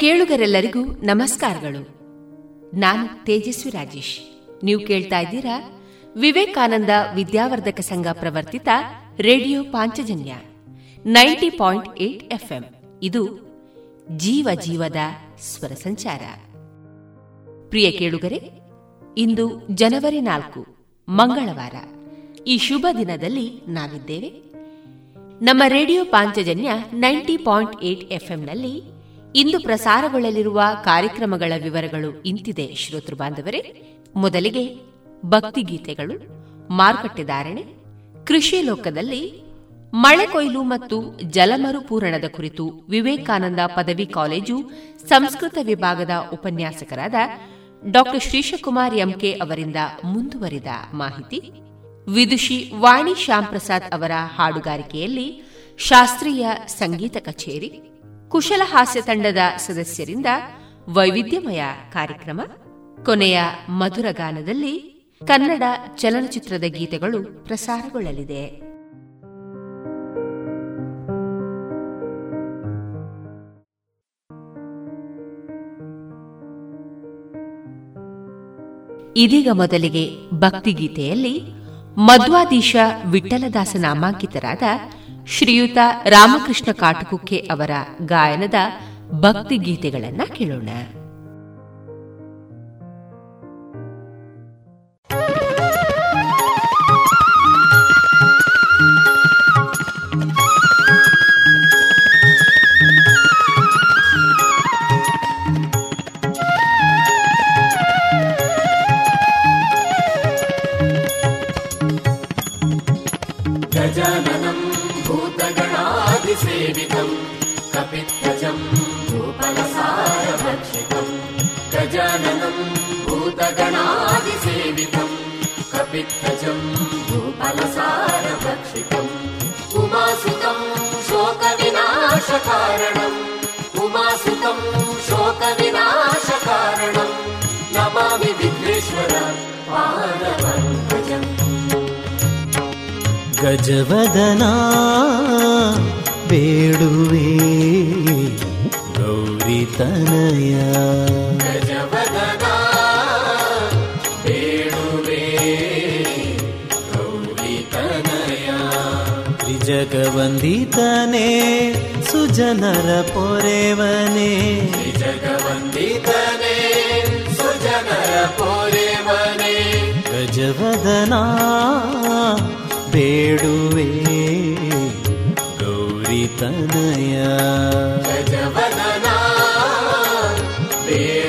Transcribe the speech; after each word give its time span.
ಕೇಳುಗರೆಲ್ಲರಿಗೂ 0.00 0.84
ನಮಸ್ಕಾರಗಳು. 0.84 1.88
ನಾನು 2.78 3.24
ತೇಜಸ್ವಿ 3.24 3.70
ರಾಜೇಶ್. 3.70 4.20
ನೀವು 4.64 4.86
ಕೇಳ್ತಾ 4.86 5.18
ಇದ್ದೀರಾ 5.18 5.82
Vivekananda 6.16 6.88
Vidyavardhaka 7.14 7.80
Sangha 7.80 8.06
ಪ್ರವರ್ತಿತ 8.12 8.68
radio 9.18 9.64
Panchajanya 9.64 10.34
ninety 11.06 11.50
point 11.50 11.96
eight 11.98 12.34
FM. 12.34 12.64
ಇದು 13.02 13.28
ಜೀವ 14.16 14.48
ಜೀವದ 14.64 14.96
ಸ್ವರ 15.38 15.72
ಸಂಚಾರ. 15.72 16.20
ಪ್ರಿಯ 17.68 17.90
ಕೇಳುಗರೆ, 17.90 18.50
ಇಂದು 19.18 19.66
ಜನವರಿ 19.70 20.20
ನಾಲ್ಕು, 20.20 20.66
ಮಂಗಳವಾರ. 21.08 21.74
ಈ 22.46 22.58
ಶುಭ 22.58 22.86
ದಿನದಲ್ಲಿ 22.98 23.60
ನಾವಿದ್ದೇವೆ. 23.68 24.28
ನಮ್ಮ 25.44 25.62
radio 25.68 26.04
Panchajanya 26.04 26.70
ninety 26.92 27.36
point 27.36 27.82
eight 27.82 28.12
ಎಫ್ಎಂನಲ್ಲಿ 28.12 28.99
ಇಂದು 29.34 29.60
ಪ್ರಸಾರಗೊಳ್ಳಲಿರುವ 29.60 30.62
ಕಾರ್ಯಕ್ರಮಗಳ 30.84 31.52
ವಿವರಗಳು 31.62 32.22
ಇಂತಿದೆ. 32.22 32.74
ಶ್ರೋತೃ 32.74 33.14
ಬಾಂಧವರೇ, 33.14 33.82
ಮೊದಲಿಗೆ 34.16 34.76
ಭಕ್ತಿಗೀತೆಗಳು 35.26 36.40
ಮಾರುಕಟ್ಟೆದಾರಣೆ 36.70 37.64
ಕೃಷಿ 38.24 38.62
ಲೋಕದಲ್ಲಿ 38.62 39.50
ಮಳೆ 39.94 40.26
ಕೊಯ್ಲು 40.26 40.62
ಮತ್ತು 40.62 41.20
ಜಲಮರುಪೂರಣದ 41.22 42.24
ಕುರಿತು 42.28 42.68
ವಿವೇಕಾನಂದ 42.88 43.58
ಪದವಿ 43.66 44.06
ಕಾಲೇಜು 44.06 44.70
ಸಂಸ್ಕೃತ 45.08 45.58
ವಿಭಾಗದ 45.62 46.10
ಉಪನ್ಯಾಸಕರಾದ 46.32 47.14
ಡಾ. 47.90 48.18
ಶ್ರೀಶಕುಮಾರ್ 48.18 48.94
ಎಂಕೆ 48.94 49.32
ಅವರಿಂದ 49.32 49.76
ಮುಂದುವರಿದ 50.04 50.66
ಮಾಹಿತಿ. 50.94 51.52
ವಿದುಷಿ 52.08 52.72
ವಾಣಿ 52.78 53.14
ಶ್ಯಾಮ್ 53.14 53.46
ಪ್ರಸಾದ್ 53.46 53.92
ಅವರ 53.92 54.10
ಹಾಡುಗಾರಿಕೆಯಲ್ಲಿ 54.14 55.42
ಶಾಸ್ತ್ರೀಯ 55.78 56.46
ಸಂಗೀತ 56.66 57.16
ಕಚೇರಿ. 57.16 57.89
ಕುಶಲ 58.30 58.62
ಹಾಸ್ಯ 58.64 59.00
ತಂಡದ 59.00 59.38
ಸದಸ್ಯರಿಂದ 59.56 60.26
ವೈವಿಧ್ಯಮಯ 60.88 61.62
ಕಾರ್ಯಕ್ರಮ. 61.92 62.40
ಕೊನೆಯ 63.04 63.40
ಮಧುರ 63.68 64.04
ಗಾನದಲ್ಲಿ 64.10 64.74
ಕನ್ನಡ 65.26 65.62
ಚಲನಚಿತ್ರದ 65.96 66.64
ಗೀತೆಗಳು 66.66 67.44
ಪ್ರಸಾರಗೊಳ್ಳಲಿದೆ. 67.44 68.70
ಇದೀಗ 79.16 79.48
ಮೊದಲಿಗೆ 79.52 80.30
ಭಕ್ತಿಗೀತೆಯಲ್ಲಿ 80.34 81.42
ಮಧ್ವಾದೀಶ 81.98 82.76
ವಿಠಲದಾಸ 83.10 83.76
ನಾಮಾಂಕಿತರಾದ 83.78 84.62
ಶ್ರೀಯುತ 85.26 85.78
ರಾಮಕೃಷ್ಣ 86.04 86.72
ಕಾಟುಕುಕ್ಕೆ 86.72 87.36
ಅವರ 87.36 87.70
ಗಾಯನದ 88.02 88.54
ಭಕ್ತಿ 89.10 89.56
ಗೀತೆಗಳನ್ನ 89.56 90.22
ಕೇಳೋಣ. 90.34 90.68
गगनादिसेवितम् 123.40 125.16
कपित्थजम् 125.72 126.64
भूपलसारभक्षितम् 127.08 129.10
उमासुतम् 129.80 130.64
शोकविनाशकारणम् 131.08 133.18
उमासुतम् 133.84 134.62
शोकविनाशकारणम् 135.08 137.14
नमामि 137.76 138.30
विघ्नेश्वर 138.40 138.70
नेश्वर 138.70 139.12
गजवदना 143.42 144.52
बेडुवे 146.30 147.28
गौरितनया। 148.98 150.68
गौवितनय 151.40 151.99
ತ್ರಿಜಗವಂದಿತನೇ 159.70 161.28
ಸುಜನರ 162.10 163.00
ಪೊರೆವನೇ. 163.00 164.60
ಜಗವಂದಿತನೇ 164.98 166.56
ಸುಜನರ 167.36 168.26
ಪೋರೆವನೇ. 168.26 169.82
ಗಜವದನ 170.12 171.14
ಬೇಡುವೆ 172.92 174.04
ಗೌರಿತನಯ. 175.60 177.22
ಗಜವದನ 178.02 179.06
ಬೇಡುವೆ. 180.86 181.19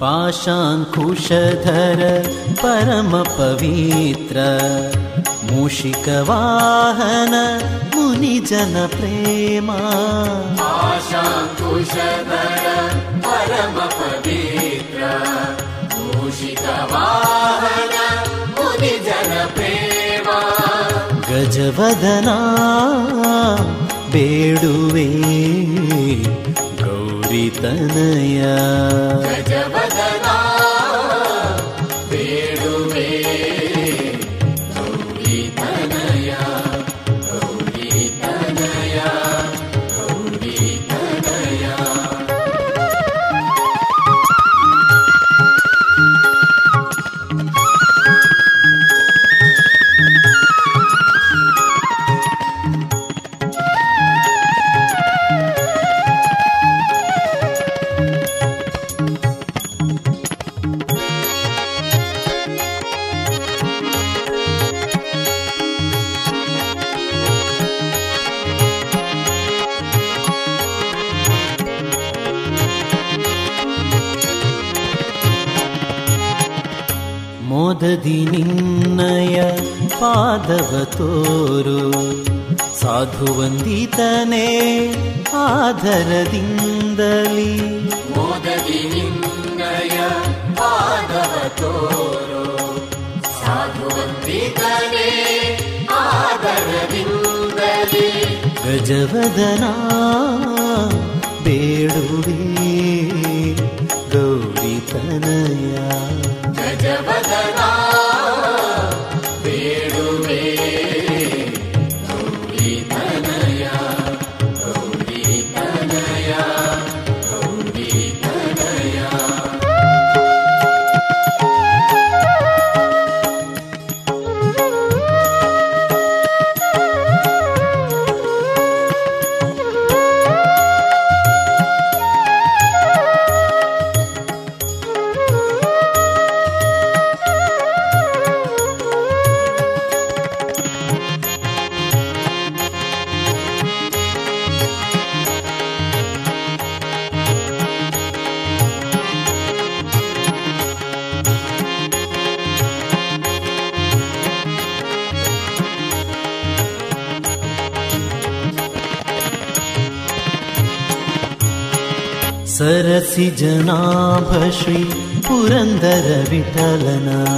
पाशाङ्कुशधर 0.00 2.00
परमपवित्र 2.60 4.36
मूषिकवाहन 5.48 7.34
मुनिजनप्रेमा 7.94 9.78
पाशाङ्कुशधर 10.60 12.64
परमपवित्र 13.26 15.10
मूषिकवाहन 16.14 17.94
मुनिजनप्रेमा 18.58 20.38
गजवदना 21.30 22.38
बेडुवे। 24.14 25.08
ಗೌರಿತನಯ 27.30 28.42
दीनिन्दय 78.04 79.36
पादवतोरु 80.00 81.82
साधुवन्दितने 82.80 84.48
आदरदिन्दलीङ्गयवतो 85.42 86.92
साधुवन्दीतलेन्दले 93.40 95.08
गजवदना 98.64 99.72
देडुरे 101.44 102.38
दुवितनया 104.12 105.88
गज 106.58 107.47
चलना 166.68 167.37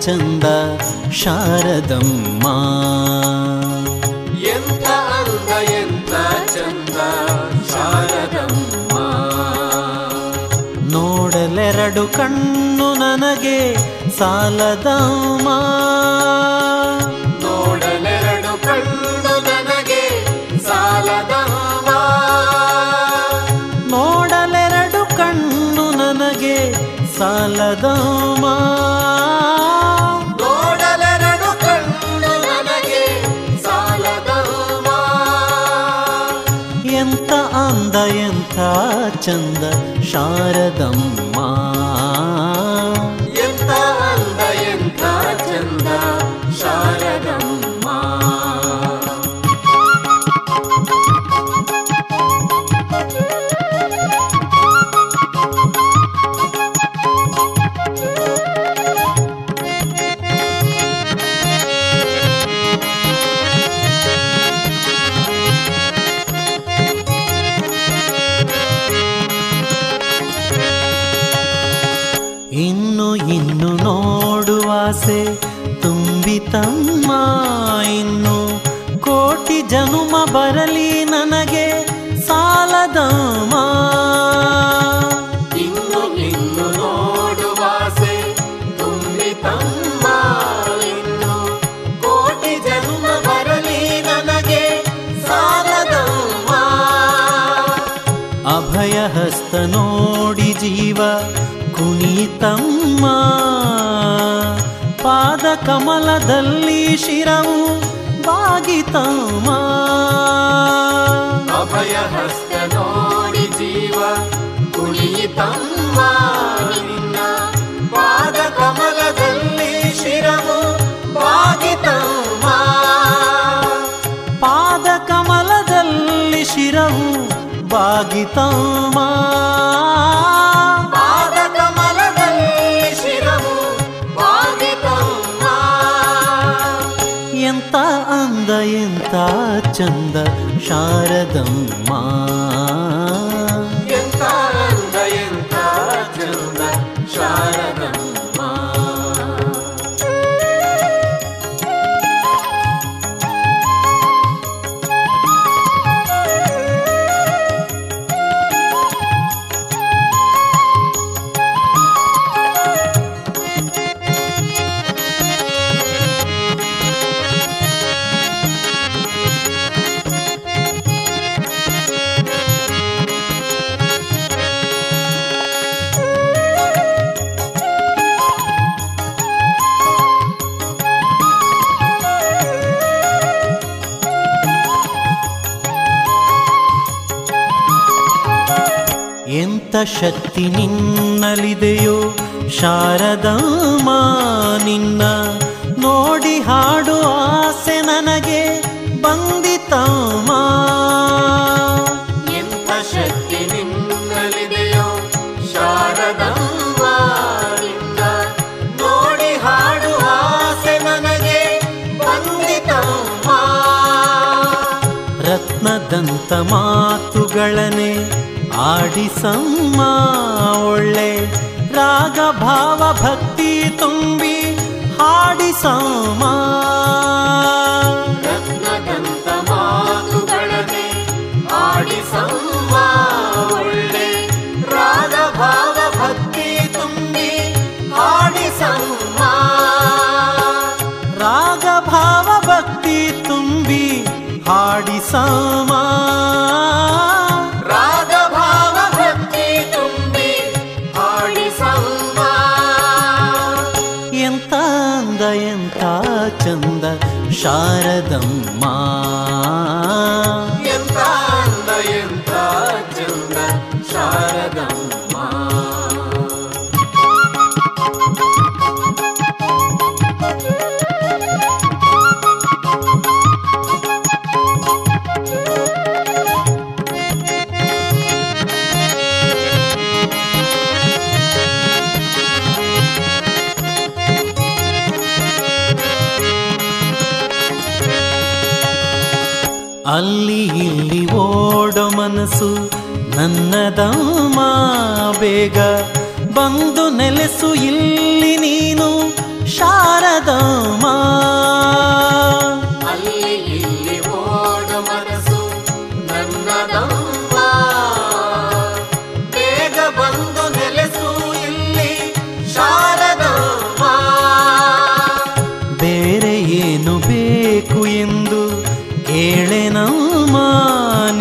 ಚಂದ 0.00 0.44
ಶಾರದಮ್ಮ. 1.10 2.46
ಎಂತ 4.40 4.86
ಅಂದ 4.88 5.70
ಎಂತ 5.70 6.10
ಚಂದ 6.54 6.96
ಶಾರದಮ್ಮ. 7.70 8.98
ನೋಡಲೆರಡು 10.92 12.08
ಕಣ್ಣು 12.08 12.94
ನನಗೆ 12.94 13.74
ಸಾಲದಮ್ಮ. 14.18 15.48
ನೋಡಲೆರಡು 17.42 18.62
ಕಣ್ಣು 18.62 19.42
ನನಗೆ 19.42 20.24
ಸಾಲದಮ್ಮ. 20.64 21.88
ನೋಡಲೆರಡು 23.88 25.16
ಕಣ್ಣು 25.16 25.90
ನನಗೆ 25.90 26.72
ಸಾಲದಮ್ಮ. 27.18 28.44
चन्द 39.16 39.62
शारदम् 40.10 41.02
मा 41.36 41.77
ಕುಣಿತಮ್ಮ 102.38 103.06
ಪಾದ 105.02 105.46
ಕಮಲದಲ್ಲಿ 105.66 106.96
ಶಿರವು 106.96 107.58
ಬಾಗಿತಮ್ಮ. 108.22 109.48
ಅಭಯ 111.52 111.94
ಹಸ್ತ 112.14 112.74
ನೋಡಿ 112.74 113.44
ಜೀವ 113.58 113.98
ಕುಣಿತಮ್ಮ 114.72 115.98
ಪಾದ 117.96 118.38
ಕಮಲದಲ್ಲಿ 118.58 119.72
ಶಿರವು 120.02 120.58
ಬಾಗಿತಮ್ಮ. 121.14 122.46
ಪಾದ 124.40 124.86
ಕಮಲದಲ್ಲಿ 125.08 126.44
ಶಿರವು 126.44 127.08
ಬಾಗಿತಮ್ಮ. 127.68 128.98
रदम् 141.10 141.88
मा। 141.88 142.37
ಶಕ್ತಿ 189.84 190.44
ನಿನ್ನಲಿದೆಯೋ? 190.48 191.96
ಶಾರದಮ್ಮ 192.50 193.88
ನಿನ್ನ 194.64 195.02
ನೋಡಿ 195.78 196.38
ಹಾಡು 196.40 196.96
ಆಸೆ 197.18 197.80
ನನಗೆ 197.80 198.40
ಬಂದಿತಮ್ಮ 199.00 200.30
ಎಂಥ 202.38 202.70
ಶಕ್ತಿ 202.92 203.40
ನಿನ್ನಲ್ಲಿದೆಯೋ 203.52 204.86
ಶಾರದಮ್ಮ 205.52 206.82
ನಿನ್ನ 207.60 208.00
ನೋಡಿ 208.82 209.32
ಹಾಡು 209.44 209.92
ಆಸೆ 210.14 210.78
ನನಗೆ 210.78 211.40
ಬಂದಿತಮ್ಮ 211.98 213.28
ರತ್ನದಂತ 215.20 216.32
ಮಾತುಗಳನೆ 216.52 217.92
ಆಡಿಸಮ್ಮ 218.64 219.80
ಒಳ್ಳೆ 220.66 221.10
ರಾಗ 221.74 222.18
ಭಾವ 222.40 222.80
ಭಕ್ತಿ 223.02 223.50
ತುಂಬಿ 223.78 224.34
ಹಾಡಿಸಮ್ಮ 224.98 226.22
ರತ್ನದಂತ 228.26 229.28
ಮಾತುಗಳನೆ 229.50 230.84
ಆಡಿಸಮ್ಮ 231.60 232.74
ಒಳ್ಳೆ 233.58 234.06
ರಾಗ 234.74 235.14
ಭಾವ 235.38 235.76
ಭಕ್ತಿ 236.00 236.48
ತುಂಬಿ 236.74 237.30
ಹಾಡಿಸಮ್ಮ 237.98 239.22
ಅಲ್ಲಿ 289.88 290.42
ಇಲ್ಲಿ 290.64 291.02
ಓಡೋ 291.18 291.84
ಮನಸ್ಸು 291.96 292.48
ನನ್ನದಮ್ಮ 293.16 294.40
ಬೇಗ 295.20 295.58
ಬಂದು 296.32 296.84
ನೆಲೆಸು 296.96 297.48
ಇಲ್ಲಿ 297.68 298.34
ನೀನು 298.36 298.88
ಶಾರದಮ್ಮ 299.46 300.86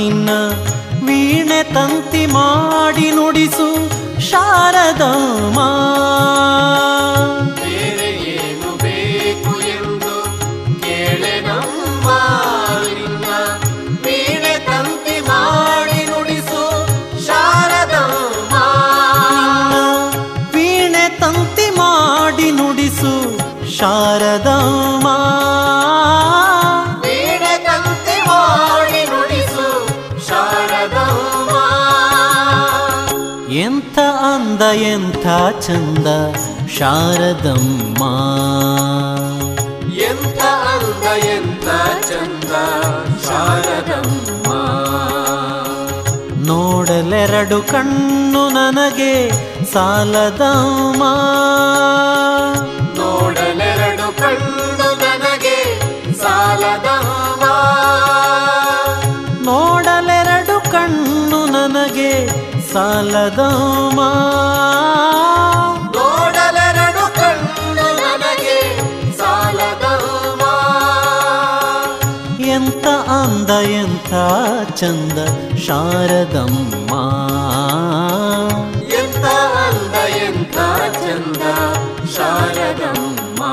ನಿನ್ನ 0.08 0.32
ವೀಣೆ 1.06 1.62
ತಂತಿ 1.76 2.22
ಮಾಡಿ 2.28 3.08
ನುಡಿಸು 3.12 3.68
ಶಾರದಮ್ಮ 4.28 5.60
ಎಂಥ 34.74 35.28
ಚಂದ 35.66 36.36
ಶಾರದಮ್ಮ. 36.68 38.04
ಎಂಥ 39.96 40.42
ಅಂದ 40.44 41.24
ಎಂಥ 41.26 41.66
ಚಂದ 42.06 42.52
ಶಾರದಮ್ಮ. 43.26 44.54
ನೋಡಲೆರಡು 46.46 47.62
ಕಣ್ಣು 47.62 48.50
ನನಗೆ 48.50 49.30
ಸಾಲದಮ್ಮ. 49.74 51.04
ನೋಡಲೆರಡು 52.98 54.18
ಕಣ್ಣು 54.18 54.96
ನನಗೆ 54.96 55.80
ಸಾಲದಮ್ಮ. 56.14 57.44
ನೋಡಲೆರಡು 59.44 60.72
ಕಣ್ಣು 60.72 61.46
ನನಗೆ 61.46 62.48
ಸಾಲದಮ್ಮ 62.74 64.02
ನೋಡಲೆರಡು 65.86 67.16
ಕಣ್ಣು 67.16 67.74
ನನಗೆ 67.74 68.58
ಸಾಲದಮ್ಮ 69.18 70.44
ಎಂತ 72.46 72.88
ಅಂದ 73.10 73.50
ಎಂತ 73.50 74.14
ಚಂದ 74.76 75.18
ಶಾರದಮ್ಮ. 75.58 76.92
ಎಂತ 78.94 79.26
ಅಂದ 79.66 79.96
ಎಂತ 80.16 80.58
ಚಂದ 80.94 81.44
ಶಾರದಮ್ಮ. 82.16 83.44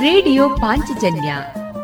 ರೇಡಿಯೋ 0.00 0.48
ಪಾಂಚಜನ್ಯ 0.48 1.30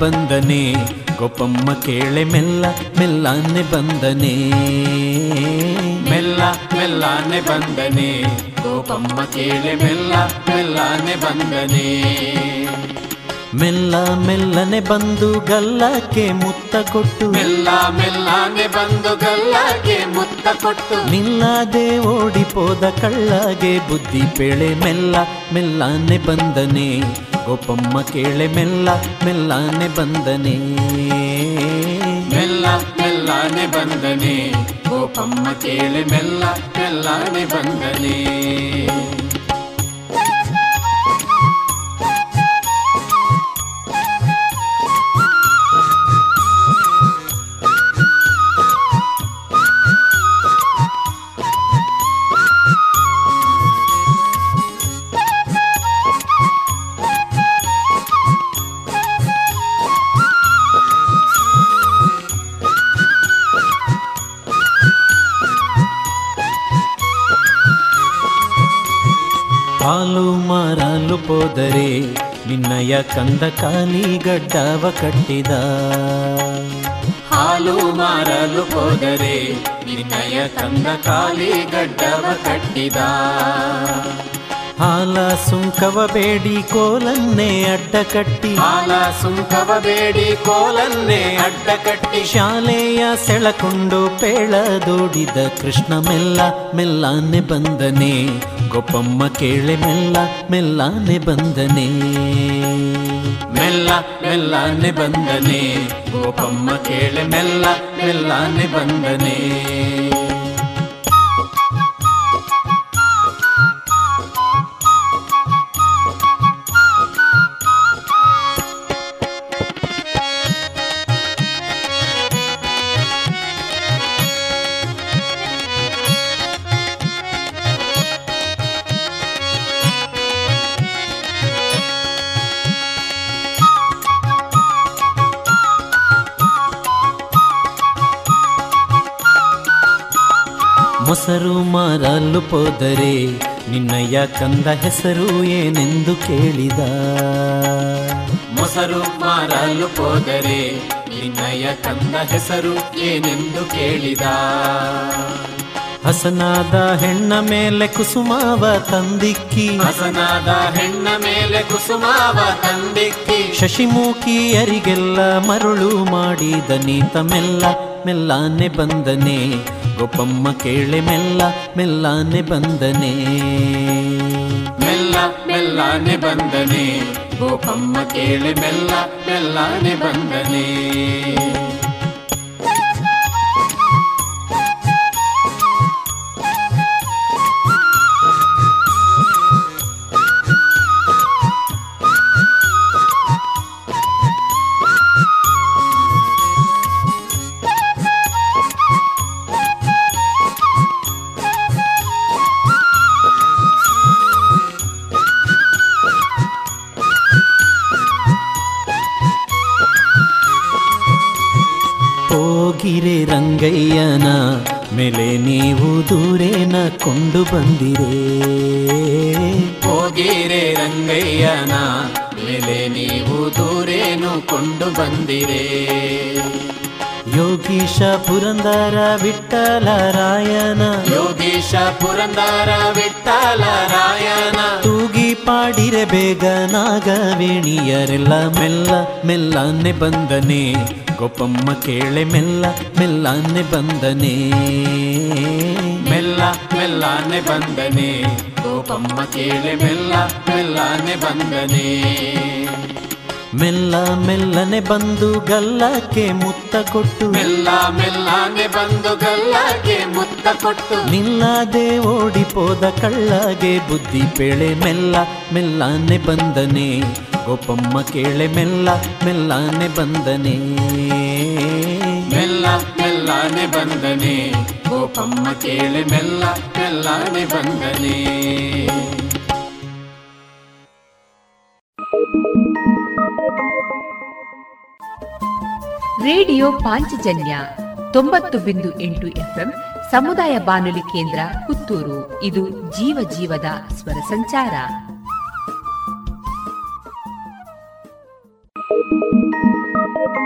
ಬಂದನೆ 0.00 0.74
ಗೋಪಮ್ಮ 1.18 1.72
ಕೇಳೆ 1.72 2.24
ಮೆಲ್ಲ 2.24 2.64
ಮೆಲ್ಲನೆ 2.98 3.62
ಬಂದನೆ. 3.72 4.34
ಮೆಲ್ಲ 6.10 6.42
ಮೆಲ್ಲನೆ 6.76 7.40
ಬಂದನೆ 7.40 8.22
ಗೋಪಮ್ಮ 8.62 9.24
ಕೇಳೆ 9.24 9.74
ಮೆಲ್ಲ 9.74 10.12
ಮೆಲ್ಲನೆ 10.48 11.16
ಬಂದನೆ. 11.16 11.86
ಮೆಲ್ಲ 13.54 14.14
ಮೆಲ್ಲನೆ 14.14 14.80
ಬಂದು 14.80 15.40
ಗಲ್ಲಕ್ಕೆ 15.40 16.32
ಮುತ್ತ 16.32 16.76
ಕೊಟ್ಟು. 16.92 17.30
ಮೆಲ್ಲ 17.30 17.68
ಮೆಲ್ಲನೆ 17.88 18.66
ಬಂದು 18.66 19.16
ಗಲ್ಲಕ್ಕೆ 19.16 20.04
ಮುತ್ತ 20.14 20.48
ಕೊಟ್ಟು. 20.62 21.10
ನಿಲ್ಲದೆ 21.10 21.98
ಓಡಿಪೋದ 21.98 22.84
ಕಳ್ಳಗೆ 23.00 23.88
ಬುದ್ಧಿ 23.88 24.22
ಪೇಳೆ 24.36 24.74
ಮೆಲ್ಲ 24.74 25.16
ಮೆಲ್ಲನೆ 25.54 26.18
ಬಂದನೆ. 26.18 27.02
ಗೋಪಮ್ಮ 27.46 28.02
ಕೇಳೆ 28.02 28.46
ಮೆಲ್ಲ 28.46 28.88
ಮೆಲ್ಲನೆ 29.24 29.88
ಬಂದನೆ. 29.88 30.54
ಮೆಲ್ಲ 32.34 32.66
ಮೆಲ್ಲ 32.76 33.28
ಮೆಲ್ಲನೆ 33.40 33.66
ಬಂದನೆ. 33.66 34.52
ಗೋಪಮ್ಮ 34.88 35.52
ಕೇಳೆ 35.52 36.04
ಮೆಲ್ಲ 36.04 36.44
ಮೆಲ್ಲನೆ 36.52 37.44
ಬಂದನೆ. 37.44 39.15
ಹೋದರೆ 71.26 72.00
ನಿನ್ನಯ 72.48 73.02
ಕಂದ 73.02 73.42
ಕಾಲಿ 73.42 74.18
ಗಡ್ಡವ 74.18 74.92
ಕಟ್ಟಿದ. 75.00 75.52
ಹಾಲು 77.30 77.92
ಮಾರಲು 77.92 78.62
ಹೋದರೆ 78.62 79.36
ನಿನ್ನಯ 79.86 80.48
ಕಂದ 80.48 80.86
ಕಾಲಿ 80.86 81.50
ಗಡ್ಡವ 81.50 82.24
ಕಟ್ಟಿದ. 82.44 82.96
ಹಾಲ 84.78 85.18
ಸುಂಕವ 85.28 86.10
ಬೇಡಿ 86.12 86.62
ಕೋಲನ್ನೇ 86.62 87.64
ಅಡ್ಡ 87.64 87.96
ಕಟ್ಟಿ. 88.12 88.56
ಹಾಲ 88.56 88.90
ಸುಂಕವ 89.22 89.70
ಬೇಡಿ 89.80 90.36
ಕೋಲನ್ನೇ 90.36 91.36
ಅಡ್ಡ 91.44 91.68
ಕಟ್ಟಿ. 91.84 92.24
ಶಾಲೆಯ 92.24 93.04
ಸೆಳಕೊಂಡು 93.26 94.20
ಪೇಳದೋಡಿದ 94.20 95.38
ಕೃಷ್ಣ 95.62 95.98
ಮೆಲ್ಲ 95.98 96.40
ಮೆಲ್ಲನೆ 96.74 97.40
ಬಂದನೆ. 97.40 98.14
ಗೊಪ್ಪಮ್ಮ 98.70 99.28
ಕೇಳೆ 99.28 99.76
ಮೆಲ್ಲ 99.76 100.16
ಮೆಲ್ಲಾನೆ 100.50 101.18
ಬಂದನೆ. 101.18 101.86
ಮೆಲ್ಲ 103.52 103.90
ಮೆಲ್ಲಾನೆ 104.22 104.90
ಬಂದನೆ. 104.90 105.88
ಗೊಪ್ಪಮ್ಮ 106.22 106.76
ಕೇಳೆ 106.76 107.24
ಮೆಲ್ಲ 107.24 107.64
ಮೆಲ್ಲಾನೆ 108.04 108.66
ಬಂದನೆ. 108.66 109.36
ಹೋದರೆ 142.56 143.24
ನಿನ್ನಯ್ಯ 143.70 144.26
ಕಂದ 144.26 144.66
ಹೆಸರು 144.66 145.44
ಏನೆಂದು 145.44 146.16
ಕೇಳಿದ. 146.16 146.78
ಮೊಸರು 148.60 149.20
ಮಾರಲು 149.20 149.86
ಹೋದರೆ 149.86 150.88
ನಿನ್ನಯ್ಯ 151.08 151.66
ಕಂದ 151.84 152.14
ಹೆಸರು 152.14 152.98
ಏನೆಂದು 152.98 153.64
ಕೇಳಿದ. 153.70 154.22
ಹಸನಾದ 156.06 156.98
ಹೆಣ್ಣ 157.00 157.32
ಮೇಲೆ 157.40 157.86
ಕುಸುಮಾವ 157.86 158.78
ತಂದಿಕ್ಕಿ. 158.90 159.76
ಹಸನಾದ 159.76 160.76
ಹೆಣ್ಣ 160.76 161.08
ಮೇಲೆ 161.08 161.62
ಕುಸುಮಾವ 161.62 162.38
ತಂದಿಕ್ಕಿ. 162.62 163.58
ಶಶಿಮುಖಿಯರಿಗೆಲ್ಲ 163.58 165.38
ಮರುಳು 165.38 166.04
ಮಾಡಿದ 166.04 166.70
ನೀತ 166.70 167.16
ಮೆಲ್ಲ 167.16 167.64
ಮೆಲ್ಲಾನೆ 168.06 168.68
ಬಂದನೆ. 168.68 169.75
ಗೋಪಮ್ಮ 169.98 170.52
ಕೇಳೆ 170.52 171.00
ಮೆಲ್ಲ 171.00 171.42
ಮೆಲ್ಲಾನೆ 171.76 172.42
ಬಂದನೆ. 172.42 173.12
ಮೆಲ್ಲ 174.80 175.16
ಮೆಲ್ಲಾನೆ 175.46 176.16
ಬಂದನೆ. 176.16 177.00
ಗೋಪಮ್ಮ 177.38 178.02
ಕೇಳಿ 178.02 178.54
ಮೆಲ್ಲ 178.54 178.90
ಮೆಲ್ಲಾನೆ 179.26 179.94
ಬಂದನೆ. 179.94 181.65
ಹೋಗಿರೆ 212.86 213.14
ರಂಗಯ್ಯನ 213.26 214.26
ಮೇಲೆ 214.96 215.24
ನೀವು 215.44 215.88
ದೂರೇನ 216.10 216.74
ಕೊಂಡು 217.04 217.40
ಬಂದಿರೆ? 217.44 218.18
ಹೋಗಿರೆ 219.86 220.60
ರಂಗಯ್ಯನ 220.74 221.72
ಮೇಲೆ 222.38 222.76
ನೀವು 222.88 223.38
ದೂರೇನು 223.58 224.30
ಕೊಂಡು 224.46 224.88
ಬಂದಿರೇ? 224.98 225.64
ಯೋಗೀಶ 227.36 227.98
ಪುರಂದರ 228.26 228.98
ವಿಠಲ 229.22 229.88
ರಾಯನ 230.16 230.82
ಯೋಗೀಶ 231.14 231.72
ಪುರಂದರ 232.00 232.70
ವಿಠಲ 232.98 233.62
ರಾಯನ 233.94 234.60
ತೂಗಿ 234.84 235.28
ಪಾಡಿರೆ 235.44 236.04
ಬೇಗ 236.12 236.44
ನಾಗವೇಣಿಯರೆಲ್ಲ 236.74 238.32
ಮೆಲ್ಲ 238.58 238.92
ಮೆಲ್ಲನೆ 239.24 239.94
ಬಂದನೆ 240.00 240.62
ಗೋಪಮ್ಮ 241.18 241.72
ಕೇಳೆ 241.72 242.24
ಮೆಲ್ಲ 242.24 242.66
ಮೆಲ್ಲನೆ 242.98 243.62
ಬಂದನೆ. 243.72 244.50
ಮೆಲ್ಲ 246.10 246.42
ಮೆಲ್ಲನೆ 246.52 247.40
ಬಂದನೆ. 247.40 248.22
ಗೋಪಮ್ಮ 248.62 249.24
ಕೇಳೆ 249.24 249.74
ಮೆಲ್ಲ 249.74 250.12
ಮೆಲ್ಲನೆ 250.26 251.16
ಬಂದನೆ. 251.16 251.86
ಮೆಲ್ಲ 253.54 254.14
ಮೆಲ್ಲನೆ 254.14 254.80
ಬಂದು 254.80 255.40
ಗಲ್ಲಕ್ಕೆ 255.40 256.32
ಮುತ್ತ 256.32 256.76
ಕೊಟ್ಟು. 256.92 257.30
ಮೆಲ್ಲ 257.30 257.68
ಮೆಲ್ಲನೆ 257.88 258.66
ಬಂದು 258.66 259.16
ಗಲ್ಲಕ್ಕೆ 259.16 260.04
ಮುತ್ತ 260.14 260.46
ಕೊಟ್ಟು. 260.62 261.10
ನಿಲ್ಲದೆ 261.10 261.98
ಓಡಿಪೋದ 261.98 262.88
ಕಳ್ಳಗೆ 263.00 263.88
ಬುದ್ಧಿ 263.88 264.22
ಪೇಳೆ 264.36 264.74
ಮೆಲ್ಲ 264.74 265.16
ಮೆಲ್ಲನೆ 265.54 266.18
ಬಂದನೆ. 266.18 267.02
ಗೋಪಮ್ಮ 267.46 268.02
ಕೇಳೆ 268.02 268.46
ಮೆಲ್ಲ 268.46 268.88
ಮೆಲ್ಲಾನೆ 269.24 269.88
ಬಂದನೆ. 269.88 270.56
ಮೆಲ್ಲ 272.30 272.66
ಮೆಲ್ಲಾನೆ 272.76 273.66
ಬಂದನೆ. 273.66 274.52
ಗೋಪಮ್ಮ 274.88 275.52
ಕೇಳೆ 275.52 276.04
ಮೆಲ್ಲ 276.04 276.44
ಮೆಲ್ಲಾನೆ 276.54 277.44
ಬಂದನೆ. 277.44 278.16
ರೇಡಿಯೋ 286.24 286.72
ಪಾಂಚಜನ್ಯ 286.72 287.58
ತೊಂಬತ್ತು 288.12 288.58
ಬಿಂದು 288.58 289.00
ಎಂಟು 289.00 289.26
ಎಫ್ಎಂ 289.26 289.72
ಸಮುದಾಯ 290.10 290.58
ಬಾನುಲಿ 290.58 291.00
ಕೇಂದ್ರ 291.00 291.38
ಪುತ್ತೂರು. 291.66 292.42
ಇದು 292.42 292.70
ಜೀವ 292.70 293.28
ಜೀವದ 293.38 293.94
ಸ್ವರ 293.94 294.20
ಸಂಚಾರ. 294.28 294.72
ಬುದ್ಧಿ 299.10 300.44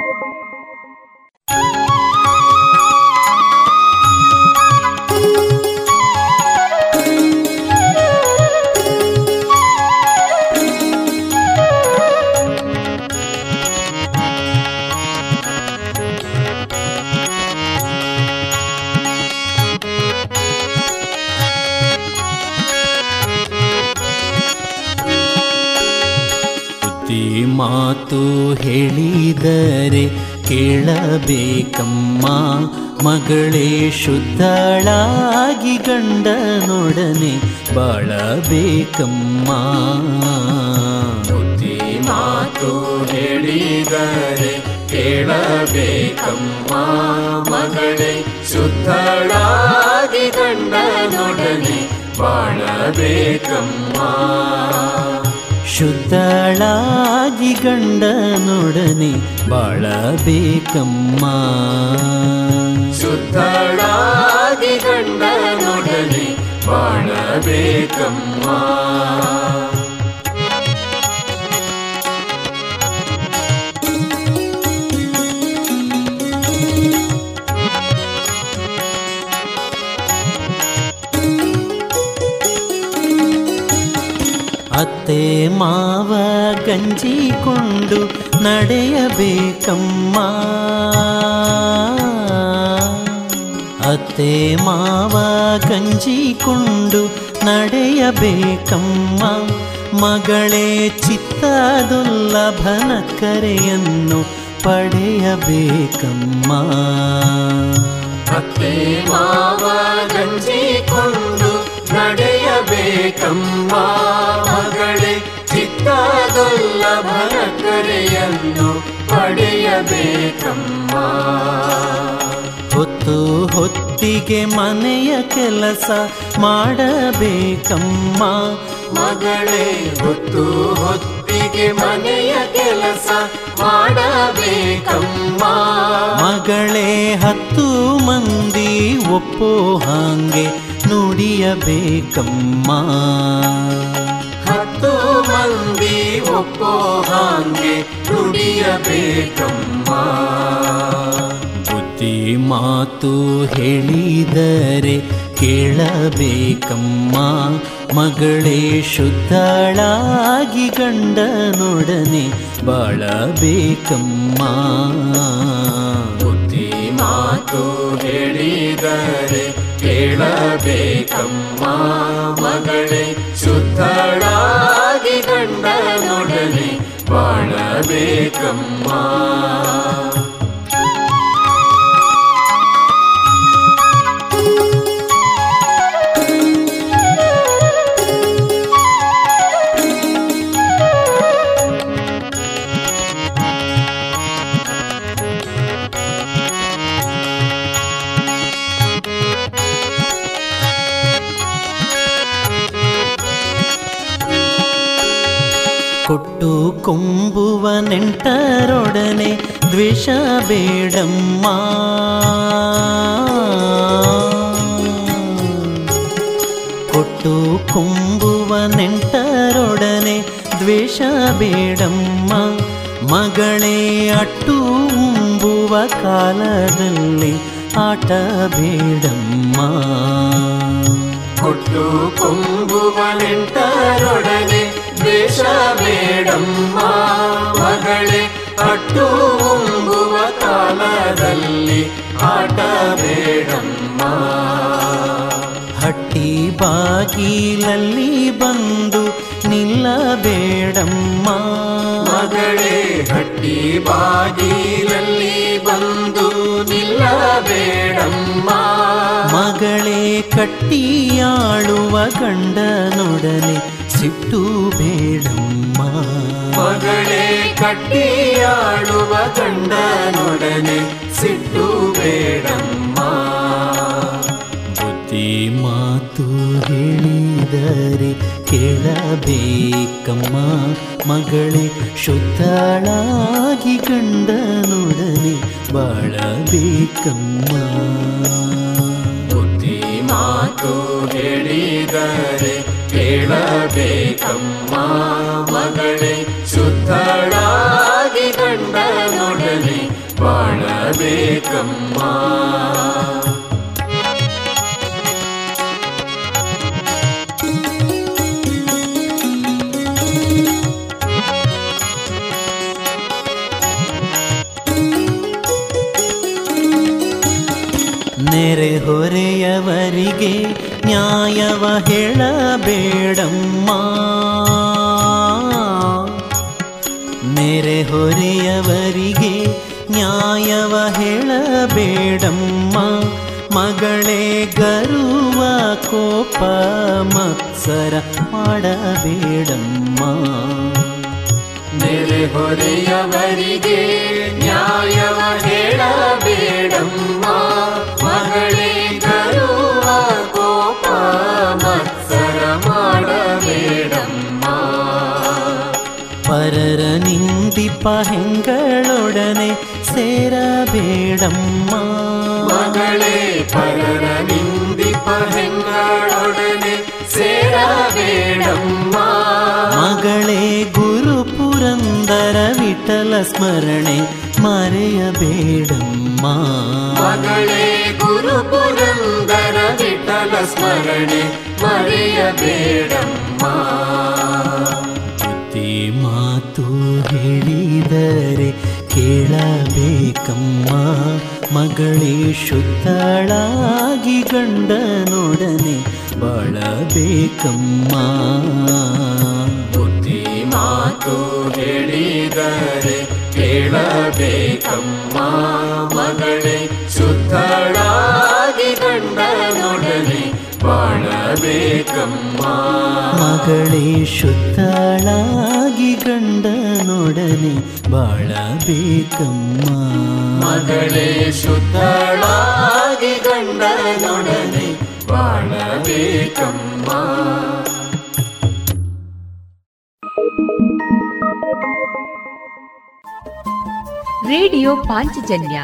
ಮಾತು 27.61 28.53
ಹೇಳಿದರೆ 28.55 30.05
ಕೇಳಬೇಕಮ್ಮ. 30.49 32.27
ಮಗಳೇ, 33.09 33.91
ಶುದ್ಧಳಾಗಿ 33.91 35.77
ಗಂಡನೊಡನೆ 35.77 37.35
ಬಾಳಬೇಕಮ್ಮ. 37.75 39.49
ಬುದ್ಧಿ 41.23 41.79
ಮಾತು 42.09 42.71
ಹೇಳಿದರೆ 43.13 44.53
ಕೇಳಬೇಕಮ್ಮ. 44.89 46.75
ಮಗಳೇ, 47.55 48.25
ಶುದ್ಧಳಾಗಿ 48.53 50.31
ಗಂಡನೊಡನೆ 50.31 51.79
ಬಾಳಬೇಕಮ್ಮ. 52.19 53.97
ಶುದ್ಧಳಾಗಿ 55.73 57.53
ಗಂಡನೊಡನೆ 57.63 59.13
ಬಾಳಬೇಕಮ್ಮ 59.49 61.25
ಶುದ್ಧಳಾಗಿ 63.01 64.75
ಗಂಡನೊಡನೆ 64.79 66.27
ಬಾಳಬೇಕಮ್ಮ 66.67 68.47
ಅತ್ತೆ 84.73 85.49
ಮಾವ 85.49 86.15
ಗಂಜಿಕೊಂಡು 86.67 88.01
ನಡೆಯಬೇಕಮ್ಮ. 88.43 90.17
ಅತ್ತೆ 93.91 94.57
ಮಾವ 94.57 95.17
ಗಂಜಿಕೊಂಡು 95.69 97.03
ನಡೆಯಬೇಕಮ್ಮ. 97.45 99.23
ಮಗಳೇ 100.01 100.89
ಚಿತ್ತದುಲ್ಲಭನ 100.89 102.91
ಕರೆಯನ್ನು 103.21 104.21
ಪಡೆಯಬೇಕಮ್ಮ. 104.65 106.53
ಅತ್ತೆ 108.37 108.73
ಮಾವ 109.09 109.65
ಗಂಜಿಕೊಂಡು 110.15 111.20
ನಡೆಯಬೇಕಮ್ಮ 113.11 113.73
ಮಗಳೇ, 114.55 115.45
ಚಿತ್ತದೊಲ್ಲ 115.47 116.85
ಕರೆಯನ್ನು 117.61 118.81
ಪಡೆಯಬೇಕಮ್ಮ. 119.09 120.97
ಹೊತ್ತು 122.77 123.47
ಹೊತ್ತಿಗೆ 123.47 124.45
ಮನೆಯ 124.45 125.23
ಕೆಲಸ 125.23 125.91
ಮಾಡಬೇಕಮ್ಮ. 126.41 128.25
ಮಗಳೇ, 129.01 129.97
ಹೊತ್ತು 130.05 130.75
ಹೊತ್ತಿಗೆ 130.75 131.73
ಮನೆಯ 131.73 132.35
ಕೆಲಸ 132.53 133.11
ಮಾಡಬೇಕಮ್ಮ. 133.61 135.45
ಮಗಳೇ, 136.25 137.15
ಹತ್ತು 137.15 137.99
ಮಂದಿ 137.99 138.97
ಒಪ್ಪೋ 138.97 139.79
ಹಾಗೆ 139.79 140.70
ನುಡಿಯಬೇಕಮ್ಮ. 140.91 142.73
ಹತ್ತು 144.51 145.23
ಮಂದಿ 145.23 146.21
ಒಪ್ಪೋ 146.21 147.05
ಹಾಗೆ 147.09 147.81
ನುಡಿಯಬೇಕಮ್ಮ. 147.81 149.87
ಬುದ್ಧಿ 151.71 152.37
ಮಾತು 152.37 153.45
ಹೇಳಿದರೆ 153.45 155.03
ಕೇಳಬೇಕಮ್ಮ. 155.37 157.17
ಮಗಳೇ 158.01 158.83
ಶುದ್ಧಳಾಗಿ 158.83 160.69
ಗಂಡನೊಡನೆ 160.69 162.33
ಬಾಳಬೇಕಮ್ಮ. 162.67 164.43
ಬುದ್ಧಿ 166.19 166.91
ಮಾತು 166.91 167.97
ಹೇಳಿದರೆ 168.07 169.70
ಕೇಳಬೇಕಮ್ಮ 169.81 171.63
ಮಗಳೇ 172.43 173.05
ಶುದ್ಧಳಾಗಿ 173.43 175.17
ಗಂಡನೊಡನೆ 175.29 176.71
ಬಾಳಬೇಕಮ್ಮ 177.11 178.89
ಕೊಂಬುವ 206.83 207.71
ನೆಂಟರೊಡನೆ 207.81 209.43
ದ್ವೇಷ 209.71 210.09
ಬೇಡಮ್ಮ. 210.49 211.47
ಕೊಟ್ಟು 216.93 217.61
ಕೊಂಬುವ 217.75 218.57
ನೆಂಟರೊಡನೆ 218.77 220.25
ದ್ವೇಷ 220.59 221.01
ಬೇಡಮ್ಮ. 221.39 222.33
ಮಗಳೇ, 223.15 224.09
ಅಟ್ಟು 224.09 224.65
ಉಂಬುವ 224.87 225.87
ಕಾಲದಲ್ಲಿ 226.03 227.35
ಆಟ 227.77 228.07
ಬೇಡಮ್ಮ. 228.57 229.57
ಕೊಟ್ಟು 231.43 232.13
ಕೊಂಬುವ 232.23 232.99
ನೆಂಟರೊಡನೆ 233.19 234.80
ದ್ವೇಷ 235.01 235.41
ಬೇಡಮ್ಮ. 235.79 236.79
ಮಗಳೇ 237.63 238.25
ಅಟ್ಟು 238.73 239.31
ಕಾಲದಲ್ಲಿ 240.41 241.91
ಆಟ 242.23 242.59
ಬೇಡಮ್ಮ. 242.95 244.03
ಹಟ್ಟಿ 245.85 246.51
ಬಾಗಿಲಲ್ಲಿ 246.51 248.31
ಬಂದು 248.39 249.05
ನಿಲ್ಲಬೇಡಮ್ಮ. 249.49 251.29
ಮಗಳೇ, 252.11 253.09
ಹಟ್ಟಿ 253.15 253.79
ಬಾಗಿಲಲ್ಲಿ 253.79 255.65
ಬಂದು 255.65 256.29
ನಿಲ್ಲಬೇಡಮ್ಮ. 256.63 258.51
ಮಗಳೇ, 259.37 260.23
ಕಟ್ಟಿಯಾಳುವ 260.23 262.05
ಗಂಡನೊಡನೆ 262.05 263.60
ಸಿಟ್ಟು 264.01 264.71
ಬೇಡಮ್ಮ. 264.71 265.83
ಮಗಳೇ 266.61 267.57
ಕಟ್ಟಿಯಾಡುವ 267.59 269.15
ಗಂಡನೊಡನೆ 269.37 271.11
ಸಿಟ್ಟು 271.15 271.93
ಬೇಡಮ್ಮ. 271.93 272.95
ಬುದ್ಧಿ 274.71 275.49
ಮಾತು 275.49 276.25
ಹೇಳಿದರೆ 276.67 278.13
ಕೇಳಬೇಕಮ್ಮ. 278.47 280.37
ಮಗಳೇ 281.13 281.95
ಶುದ್ಧಳಾಗಿ 282.05 283.77
ಗಂಡನೊಡನೆ 283.77 285.35
ಬಾಳಬೇಕಮ್ಮ. 285.73 287.53
ಬುದ್ಧಿ 289.29 290.01
ಮಾತು 290.03 291.07
ಹೇಳಿದರೆ 291.07 292.70
ಕೇಳಬೇಕಮ್ಮ. 292.91 294.75
ಮಗಳೇ 295.53 296.47
ಶುದ್ಧಳಾಗಿ 296.47 298.27
ಗಂಡನೊಡನೆ 298.31 299.81
ಬಾಳಬೇಕಮ್ಮ. 300.21 302.01
ನೆರೆ 318.31 318.79
ಹೊರೆಯವರಿಗೆ 318.79 320.70
ನ್ಯಾಯವ 320.91 321.67
ಹೇಳಬೇಡಮ್ಮ. 321.87 323.71
ನೆರೆ 327.35 327.83
ಹೊರೆಯವರಿಗೆ 327.83 329.47
ನ್ಯಾಯ 329.91 330.55
ಬೇಡಮ್ಮ 331.75 332.79
ಮಗಳೇ 333.59 334.55
ಗರುವ 334.59 335.43
ಕೋಪ 335.75 336.43
ಮತ್ಸರ 337.15 337.95
ಮಾಡಬೇಡಮ್ಮ. 338.33 339.99
ನೆರೆ 341.83 342.33
ಹೊರೆಯವರಿಗೆ 342.35 343.79
ನ್ಯಾಯವ 344.39 345.21
ಹೇಳಬೇಡಮ್ಮ. 345.47 347.25
ನಿಂದಿಪ 357.83 357.93
ಹೆಂಗಳೊಡನೆ 358.09 359.47
ಸೇರಬೇಡಮ್ಮ 359.91 361.71
ಮಗಳೇ 362.49 363.15
ಪರರ 363.53 364.05
ನಿಂದಿಪ 364.29 365.07
ಹೆಂಗಳೊಡನೆ 365.33 366.75
ಸೇರಬೇಡಮ್ಮ 367.15 368.97
ಮಗಳೇ 369.77 370.43
ಗುರು 370.77 371.17
ಪುರಂದರ 371.33 372.37
ವಿಠಲ 372.61 373.23
ಸ್ಮರಣೆ 373.33 373.99
ಮರೆಯಬೇಡಮ್ಮ 374.45 376.25
ಮಗಳೇ 377.01 377.65
ಗುರು 377.99 378.37
ಪುರಂದರ 378.53 379.57
ವಿಠಲ 379.81 380.35
ಸ್ಮರಣೆ 380.53 381.23
ಬುದ್ಧಿ 385.51 385.91
ಮಾತು 385.91 386.63
ಹೇಳಿದರೆ 387.09 388.53
ಕೇಳಬೇಕಮ್ಮ. 388.89 390.77
ಮಗಳೇ 391.59 392.33
ಶುದ್ಧಳಾಗಿ 392.33 394.23
ಗಂಡನೊಡನೆ 394.23 395.79
ಬಾಳಬೇಕಮ್ಮ. 396.21 397.93
ಬುದ್ಧಿ 399.77 400.45
ಮಾತು 400.45 401.15
ಹೇಳಿದರೆ 401.61 403.07
ಕೇಳಬೇಕಮ್ಮ. 403.33 405.19
ಮಗಳೇ 405.99 406.60
ಮಗಳೇ 413.15 414.05
ಶುದ್ಧಳಾಗಿ 414.05 415.95
ಗಂಡನೊಡನೆ 415.95 417.55
ಬಾಳಬೇಕಮ್ಮ. 417.91 419.79
ಮಗಳೇ 420.47 421.33
ಶುದ್ಧಳಾಗಿ 421.33 423.15
ಗಂಡನೊಡನೆ 423.15 424.81
ಬಾಳಬೇಕಮ್ಮ. 425.07 426.91
ರೇಡಿಯೋ 434.29 434.77
ಪಾಂಚಜನ್ಯ 434.77 435.63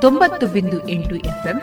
ತೊಂಬತ್ತು 0.00 0.46
ಬಿಂದು 0.46 0.88
ಎಂಟು 0.88 1.16
ಎಫ್ಎಂ 1.16 1.62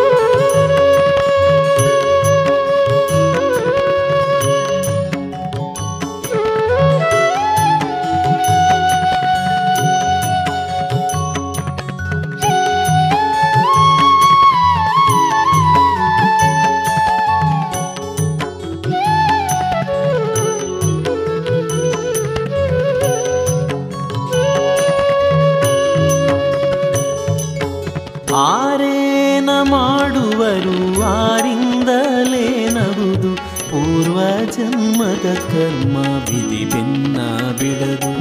ಜನ್ಮದ 35.20 35.30
ಕರ್ಮ 35.44 35.96
ವಿಧಿ 36.26 36.60
ಬೆನ್ನ 36.64 37.16
ಬಿಡದು 37.58 38.12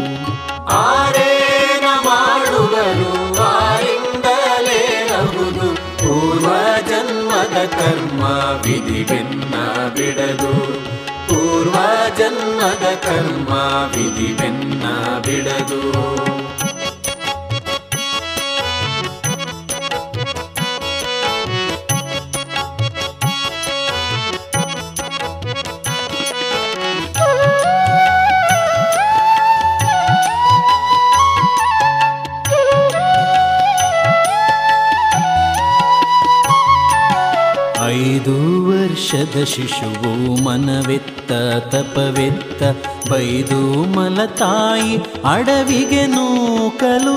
ಆರೇನ 0.78 1.86
ಮಾಡುವರು 2.08 3.12
ಆರಿಂದಲೇ 3.46 4.82
ನಗುದು 5.12 5.70
ಪೂರ್ವ 6.02 6.50
ಜನ್ಮದ 6.90 7.60
ಕರ್ಮ 7.76 8.24
ವಿಧಿ 8.66 9.04
ಬೆನ್ನ 9.04 9.54
ಬಿಡದು 9.98 10.52
ಪೂರ್ವ 11.30 11.78
ಜನ್ಮದ 12.20 12.90
ಕರ್ಮ 13.06 13.52
ವಿಧಿ 13.96 14.30
ಬೆನ್ನ 14.34 14.84
ಬಿಡದು 15.28 15.82
ವರ್ಷದ 39.11 39.45
ಶಿಶುವು 39.45 40.11
ಮನವೆತ್ತ 40.45 41.33
ತಪವೆತ್ತ 41.75 42.63
ಬೈದು 43.13 43.61
ಮಲತಾಯಿ 43.97 44.97
ಅಡವಿಗೆ 45.25 46.07
ನೂಕಲು. 46.07 47.17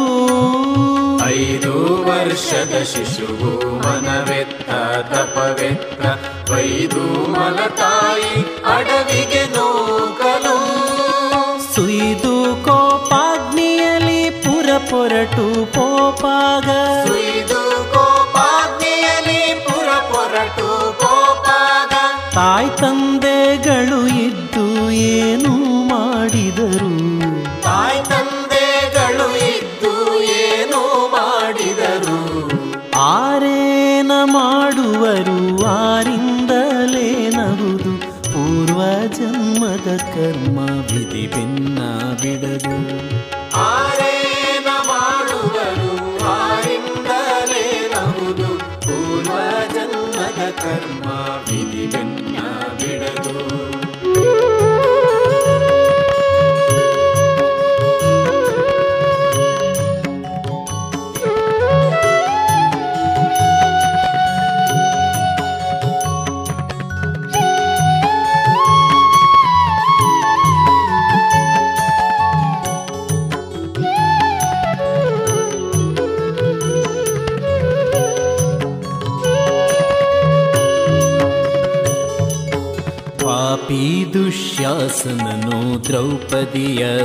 ಐದು 1.28 1.74
ವರ್ಷದ 2.04 2.84
ಶಿಶುವು 2.84 3.52
ಮನವೆತ್ತ 3.78 4.70
ತಪವೆತ್ತ 5.14 6.06
ಬೈದು 6.52 7.32
ಮಲತಾಯಿ 7.32 8.34
ಅಡವಿಗೆ 8.66 9.44
ನೂಕಲು. 9.58 10.58
ಸುಯಿದು 11.74 12.36
ಕೋಪಾಗ್ನಿಯಲ್ಲಿ 12.66 14.30
ಪುರ 14.30 14.70
ಪೊರಟು 14.78 15.66
ಪೋಪಾಗ. 15.74 16.70
ಸುಯ್ದು 17.08 17.53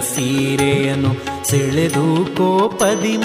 ಸೀರೆಯನ್ನು 0.01 1.11
ಸೆಳೆದು 1.45 2.25
ಕೋಪದಿ 2.25 3.17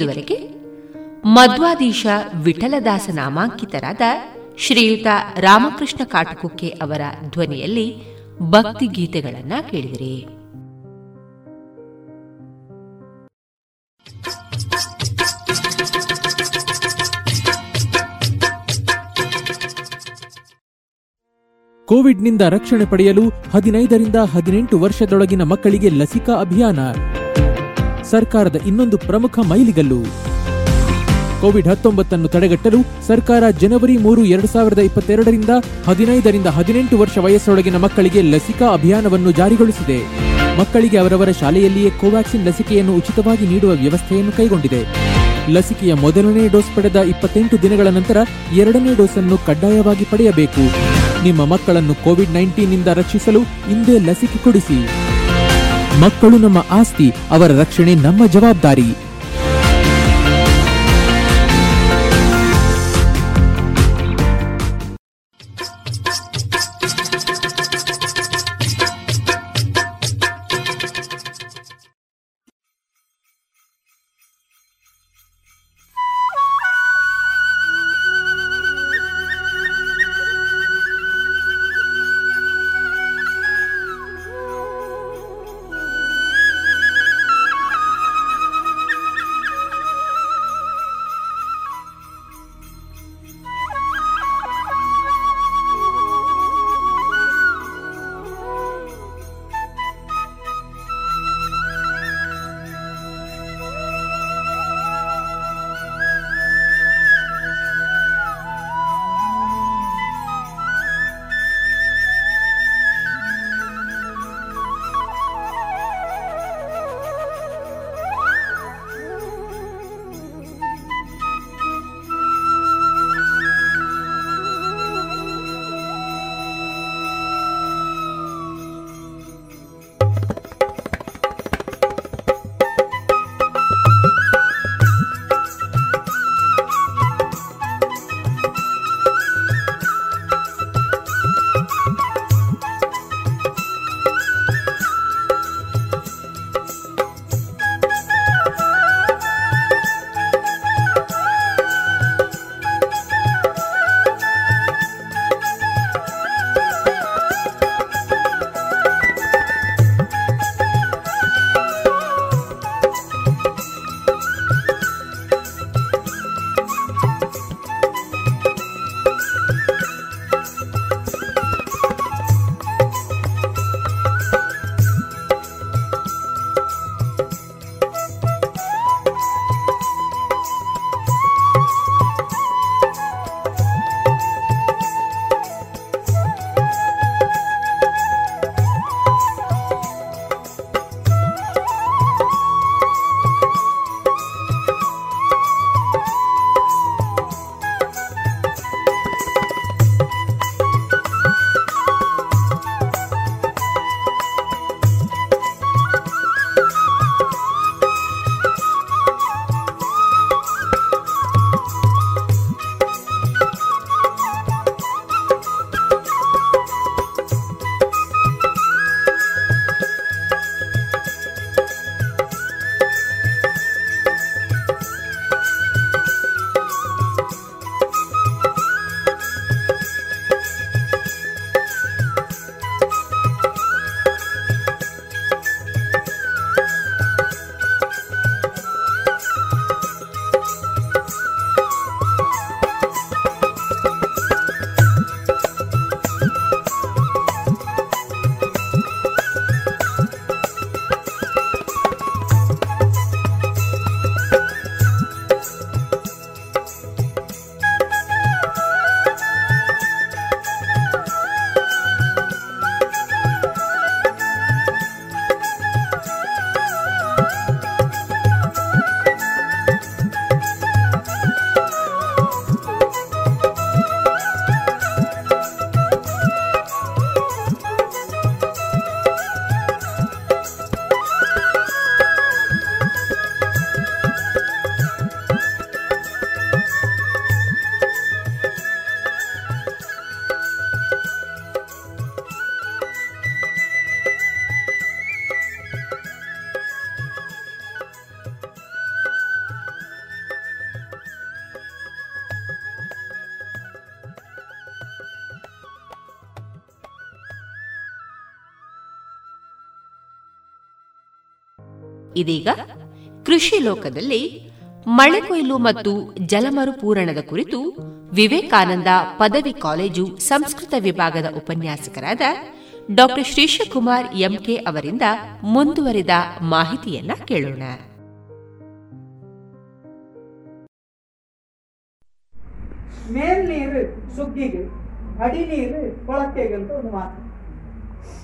ಇದುವರೆಗೆ 0.00 0.36
ಮಧ್ವಾದೀಶ 1.24 2.06
ವಿಠಲದಾಸ 2.34 3.08
ನಾಮಾಂಕಿತರಾದ 3.14 4.00
ಶ್ರೀಯುತ 4.58 5.06
ರಾಮಕೃಷ್ಣ 5.38 6.04
ಕಾಟುಕುಕ್ಕೆ 6.04 6.68
ಅವರ 6.68 7.02
ಧ್ವನಿಯಲ್ಲಿ 7.30 7.86
ಭಕ್ತಿ 8.50 8.86
ಗೀತೆಗಳನ್ನ 8.86 9.52
ಕೇಳಿದಿರಿ. 9.70 10.14
ಕೋವಿಡ್ನಿಂದ 21.88 22.40
ರಕ್ಷಣೆ 22.40 22.84
ಪಡೆಯಲು 22.84 23.28
ಹದಿನೈದರಿಂದ 23.28 24.16
ಹದಿನೆಂಟು 24.16 24.78
ವರ್ಷದೊಳಗಿನ 24.78 25.42
ಮಕ್ಕಳಿಗೆ 25.42 25.88
ಲಸಿಕಾ 25.88 26.32
ಅಭಿಯಾನ. 26.40 26.78
ಸರ್ಕಾರದ 28.10 28.56
ಇನ್ನೊಂದು 28.66 28.96
ಪ್ರಮುಖ 28.98 29.38
ಮೈಲಿಗಲ್ಲು. 29.38 30.00
ಕೋವಿಡ್ 31.40 31.68
ಹತ್ತೊಂಬತ್ತನ್ನು 31.68 32.28
ತಡೆಗಟ್ಟಲು 32.28 32.78
ಸರ್ಕಾರ 33.06 33.44
ಜನವರಿ 33.50 33.96
ಮೂರು 33.96 34.24
ಎರಡು 34.24 34.46
ಸಾವಿರದ 34.46 34.78
ಇಪ್ಪತ್ತೆರಡರಿಂದ 34.78 35.52
ಹದಿನೈದರಿಂದ 35.86 36.46
ಹದಿನೆಂಟು 36.46 36.98
ವರ್ಷ 36.98 37.18
ವಯಸ್ಸೊಳಗಿನ 37.18 37.76
ಮಕ್ಕಳಿಗೆ 37.76 38.22
ಲಸಿಕಾ 38.22 38.68
ಅಭಿಯಾನವನ್ನು 38.72 39.30
ಜಾರಿಗೊಳಿಸಿದೆ. 39.30 39.98
ಮಕ್ಕಳಿಗೆ 40.58 40.98
ಅವರವರ 40.98 41.30
ಶಾಲೆಯಲ್ಲಿಯೇ 41.30 41.90
ಕೋವ್ಯಾಕ್ಸಿನ್ 41.90 42.46
ಲಸಿಕೆಯನ್ನು 42.46 42.96
ಉಚಿತವಾಗಿ 42.96 43.46
ನೀಡುವ 43.46 43.72
ವ್ಯವಸ್ಥೆಯನ್ನು 43.72 44.32
ಕೈಗೊಂಡಿದೆ. 44.32 44.82
ಲಸಿಕೆಯ 45.48 45.94
ಮೊದಲನೇ 45.94 46.48
ಡೋಸ್ 46.48 46.74
ಪಡೆದ 46.76 46.96
ಇಪ್ಪತ್ತೆಂಟು 46.96 47.62
ದಿನಗಳ 47.62 47.88
ನಂತರ 47.88 48.18
ಎರಡನೇ 48.56 48.94
ಡೋಸ್ 48.94 49.18
ಅನ್ನು 49.18 49.38
ಕಡ್ಡಾಯವಾಗಿ 49.46 50.04
ಪಡೆಯಬೇಕು. 50.04 50.64
ನಿಮ್ಮ 51.24 51.44
ಮಕ್ಕಳನ್ನು 51.44 51.94
ಕೋವಿಡ್ 51.94 52.30
ನೈನ್ಟೀನ್ನಿಂದ 52.30 52.86
ರಕ್ಷಿಸಲು 52.86 53.40
ಇಂದೇ 53.70 53.98
ಲಸಿಕೆ 53.98 54.38
ಕೊಡಿಸಿ. 54.44 55.09
ಮಕ್ಕಳು 55.98 56.38
ನಮ್ಮ 56.38 56.58
ಆಸ್ತಿ 56.70 57.12
ಅವರ 57.30 57.60
ರಕ್ಷಣೆ 57.60 57.94
ನಮ್ಮ 57.94 58.26
ಜವಾಬ್ದಾರಿ. 58.26 59.09
ಇದೀಗ 312.20 312.48
ಕೃಷಿ 313.26 313.58
ಲೋಕದಲ್ಲಿ 313.58 314.22
ಮಳೆ 314.88 315.20
ಕೊಯ್ಲು 315.20 315.58
ಮತ್ತು 315.58 315.92
ಜಲಮರುಪೂರಣದ 316.26 317.20
ಕುರಿತು 317.28 317.58
ವಿವೇಕಾನಂದ 318.14 318.86
ಪದವಿ 319.18 319.52
ಕಾಲೇಜು 319.52 320.04
ಸಂಸ್ಕೃತ 320.16 320.74
ವಿಭಾಗದ 320.78 321.34
ಉಪನ್ಯಾಸಕರಾದ 321.36 322.20
ಡಾಕ್ಟರ್ 322.94 323.26
ಶ್ರೀಶಕುಮಾರ್ 323.26 324.08
ಎಂಕೆ 324.16 324.56
ಅವರಿಂದ 324.56 325.02
ಮುಂದುವರಿದ 325.42 326.14
ಮಾಹಿತಿಯನ್ನ 326.40 327.12
ಕೇಳೋಣ. 327.24 327.62
ಮೇಲ್ನೀರು 333.12 333.82
ಸುಗ್ಗಿಗೆ 334.16 334.62
ಅಡಿ 335.24 335.42
ನೀರು 335.46 336.06
ಕೊಳಕೆಗೆ 336.06 336.54
ಅಂತ 336.54 336.70
ಒಂದು 336.70 336.92
ಮಾತು. 336.92 337.18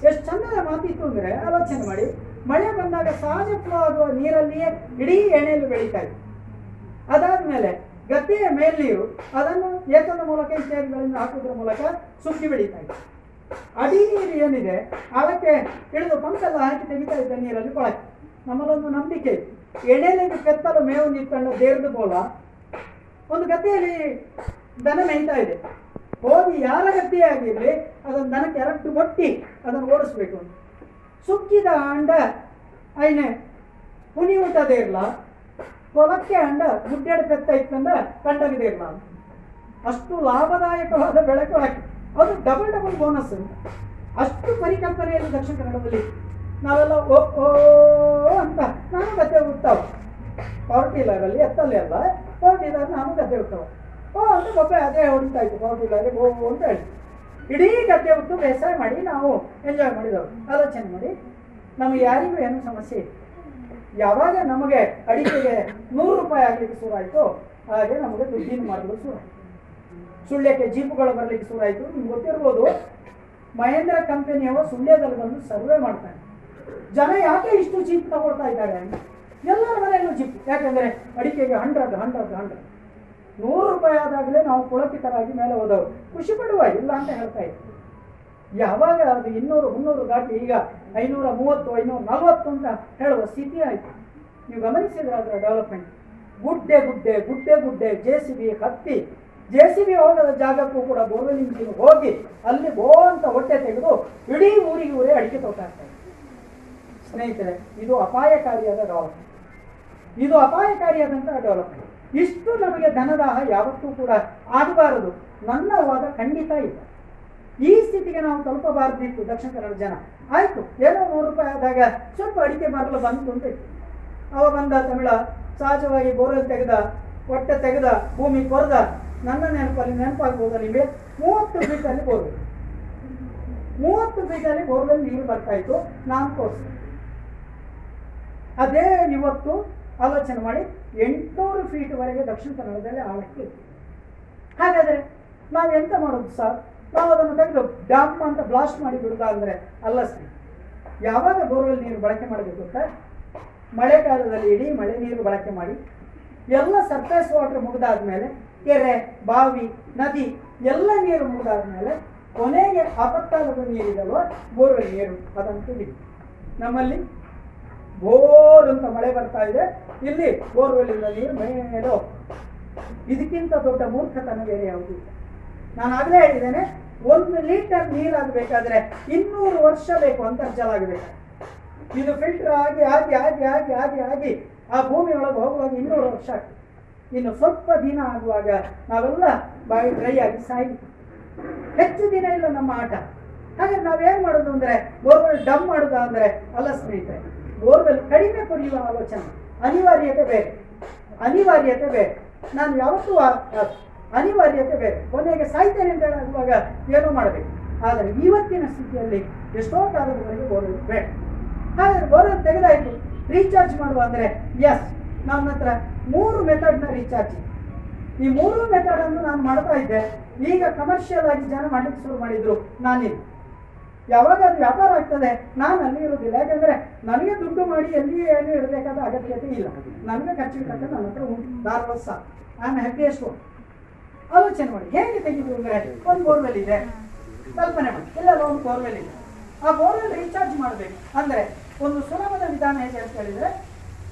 ಎಷ್ಟು 0.07 0.27
ಚಂದದ 0.27 0.59
ಮಾತಿತ್ತು 0.65 1.05
ಅಂದ್ರೆ 1.05 1.31
ಆಲೋಚನೆ 1.47 1.87
ಮಾಡಿ. 1.87 2.07
ಮಳೆ 2.51 2.69
ಬಂದಾಗ 2.79 3.09
ಸಹಜ 3.25 3.49
ಆಗುವ 3.83 4.07
ನೀರಲ್ಲಿಯೇ 4.21 4.69
ಇಡೀ 5.03 5.17
ಎಣೆಯಲ್ಲಿ 5.39 5.69
ಬೆಳೀತಾ 5.73 6.01
ಇತ್ತು 6.07 6.23
ಅದಾದ್ಮೇಲೆ 7.15 7.71
ಗದ್ದೆಯ 8.11 8.47
ಮೇಲೆಯೂ 8.59 9.03
ಅದನ್ನು 9.39 9.69
ಏತದ 9.99 10.21
ಮೂಲಕ 10.31 10.51
ಇತ್ಯಾದಿಗಳಿಂದ 10.61 11.17
ಹಾಕುವುದರ 11.21 11.55
ಮೂಲಕ 11.61 11.81
ಸುಕ್ಕಿ 12.25 12.47
ಬೆಳೀತಾ 12.53 12.79
ಇದೆ. 12.85 12.97
ಅಡಿ 13.83 13.99
ನೀರು 14.11 14.35
ಏನಿದೆ, 14.45 14.77
ಅದಕ್ಕೆ 15.21 15.53
ಇಳಿದು 15.97 16.17
ಪಂಪೆಲ್ಲ 16.25 16.59
ಹಾಕಿ 16.65 16.85
ತೆಗಿತಾ 16.91 17.17
ಇದ್ದ 17.23 17.37
ನೀರಲ್ಲಿ 17.45 17.73
ಕೊಳಕೆ. 17.77 18.03
ನಮ್ಮಲ್ಲೊಂದು 18.49 18.89
ನಂಬಿಕೆ 18.97 19.35
ಎಣೆಯಲ್ಲಿ 19.95 20.39
ಕೆತ್ತಲು 20.47 20.81
ಮೇವು 20.89 21.07
ನಿಂತ್ಕೊಂಡ 21.15 21.49
ದೇವ್ರದ 21.63 21.89
ಬೋಲ. 21.97 22.13
ಒಂದು 23.35 23.45
ಗದ್ದೆಯಲ್ಲಿ 23.53 23.97
ದನ 24.87 24.99
ಮೇಯ್ತಾ 25.11 25.37
ಇದೆ. 25.45 25.57
ಹೋಗಿ 26.25 26.55
ಯಾರ 26.69 26.85
ಗದ್ದೆಯಾಗಿರಲಿ, 26.99 27.73
ಅದನ್ನು 28.07 28.29
ದನಕ್ಕೆ 28.35 28.61
ಎರಡು 28.65 28.93
ಕೊಟ್ಟಿ 28.99 29.29
ಅದನ್ನು 29.65 29.87
ಓಡಿಸ್ಬೇಕು 29.97 30.39
ಸುಕ್ಕಿದ 31.27 31.69
ಅಂಡ, 31.93 32.11
ಐನೆ 33.07 33.27
ಹುನಿ 34.17 34.35
ಊಟದೇ 34.45 34.77
ಇರಲ್ಲ 34.83 35.01
ಹೊಲಕ್ಕೆ 35.95 36.37
ಅಂಡ 36.47 36.63
ಗುಡ್ಡೆಡ 36.91 37.21
ಪೆತ್ತ 37.31 37.49
ಇತ್ತಂದ್ರೆ 37.61 37.97
ಕಂಡವಿದೆ 38.25 38.67
ಇರಲ್ಲ 38.71 38.87
ಅಷ್ಟು 39.91 40.15
ಲಾಭದಾಯಕವಾದ 40.29 41.19
ಬೆಳಕು 41.29 41.57
ಹಾಕಿ. 41.63 41.81
ಅದು 42.21 42.33
ಡಬಲ್ 42.49 42.71
ಡಬಲ್ 42.77 42.97
ಬೋನಸ್ 43.03 43.35
ಅಷ್ಟು 44.23 44.51
ಪರಿಕಲ್ಪನೆಯಲ್ಲಿ 44.63 45.31
ದಕ್ಷಿಣ 45.37 45.55
ಕನ್ನಡದಲ್ಲಿ. 45.61 46.03
ನಾವೆಲ್ಲ 46.65 46.95
ಓ 47.15 47.17
ಓ, 47.43 47.47
ಅಂತ 48.43 48.61
ನಾನು 48.93 49.11
ಗದ್ದೆ 49.19 49.39
ಉಡ್ತಾವ 49.49 49.79
ಪವರ್ 50.69 50.89
ಟೀಲರಲ್ಲಿ 50.95 51.41
ಎತ್ತಲ್ಲಿ 51.47 51.77
ಅಲ್ಲ. 51.83 51.95
ಪವರ್ 52.41 52.59
ಟೀಲರ್ 52.63 52.89
ನಾನು 52.97 53.11
ಗದ್ದೆ 53.19 53.37
ಉಡ್ತಾವ 53.43 53.65
ಓ 54.17 54.33
ಅಂತ 54.37 54.57
ಒಬ್ಬ 54.63 54.73
ಅದೇ 54.89 55.05
ಹೊಡಿತಾ 55.15 55.41
ಇತ್ತು 55.47 55.59
ಪವರ್ 55.65 56.17
ಓ 56.19 56.49
ಅಂತ 56.53 56.63
ಹೇಳಿ. 56.71 56.83
ಇಡೀ 57.55 57.69
ಗದ್ದೆ 57.91 58.13
ಉತ್ತು 58.21 58.35
ಬೇಸಾಯ 58.45 58.73
ಮಾಡಿ 58.83 58.99
ನಾವು 59.11 59.29
ಎಂಜಾಯ್ 59.69 59.93
ಮಾಡಿದವರು. 59.99 60.31
ಆಲೋಚನೆ 60.53 60.89
ಮಾಡಿ. 60.95 61.11
ನಮಗೆ 61.81 62.03
ಯಾರಿಗೂ 62.11 62.37
ಏನು 62.47 62.59
ಸಮಸ್ಯೆ 62.69 63.01
ಯಾವಾಗ 64.03 64.37
ನಮಗೆ 64.53 64.81
ಅಡಿಕೆಗೆ 65.11 65.55
ನೂರು 65.97 66.15
ರೂಪಾಯಿ 66.21 66.45
ಆಗ್ಲಿಕ್ಕೆ 66.49 66.77
ಶುರುವಾಯಿತು, 66.81 67.23
ಹಾಗೆ 67.71 67.95
ನಮಗೆ 68.05 68.25
ದುಡ್ಡಿನ 68.33 68.63
ಮಾತುಗಳು 68.71 68.99
ಶುರುವಾಯಿತು. 69.03 69.33
ಸುಳ್ಯಕ್ಕೆ 70.29 70.67
ಜೀಪುಗಳು 70.75 71.13
ಬರಲಿಕ್ಕೆ 71.19 71.47
ಶುರುವಾಯಿತು. 71.51 71.85
ನಿಮ್ಗೆ 71.95 72.11
ಗೊತ್ತಿರ್ಬೋದು, 72.15 72.65
ಮಹೇಂದ್ರ 73.61 73.97
ಕಂಪನಿಯವ 74.13 74.63
ಸುಳ್ಯದಲ್ಲಿ 74.73 75.19
ಬಂದು 75.23 75.39
ಸರ್ವೆ 75.51 75.77
ಮಾಡ್ತಾನೆ 75.87 76.17
ಜನ 76.97 77.11
ಯಾಕೆ 77.29 77.51
ಇಷ್ಟು 77.61 77.79
ಜೀಪ್ 77.89 78.09
ತಗೊಳ್ತಾ 78.15 78.47
ಇದ್ದಾರೆ? 78.53 78.81
ಎಲ್ಲರ 79.53 79.75
ಮನೆಯಲ್ಲೂ 79.85 80.13
ಜೀಪ್. 80.19 80.37
ಯಾಕೆಂದರೆ 80.51 80.89
ಅಡಿಕೆಗೆ 81.21 81.57
ಹಂಡ್ರೆಡ್ 81.63 81.95
ಹಂಡ್ರೆಡ್ 82.03 82.33
ಹಂಡ್ರೆಡ್ 82.41 82.63
ನೂರು 83.43 83.67
ರೂಪಾಯಿ 83.73 83.99
ಆದಾಗಲೇ 84.05 84.41
ನಾವು 84.51 84.63
ಪುಳಕಿತರಾಗಿ 84.71 85.33
ಮೇಲೆ 85.41 85.55
ಹೋದವರು. 85.61 85.89
ಖುಷಿ 86.15 86.35
ಪಡುವ, 86.39 86.61
ಇಲ್ಲ 86.79 86.91
ಅಂತ 86.99 87.11
ಹೇಳ್ತಾ 87.21 87.43
ಇದ್ವಿ 87.49 87.73
ಯಾವಾಗ 88.53 88.99
ಅದು 89.15 89.31
ಇನ್ನೂರು, 89.39 89.69
ಮುನ್ನೂರು 89.75 90.05
ದಾಟಿ 90.11 90.35
ಈಗ 90.45 90.53
ಐನೂರ 91.03 91.27
ಮೂವತ್ತು, 91.41 91.71
ಐನೂರ 91.81 92.01
ನಲವತ್ತು 92.11 92.49
ಅಂತ 92.55 92.67
ಹೇಳುವ 93.01 93.23
ಸ್ಥಿತಿ 93.33 93.59
ಆಯಿತು. 93.69 93.91
ನೀವು 94.49 94.61
ಗಮನಿಸಿದ್ರೆ 94.67 95.15
ಅದರ 95.21 95.37
ಡೆವಲಪ್ಮೆಂಟ್ 95.47 95.89
ಗುಡ್ಡೆ 96.45 96.79
ಗುಡ್ಡೆ 96.87 97.15
ಗುಡ್ಡೆ 97.29 97.55
ಗುಡ್ಡೆ, 97.65 97.89
ಜೆ 98.05 98.15
ಸಿ 98.25 98.33
ಬಿ, 98.39 98.49
ಹತ್ತಿ. 98.63 98.97
ಜೆ 99.51 99.65
ಸಿ 99.75 99.83
ಬಿ 99.89 99.95
ಹೋಗದ 100.03 100.31
ಜಾಗಕ್ಕೂ 100.43 100.81
ಕೂಡ 100.91 101.01
ಬೋರ್ವೆಲ್ 101.11 101.41
ಇಂಜಿನ್ 101.45 101.75
ಹೋಗಿ 101.81 102.13
ಅಲ್ಲಿ 102.51 102.71
ಬೋ 102.79 102.89
ಅಂತ 103.11 103.25
ಹೊಟ್ಟೆ 103.37 103.57
ತೆಗೆದು 103.67 103.93
ಇಡೀ 104.33 104.51
ಊರಿಗೆ 104.71 104.95
ಊರೇ 105.01 105.13
ಅಡಿಕೆ 105.21 105.39
ತೋಟ 105.45 105.59
ಆಗ್ತಾರೆ 105.67 105.93
ಸ್ನೇಹಿತರೆ, 107.11 107.55
ಇದು 107.83 107.95
ಅಪಾಯಕಾರಿಯಾದ 108.07 108.81
ಡೆವಲಪ್ಮೆಂಟ್ 108.93 109.23
ಇದು 110.25 110.35
ಅಪಾಯಕಾರಿಯಾದಂತಹ 110.47 111.37
ಡೆವಲಪ್ಮೆಂಟ್ 111.47 111.86
ಇಷ್ಟು 112.15 112.51
ನಮಗೆ 112.65 112.89
ಧನದಾಹ 112.99 113.37
ಯಾವತ್ತೂ 113.55 113.89
ಕೂಡ 114.01 114.11
ಆಗಬಾರದು. 114.61 115.11
ನನ್ನ 115.49 115.73
ವಾದ 115.89 116.05
ಖಂಡಿತ 116.19 116.51
ಇಲ್ಲ. 116.67 116.79
ಈ 117.69 117.73
ಸ್ಥಿತಿಗೆ 117.87 118.21
ನಾವು 118.27 118.39
ತಲುಪಬಾರ್ದಿತ್ತು 118.45 119.23
ದಕ್ಷಿಣ 119.29 119.51
ಕನ್ನಡ 119.57 119.75
ಜನ. 119.83 119.95
ಆಯ್ತು, 120.37 120.61
ಏನೋ 120.87 121.01
ನೂರು 121.11 121.25
ರೂಪಾಯಿ 121.31 121.51
ಆದಾಗ 121.57 121.81
ಸ್ವಲ್ಪ 122.17 122.37
ಅಡಿಕೆ 122.47 122.67
ಮರಲು 122.67 122.99
ಬಂತು 123.07 123.33
ಅಂತ 123.33 123.45
ಇತ್ತು. 123.53 123.67
ಅವ 124.37 124.45
ಬಂದ 124.57 124.73
ತಮಿಳ, 124.89 125.09
ಸಹಜವಾಗಿ 125.61 126.11
ಬೋರಲ್ 126.17 126.47
ತೆಗೆದ, 126.53 126.75
ಹೊಟ್ಟೆ 127.29 127.55
ತೆಗೆದ, 127.65 127.89
ಭೂಮಿ 128.17 128.41
ಕೊರೆದ, 128.51 128.77
ನನ್ನ 129.27 129.45
ನೆನಪಲ್ಲಿ 129.57 129.95
ನೆನಪಾಗ್ಬೋದು 130.01 130.59
ನಿಮಗೆ 130.65 130.85
ಮೂವತ್ತು 131.21 131.59
ಫೀಟಲ್ಲಿ 131.69 132.05
ಬೋರ್ವೆಲ್. 132.09 132.37
ಮೂವತ್ತು 133.85 134.21
ಫೀಟಲ್ಲಿ 134.29 134.65
ಬೋರ್ವೆಲ್ 134.67 135.03
ನೀರು 135.07 135.25
ಬರ್ತಾ 135.31 135.53
ಇತ್ತು, 135.53 135.77
ನಾನು 136.11 136.29
ತೋರಿಸಿದೆ. 136.37 136.73
ಅದೇ 138.65 138.85
ಇವತ್ತು 139.17 139.53
ಆಲೋಚನೆ 140.05 140.41
ಮಾಡಿ 140.49 140.63
ಎಂಟುನೂರು 141.05 141.63
ಫೀಟ್ವರೆಗೆ 141.73 142.23
ದಕ್ಷಿಣ 142.31 142.53
ಕನ್ನಡದಲ್ಲಿ 142.59 143.03
ಆಳಕ್ಕೆ. 143.11 143.45
ಹಾಗಾದರೆ 144.61 144.99
ನಾವು 145.57 145.71
ಎಂತ 145.79 145.93
ಮಾಡೋದು 146.05 146.31
ಸರ್ 146.39 146.57
ನಾವು 146.95 147.09
ಅದನ್ನು 147.15 147.35
ತೆಗೆದು 147.41 147.63
ಡ್ಯಾಮ್ 147.91 148.23
ಅಂತ 148.29 148.41
ಬ್ಲಾಸ್ಟ್ 148.51 148.79
ಮಾಡಿ 148.85 148.99
ಅಂದರೆ 149.35 149.55
ಅಲ್ಲ 149.89 149.99
ಸರ್ 150.13 150.25
ಯಾವಾಗ 151.09 151.39
ಬೋರ್ವೆಲ್ 151.51 151.81
ನೀರು 151.85 151.99
ಬಳಕೆ 152.05 152.27
ಮಾಡಬೇಕು 152.33 152.63
ಅಂತ 152.67 152.77
ಮಳೆಗಾಲದಲ್ಲಿ 153.79 154.49
ಇಡೀ 154.55 154.67
ಮಳೆ 154.81 154.95
ನೀರು 155.05 155.23
ಬಳಕೆ 155.29 155.53
ಮಾಡಿ 155.59 155.75
ಎಲ್ಲ 156.61 156.75
ಸರ್ಫೇಸ್ 156.91 157.31
ವಾಟರ್ 157.37 157.63
ಮುಗಿದಾದ್ಮೇಲೆ 157.67 158.27
ಕೆರೆ, 158.67 158.95
ಬಾವಿ, 159.31 159.65
ನದಿ 160.01 160.25
ಎಲ್ಲ 160.73 160.91
ನೀರು 161.07 161.25
ಮುಗಿದಾದ್ಮೇಲೆ 161.33 161.93
ಕೊನೆಗೆ 162.37 162.83
ಆಪತ್ಕಾಲದ 163.05 163.61
ನೀರಿದಲ್ವ 163.75 164.19
ಬೋರ್ವೆಲ್ 164.57 164.91
ನೀರು? 164.97 165.15
ಅದಂತೂ 165.39 165.73
ನಮ್ಮಲ್ಲಿ 166.63 166.99
ಬೋರ್ 168.03 168.67
ಅಂತ 168.73 168.87
ಮಳೆ 168.97 169.11
ಬರ್ತಾ 169.19 169.43
ಇದೆ. 169.51 169.65
ಇಲ್ಲಿ 170.09 170.29
ಬೋರ್ವೆಲ್ಲಿಂದ 170.55 171.09
ನೀರು 171.19 171.35
ಮೇಲೆ 171.43 171.93
ಇದಕ್ಕಿಂತ 173.13 173.53
ದೊಡ್ಡ 173.67 173.83
ಮೂರ್ಖತನ 173.95 174.41
ಬೇರೆ 174.51 174.65
ಯಾವುದೂ 174.73 174.93
ಇಲ್ಲ. 174.99 175.07
ನಾನು 175.79 175.93
ಆಗಲೇ 176.01 176.19
ಹೇಳಿದ್ದೇನೆ, 176.25 176.63
ಒಂದು 177.13 177.39
ಲೀಟರ್ 177.51 177.87
ನೀರಾಗಬೇಕಾದ್ರೆ 177.95 178.79
ಇನ್ನೂರು 179.17 179.59
ವರ್ಷ 179.69 179.89
ಬೇಕು 180.05 180.23
ಅಂತರ್ಜಲ 180.29 180.69
ಆಗಬೇಕು 180.77 181.09
ಇದು 182.01 182.13
ಫಿಲ್ಟರ್ 182.21 182.53
ಆಗಿ 182.65 182.83
ಆಗಿ 182.95 183.15
ಆಗಿ 183.25 183.45
ಆಗಿ 183.55 183.73
ಆಗಿ 183.83 184.01
ಆಗಿ 184.11 184.33
ಆ 184.75 184.79
ಭೂಮಿ 184.91 185.13
ಒಳಗೆ 185.19 185.39
ಹೋಗುವಾಗ 185.45 185.73
ಇನ್ನೂರು 185.81 186.07
ವರ್ಷ 186.15 186.29
ಆಗ್ತದೆ. 186.37 186.55
ಇನ್ನು 187.17 187.33
ಸ್ವಲ್ಪ 187.41 187.69
ದಿನ 187.85 187.99
ಆಗುವಾಗ 188.13 188.49
ನಾವೆಲ್ಲ 188.91 189.27
ಬಾಯಿ 189.71 189.91
ಡ್ರೈ 189.99 190.15
ಆಗಿ 190.25 190.41
ಸಾಯಿ 190.49 190.73
ಹೆಚ್ಚು 191.81 192.05
ದಿನ 192.15 192.27
ಇಲ್ಲ 192.37 192.49
ನಮ್ಮ 192.59 192.71
ಆಟ. 192.83 192.93
ಹಾಗೆ 193.59 193.77
ನಾವೇನು 193.89 194.21
ಮಾಡೋದು 194.27 194.51
ಅಂದ್ರೆ 194.57 194.75
ಬೋರ್ವೆಲ್ 195.05 195.41
ಡಮ್ 195.49 195.67
ಮಾಡೋದು 195.73 195.99
ಅಂದರೆ 196.05 196.27
ಅಲ್ಲ 196.57 196.69
ಸ್ನೇಹಿತರೆ 196.81 197.21
ಬೋರ್ವೆಲ್ 197.63 198.01
ಕಡಿಮೆ 198.13 198.43
ಕುಡಿಯುವ 198.51 198.77
ಆಲೋಚನೆ. 198.89 199.27
ಅನಿವಾರ್ಯತೆ 199.67 200.25
ಬೇರೆ 200.33 200.49
ಅನಿವಾರ್ಯತೆ 201.27 201.87
ಬೇರೆ 201.97 202.13
ನಾನು 202.57 202.73
ಯಾವತ್ತೂ 202.83 203.13
ಅನಿವಾರ್ಯತೆ 204.19 204.75
ಬೇರೆ 204.83 204.99
ಕೊನೆಗೆ 205.13 205.47
ಸಾಯ್ತೇನೆ 205.55 205.91
ಅಂತ 205.95 206.03
ಹೇಳುವಾಗ 206.11 206.51
ಏನೋ 206.97 207.09
ಮಾಡಬೇಕು. 207.19 207.49
ಆದರೆ 207.87 208.09
ಇವತ್ತಿನ 208.27 208.65
ಸ್ಥಿತಿಯಲ್ಲಿ 208.75 209.21
ಎಷ್ಟೋ 209.61 209.79
ಕಾಲದವರೆಗೆ 209.95 210.45
ಬೋರ್ವೆಲ್ 210.53 210.79
ಬೇಡ 210.91 211.05
ಹಾಗಾದ್ರೆ 211.79 212.07
ಬೋರ್ವೆಲ್ 212.13 212.45
ತೆಗೆದಾಯಿತು. 212.49 212.93
ರೀಚಾರ್ಜ್ 213.35 213.75
ಮಾಡುವ 213.81 214.01
ಅಂದ್ರೆ 214.09 214.27
ಎಸ್ 214.71 214.87
ನಮ್ಮ 215.29 215.45
ಹತ್ರ 215.51 215.69
ಮೂರು 216.15 216.39
ಮೆಥಡ್ನ 216.49 216.89
ರೀಚಾರ್ಜ್ 216.99 217.35
ಈ 218.25 218.29
ಮೂರು 218.39 218.61
ಮೆಥಡ್ 218.75 219.01
ಅನ್ನು 219.07 219.21
ನಾನು 219.29 219.41
ಮಾಡ್ತಾ 219.49 219.75
ಇದ್ದೆ. 219.81 220.01
ಈಗ 220.51 220.63
ಕಮರ್ಷಿಯಲ್ 220.79 221.27
ಆಗಿ 221.33 221.45
ಜನ 221.55 221.65
ಮಾಡಲಿಕ್ಕೆ 221.73 222.01
ಶುರು 222.05 222.17
ಮಾಡಿದ್ರು 222.23 222.55
ನಾನಿಲ್ಲ. 222.87 223.17
ಯಾವಾಗ 224.09 224.43
ಅದು 224.43 224.57
ವ್ಯಾಪಾರ 224.57 224.91
ಆಗ್ತದೆ. 224.91 225.51
ನಾನು 225.59 225.85
ಅಲ್ಲಿ 225.85 226.01
ಇರೋದಿಲ್ಲ. 226.05 226.35
ಯಾಕಂದ್ರೆ 226.35 227.01
ನನಗೆ 227.05 227.41
ದುಡ್ಡು 227.41 227.65
ಮಾಡಿ 227.65 227.89
ಎಲ್ಲಿ 227.89 228.21
ಏನು 228.21 228.53
ಇರಬೇಕಾದ 228.53 228.99
ಅಗತ್ಯತೆ 228.99 229.47
ಇಲ್ಲ. 229.47 229.69
ನನಗೆ 230.05 230.37
ಖರ್ಚಿಗೆ 230.37 230.65
ತಕ್ಕ 230.65 230.93
ನನ್ನ 230.93 231.07
ಹತ್ರ 231.07 231.23
ಉಂಟು. 231.23 231.69
ನಾನು 231.69 232.27
ನಾನು 232.61 232.81
ಹ್ಯಾಪಿಯೆಸ್ಟ್ 232.81 233.25
ಆಲೋಚನೆ 234.33 234.71
ಮಾಡಿ. 234.71 234.91
ಹೇಗೆ 234.91 235.21
ತೆಗೆದು 235.21 235.55
ಅಂದ್ರೆ 235.55 236.09
ಒಂದು 236.11 236.25
ಬೋರ್ವೆಲ್ 236.25 236.57
ಇದೆ. 236.57 236.79
ಕಲ್ಪನೆ 237.57 237.91
ಮಾಡಿ. 237.91 238.19
ಇಲ್ಲೆಲ್ಲ 238.19 238.43
ಒಂದು 238.43 238.63
ಬೋರ್ವೆಲ್ 238.63 238.97
ಇದೆ. 238.97 239.13
ಆ 239.69 239.71
ಬೋರ್ವೆಲ್ 239.71 240.25
ರೀಚಾರ್ಜ್ 240.25 240.61
ಮಾಡಬೇಕು. 240.61 241.19
ಅಂದ್ರೆ 241.19 241.55
ಒಂದು 241.81 242.01
ಸುಲಭದ 242.01 242.43
ವಿಧಾನ 242.51 242.79
ಹೇಗೆ 242.79 242.99
ಅಂತ 242.99 243.13
ಹೇಳಿದ್ರೆ, 243.13 243.65